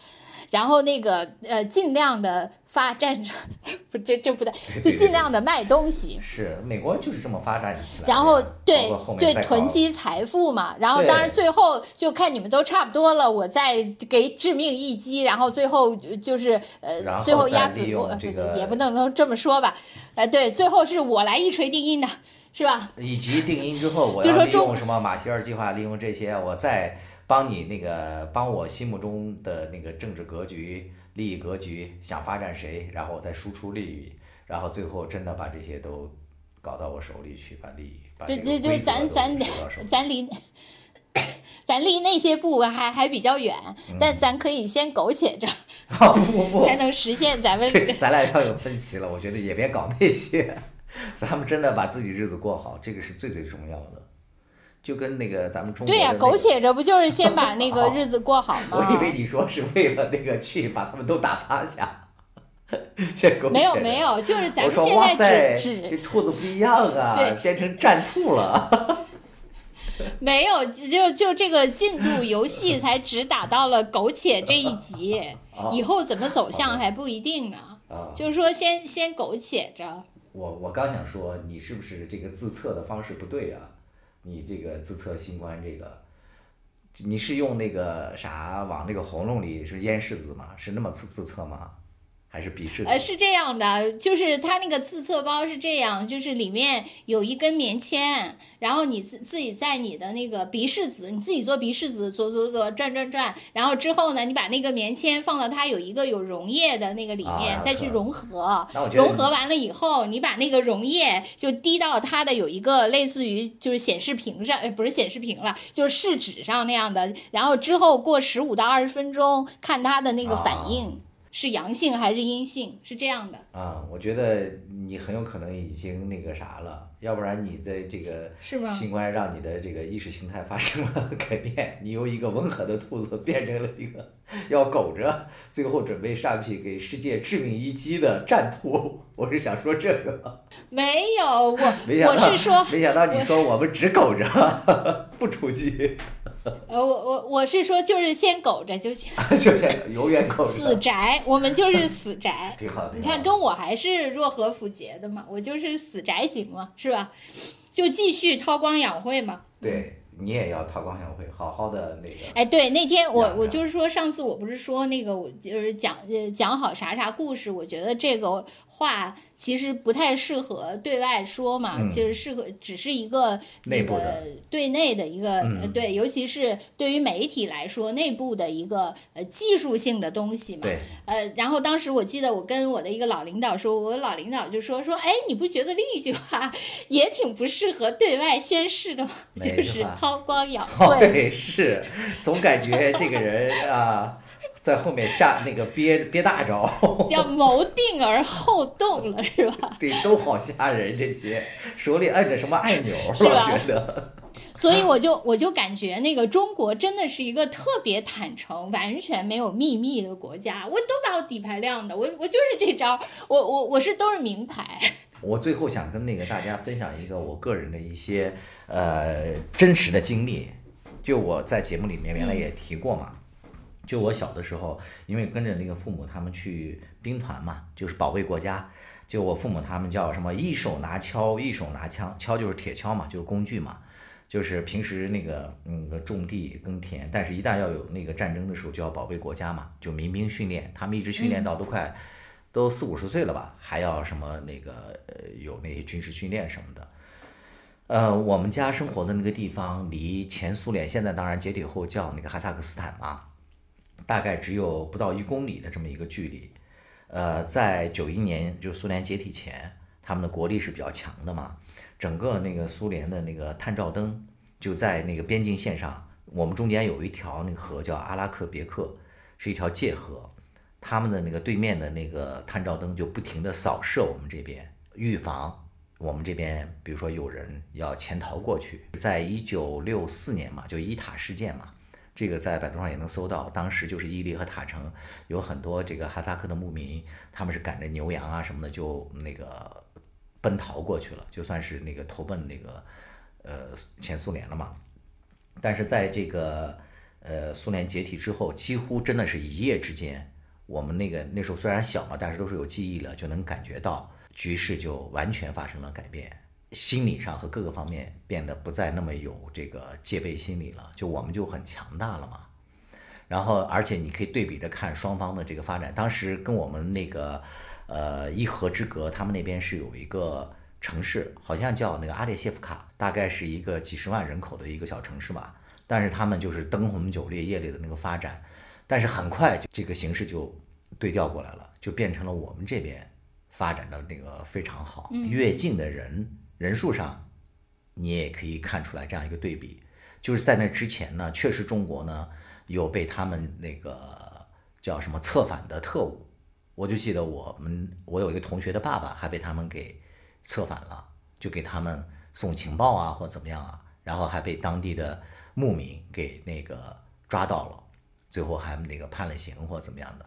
[0.50, 3.16] 然后那个呃尽量的发展，
[3.92, 6.18] 不这这不对， 就尽量的卖东西。
[6.22, 8.14] 是美国就是这么发展起来的。
[8.14, 19.74] 然后对后对囤积财富嘛，然后当然最后就看你们都差不多了，我再给致命一击，然后最后呃就是呃最后压死我，用这个也不能能这么说吧，
[20.16, 22.08] 哎对，最后是我来一锤定音的，
[22.54, 22.90] 是吧？
[22.98, 26.98] 以及定音之后，我就说中要利用什么马歇尔计划，利用这些，我再
[27.28, 34.14] 帮你那个帮我心目中的那个政治格局、利益格局，想发展谁，然后我再输出利益，
[34.46, 36.10] 然后最后真的把这些都
[36.62, 39.38] 搞到我手里去，把利益把这个对对对，咱咱
[39.88, 40.30] 咱离
[41.66, 43.54] 咱离那些步还还比较远，
[43.90, 43.98] 嗯。
[44.00, 45.46] 但咱可以先苟且着，
[46.00, 50.58] 啊不不不，才能实现咱们 对，咱俩要有分歧了，我觉得也别搞那些，
[51.14, 54.07] 咱们真的把自己日子过好，这个是最最重要的。
[54.88, 58.78] 就跟那个咱们中国对呀、苟且着不就是先把那个哦 日子过好吗？
[58.78, 62.08] 我以为你说是为了那个去把他们都打趴下，
[63.52, 69.06] 没有没有，就是咱们现，在只只这兔子不一样啊对，变成战兔了。
[70.20, 75.22] 没有，就就这个进度游戏才只打到了苟且这一集，
[75.54, 77.58] 哦以后怎么走向还不一定呢。
[77.90, 80.02] 啊，就是说先先苟且着，
[80.32, 83.60] 我我刚想说，你是不是这个自测的方式不对啊？
[84.28, 85.98] 你这个自测新冠这个，
[86.98, 90.54] 你是用那个啥往那个喉咙里是咽拭子吗？
[90.58, 91.72] 是那么自自测吗？
[92.38, 92.86] 还是鼻拭子？
[92.86, 108.68] 呃，是这样的，就是它那个自测包是这样，就是里面有一根棉签，然后你自自己在你的那个鼻拭子，你自己做鼻拭子，左左左转转转，然后之后呢，你把那个棉签放到它有一个有溶液的那个里面，再去融合。
[108.94, 117.12] 融合完了以后，你把那个溶液就滴到它的有一个类似于就是显示屏上，呃，不是显示屏了，就是试纸上那样的。
[117.32, 121.02] 然后之后过十五到二十分钟，看它的那个啊反应、
[121.32, 124.52] 是阳性还是阴性，是这样的，啊，我觉得
[124.86, 128.70] 你很有可能已经那个啥了，要不然你的这个是吗？
[128.70, 134.14] 新冠让你的这个意识形态发生了 改变，你由一个温和的兔子变成了一个
[134.50, 139.02] 要苟着，最后准备上去给世界致命一击的战兔。
[139.16, 145.98] 我是想说这个， 没有，我没想到我是说，没想到你说我们只苟着不出击，
[146.68, 152.56] 呃，我我我是说，就是先苟着就行， 就是永远苟着死，宅，我们就是死宅。
[152.60, 152.88] 挺好。
[152.90, 157.12] 挺你看，跟我还是若合符节的嘛，我就是死宅型嘛，是吧？
[157.72, 159.42] 就继续韬光养晦嘛。
[159.62, 162.16] 对你也要韬光养晦，好好的那个。
[162.34, 168.44] 哎，对，那天我我就是说，上次我不是说那个，我就是讲呃讲好啥啥故事，我觉得这个
[168.78, 180.62] 话其实不太适合对外说嘛，嗯就是适合只是一个内部的那个对内的一个、呃嗯对，尤其是对于媒体来说，内部的一个呃技术性的东西嘛。
[180.64, 186.52] 对，呃，然后当时我记得我跟我的一个老领导说，我老领导就说说，哎，你不觉得另一句话
[186.88, 189.10] 也挺不适合对外宣誓的吗？
[189.36, 191.00] 就是韬光养哦，晦。
[191.00, 191.84] 对，是，
[192.22, 194.18] 总感觉这个人啊，
[194.68, 196.70] 在后面下那个憋 憋大招，
[197.10, 199.70] 叫谋定而后动了，是吧？
[199.80, 200.98] 对，都好吓人。
[200.98, 201.42] 这些
[201.78, 204.12] 手里摁着什么按钮，我觉得。
[204.54, 210.68] 所以我就我就感觉那个中国真的是一个特别坦诚、完全没有秘密的国家。
[210.68, 213.00] 我都把我底牌亮的，我我就是这招，
[213.30, 214.78] 我我我是都是名牌。
[215.22, 218.34] 我最后想跟那个大家分享一个我个人的一些
[218.68, 220.48] 呃真实的经历，
[221.02, 223.12] 就我在节目里面原来也提过嘛。
[223.88, 228.70] 就我小的时候，因为跟着那个父母他们去兵团嘛，就是保卫国家。
[229.08, 233.80] 就我父母他们叫什么一手拿锹，一手拿枪，锹就是铁锹嘛，就是工具嘛。
[234.28, 241.96] 就是平时那个嗯种地耕田，但是一旦要有那个战争的时候，就要保卫国家嘛，就民兵训练，他们一直训练到都快、
[242.52, 246.86] 都四五十岁了吧，还要什么那个呃有那些军事训练什么的。
[247.88, 253.22] 呃，我们家生活的那个地方离前苏联，现在当然解体后叫那个哈萨克斯坦嘛，
[254.08, 256.50] 大概只有不到一公里的这么一个距离。
[257.10, 261.56] 呃，在九一年就苏联解体前，他们的国力是比较强的嘛，
[262.00, 264.28] 整个那个苏联的那个探照灯
[264.60, 268.94] 就在那个边境线上，我们中间有一条那个河叫阿拉克别克，
[269.38, 270.30] 是一条界河，
[270.82, 278.86] 他们的那个对面的那个探照灯就不停地扫射我们这边，预防我们这边比如说有人要潜逃过去。
[279.00, 281.74] 在一九六四年嘛，就伊塔事件嘛。
[282.18, 284.92] 这个在百度上也能搜到，当时就是伊犁和塔城
[285.28, 289.84] 有很多这个哈萨克的牧民，他们是赶着牛羊啊什么的就那个
[290.42, 292.84] 奔逃过去了，就算是那个投奔那个
[293.44, 293.68] 呃
[294.00, 294.76] 前苏联了嘛。
[295.62, 296.76] 但是在这个
[297.20, 300.34] 呃苏联解体之后，几乎真的是一夜之间，
[300.66, 306.36] 我们那个那时候虽然小嘛，但是都是有记忆了，就能感觉到局势就完全发生了改变，
[306.72, 312.42] 心理上和各个方面变得不再那么有这个戒备心理了，就我们就很强大了嘛。
[313.28, 315.94] 然后，而且你可以对比着看双方的这个发展。
[315.94, 317.42] 当时跟我们那个，
[317.88, 320.50] 呃，一河之隔，他们那边是有一个
[320.80, 325.60] 城市，好像叫那个阿列谢夫卡，大概是一个几十万人口的一个小城市吧。
[325.86, 328.42] 但是他们就是灯红酒绿、夜里的那个发展，
[328.88, 330.54] 但是很快这个形势就
[330.98, 333.10] 对调过来了，就变成了我们这边
[333.50, 335.10] 发展的那个非常好。
[335.30, 337.30] 越近的人人数上，
[337.94, 339.84] 你也可以看出来这样一个对比。
[340.22, 342.30] 就是在那之前呢，确实中国呢。
[342.68, 344.46] 有被他们那个
[344.82, 346.28] 叫什么策反的特务，
[346.76, 350.02] 我就记得我们我有一个同学的爸爸还被他们给
[350.44, 351.08] 策反了，
[351.40, 355.24] 就给他们送情报啊或怎么样啊，然后还被当地的
[355.54, 356.94] 牧民给那个
[357.30, 357.84] 抓到了，
[358.28, 360.26] 最后还那个判了刑或怎么样的。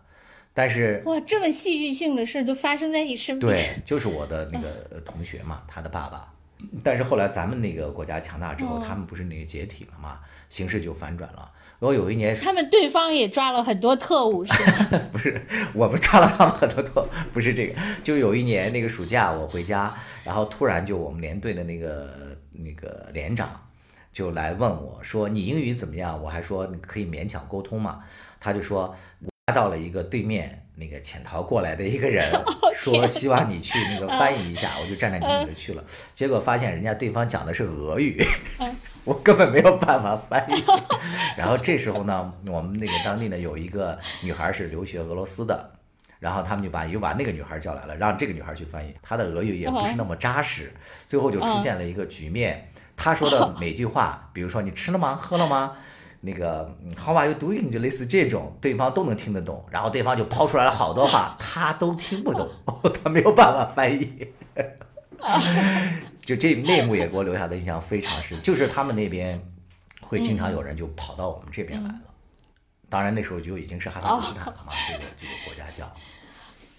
[0.53, 3.53] 但是哇，这么戏剧性的事都发生在你身边。
[3.53, 6.33] 对，就是我的那个同学嘛，他的爸爸。
[6.85, 10.19] 但是后来咱们那个国家强大之后，他们不是那个解体了嘛，
[10.49, 11.51] 形势就反转了。
[11.79, 15.01] 然后有一年，他们对方也抓了很多特务，是吗？
[15.11, 15.41] 不是，
[15.73, 17.75] 我们抓了他们很多特，不是这个。
[18.03, 23.59] 就有一年那个暑假，我回家，然后突然就我们连队的那个那个连长
[24.13, 28.05] 就来问我说：“你英语怎么样？”我还说你可以勉强沟通嘛。
[28.39, 28.95] 他就说。
[29.51, 32.25] 到了一个对面那个潜逃过来的一个人
[32.75, 35.85] 说希望你去那个翻译一下，我就战战兢兢的去了。
[36.15, 38.23] 结果发现人家对方讲的是俄语，
[39.05, 40.65] 我根本没有办法翻译。
[41.37, 45.73] 然后这时候呢，我们那个当地呢有一个女孩是留学俄罗斯的，
[46.19, 48.95] 然后他们就把又把那个女孩叫来了，让这个女孩去翻译。
[49.03, 50.73] 她的俄语也不是那么扎实，
[51.05, 52.71] 最后就出现了一个局面。
[52.97, 55.15] 她说的每句话，比如说你吃了吗？
[55.15, 55.77] 喝了吗？
[56.21, 57.71] 那个 How are you doing？
[57.71, 62.49] 就类似这种，对方都能听得懂，然后对方就抛出来了好多话，他都听不懂，
[63.03, 64.29] 他没有办法翻译。
[66.25, 69.41] 就这内幕也给我留下的印象非常深，就是他们那边
[70.01, 72.01] 会经常有人就跑到我们这边来了，
[72.89, 75.91] 当然那时候就已经是哈萨克斯坦了嘛，这个这个国家叫。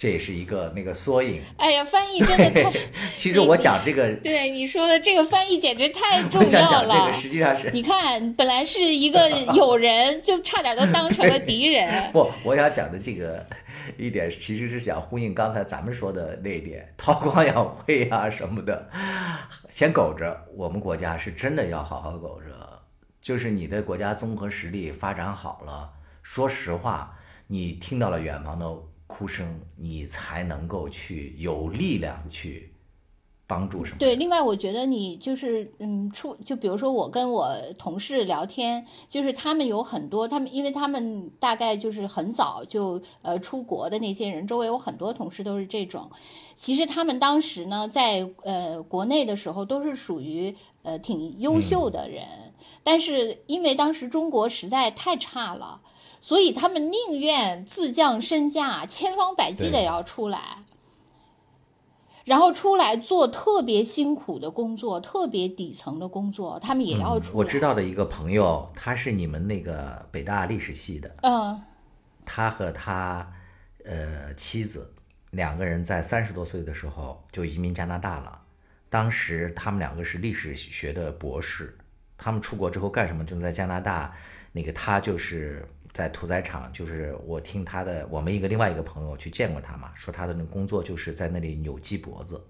[0.02, 1.44] 这也是一个那个缩影。
[1.58, 2.74] 哎呀，翻译真的太……
[3.16, 6.40] 其实我讲这个，对你说的这个翻译简直太重要了。
[6.40, 12.12] 我想讲这个，实际上是你看，本来是一个友人，就差点都当成了 敌人。
[12.12, 13.46] 不，我想讲的这个
[13.96, 18.90] 一点，其实是想呼应刚才咱们说的那一点，韬光养晦啊什么的，
[19.70, 20.36] 先苟着。
[20.56, 22.82] 我们国家是真的要好好苟着，
[23.22, 25.92] 就是你的国家综合实力发展好了，
[26.24, 28.66] 说实话，你听到了远方的。
[29.14, 32.72] 哭声，你才能够去有力量去
[33.46, 33.98] 帮助什么？
[34.00, 46.10] 对，另外我觉得你就是嗯，出就比如说我跟我同事聊天，就是他们有很多，他们因为他们大概就是很早就呃出国的那些人，周围有很多同事都是这种。
[46.56, 55.82] 其实他们当时呢，在呃国内的时候都是属于呃挺优秀的人，但是因为当时中国实在太差了。
[56.24, 60.64] 所以他们宁愿自降身价，千方百计的要出来，
[62.26, 67.38] 然后出来做特别辛苦的工作，特别底层的工作，他们也要出来。
[67.38, 71.60] 我知道的一个朋友，他是你们那个北大历史系的，嗯，
[72.24, 73.34] 他和他
[73.84, 74.94] 呃妻子
[75.32, 78.40] 两个人在三十多岁的时候就移民加拿大了，
[78.92, 81.76] 当时他们两个是历史学的博士，
[82.16, 83.26] 他们出国之后干什么？
[83.26, 84.14] 就在加拿大，
[84.52, 85.68] 那个他就是。
[85.92, 92.42] 在屠宰场，就是我听他的，我们一个另外一个朋友去见过他嘛，说他的那个工作就是在那里扭鸡脖子，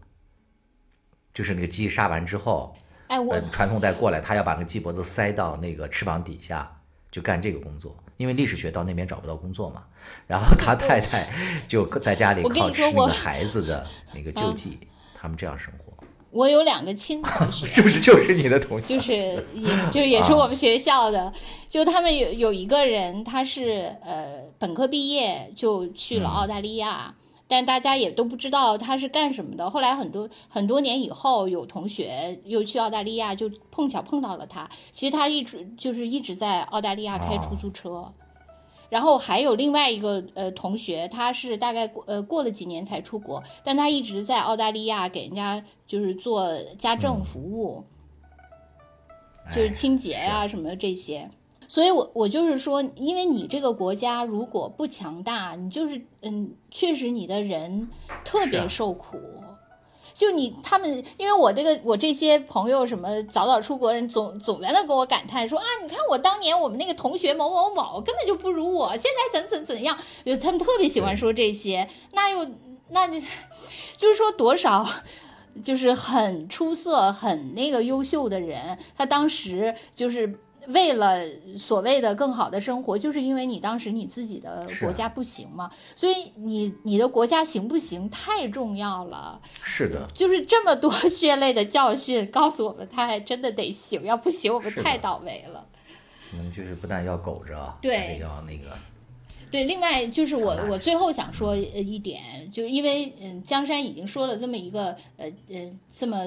[1.33, 2.75] 就是那个鸡杀完之后，
[3.07, 7.95] 哎，我传送带过来，他要把那个鸡脖子塞到那个翅膀底下，就干这个工作。
[8.17, 9.83] 因为历史学到那边找不到工作嘛，
[10.27, 11.27] 然后他太太
[11.67, 14.79] 就在家里靠吃那个孩子的那个 救济，
[15.15, 15.90] 他们这样生活。
[16.31, 18.87] 我有两个亲同学， 是不是就是你的同学？
[18.87, 19.13] 就是，
[19.53, 21.31] 也就是也是我们学校的。
[21.69, 27.15] 就他们有有一个人，他是呃本科毕业就去了澳大利亚，
[27.47, 29.69] 但大家也都不知道他是干什么的。
[29.69, 34.69] 后来很多很多年以后，有同学又去澳大利亚，就碰巧碰到了他。
[34.91, 38.13] 其实他一直就是一直在澳大利亚开出租车。
[38.91, 47.85] 然后还有另外一个呃同学，他是大概过呃过了几年才出国，但他一直在澳大利亚给人家就是做家政服务，
[49.55, 51.31] 就是清洁啊什么这些。
[51.69, 57.87] 所以我我就是说，因为你这个国家如果不强大，你就是嗯，确实你的人
[58.25, 59.17] 特别受苦。
[60.13, 72.47] 就你他们，因为我这个我这些朋友什么早早出国人，总总在那跟我感叹说啊，你看我当年我们那个同学某某某根本就不如我，现在怎怎怎样，就他们特别喜欢说这些，那又
[72.89, 73.19] 那就
[73.97, 74.87] 就是说多少。
[75.61, 81.19] 就是很出色、很那个优秀的人，他当时就是为了
[81.57, 89.41] 所谓的更好的生活，就是因为你当时你自己的国家不行嘛，所以你你的国家行不行太重要了。
[89.61, 95.65] 是的，就是这么多血泪的教训告诉我们，他还真的得行，要不行我们太倒霉了。
[96.33, 98.77] 嗯，就是不但要苟着，对，要那个。
[99.51, 106.17] 对，另外就是我我最后想说一点，就是因为嗯，江山已经说了这么一个呃呃这么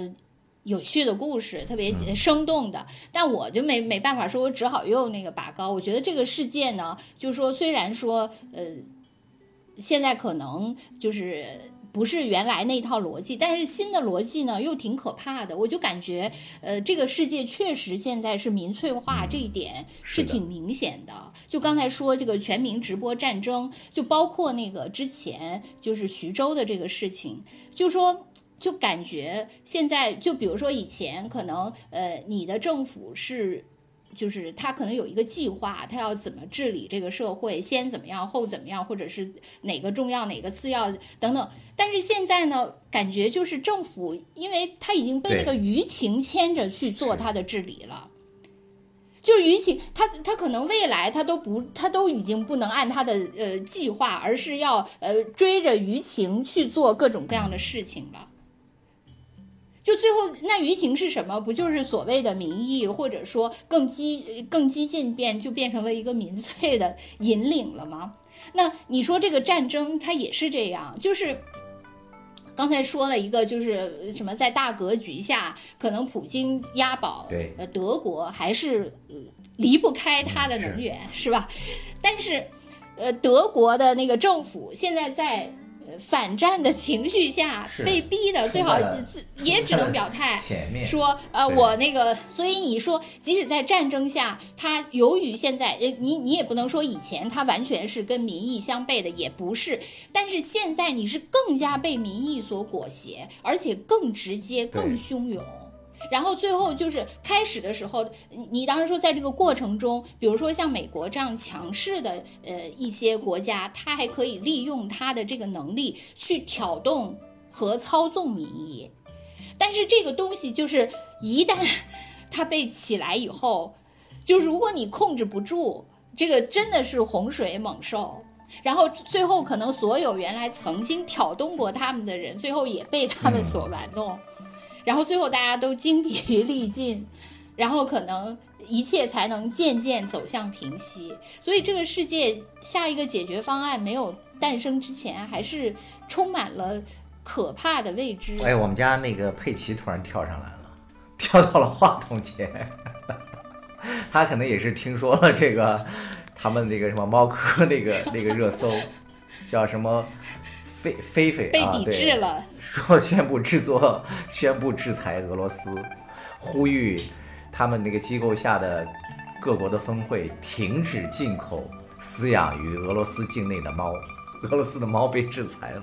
[0.65, 5.71] 有趣的故事，特别生动的，但我就没没办法说，我只好用那个拔高。
[5.71, 8.65] 我觉得这个世界呢，就是说虽然说呃
[9.79, 11.47] 现在可能就是。
[11.95, 15.57] 不是原来那套逻辑，但是新的逻辑呢又挺可怕的。
[15.57, 21.13] 我就感觉，呃，这个世界确实现在是民粹化，这一点是挺明显的。
[21.47, 27.45] 就刚才说这个全民直播战争，就包括那个之前就是徐州的这个事情，
[27.77, 28.27] 就说
[28.59, 33.65] 就感觉现在就比如说以前可能呃你的政府是。
[34.17, 41.51] 就是他可能有一个计划，他要怎么治理这个社会，先怎么样，后怎么样，或者是哪个重要，哪个次要等等。
[41.75, 48.09] 但是现在呢，感觉就是政府，因为他已经被那个舆情牵着去做他的治理了，
[49.21, 58.29] 就是舆情，他他可能未来他都不，他都已经不能按他的呃计划，而是要呃追着舆情去做各种各样的事情了。
[59.85, 61.39] 就最后那舆情是什么？
[61.39, 68.15] 不就是所谓的民意，或者说更激更激进变，就变成了一个民粹的引领了吗？
[68.55, 71.39] 那你说这个战争它也是这样，就是
[72.57, 78.91] 刚才说了一个，就是什么在大格局下，可能普京押宝，对，呃，德国还是
[79.57, 81.47] 离不开它的能源，是吧？
[82.01, 82.47] 但是，
[82.97, 85.53] 呃，德国的那个政府现在在。
[85.99, 88.79] 反战的情绪下被逼的，最好
[89.39, 90.41] 也只能表态，
[90.85, 99.81] 说呃我那个，所以你说即使在战争下，他由于现在呃你你也不能说以前他完全是跟民意相悖的，也不是，
[100.13, 105.43] 但是现在你是更加被民意所裹挟，而且更直接、更汹涌。
[106.11, 117.19] 然后最后就是开始的时候，你你当时说在这个过程中，比如说像美国这样强势的呃一些国家，它还可以利用它的这个能力去挑动
[117.51, 118.91] 和操纵民意。
[119.57, 120.91] 但是这个东西就是
[121.21, 121.57] 一旦
[122.31, 123.75] 它被起来以后，
[124.25, 125.85] 就如果你控制不住，
[126.17, 128.21] 这个真的是洪水猛兽。
[128.63, 134.17] 然后最后可能所有原来曾经挑动过他们的人，最后也被他们所玩弄。
[134.85, 137.07] 然后最后大家都精疲力尽，
[137.57, 138.37] 然后可能
[138.69, 141.17] 一切才能渐渐走向平息。
[141.41, 145.75] 所以这个世界下一个解决方案没有诞生之前，还是
[146.09, 146.81] 充满了
[147.23, 148.37] 可怕的未知。
[148.45, 150.71] 哎，我们家那个佩奇突然跳上来了，
[151.17, 152.51] 跳到了话筒前，
[154.13, 155.85] 他可能也是听说了这个
[156.35, 158.71] 他们那个什么猫科那个那个热搜，
[159.49, 160.05] 叫什么？
[160.93, 162.21] 菲菲菲啊，对，
[162.59, 165.83] 说宣布制作，宣布制裁俄罗斯，
[166.39, 167.01] 呼吁
[167.51, 168.87] 他们那个机构下的
[169.41, 171.71] 各国的峰会停止进口
[172.01, 173.95] 饲养于俄罗斯境内的猫。
[174.43, 175.83] 俄罗斯的猫被制裁了，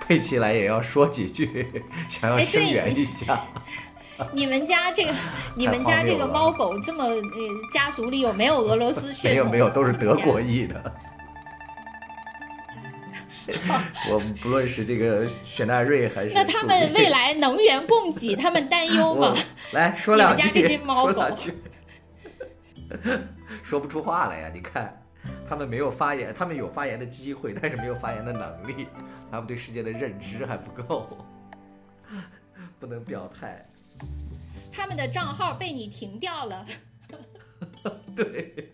[0.00, 3.44] 佩奇来也要说几句，想要声援一下。
[4.34, 5.14] 你们家这个，
[5.54, 7.22] 你们家这个猫狗这么呃，
[7.72, 9.30] 家族里有没有俄罗斯血统？
[9.30, 10.92] 没有没有，都是德国裔的。
[14.10, 19.34] 我不论是这个雪纳瑞还是 那他们未来能源供给，他们担忧吗？
[19.72, 21.22] 来说两句，你们家这些猫狗，
[23.62, 24.50] 说不出话来呀！
[24.52, 25.00] 你看，
[25.48, 28.86] 他们没有发言，他们有发言的机会，但是没有发言的能力，
[29.30, 31.18] 他们对世界的认知还不够，
[32.78, 33.62] 不能表态。
[34.72, 36.66] 他们的账号被你停掉了。
[38.16, 38.72] 对。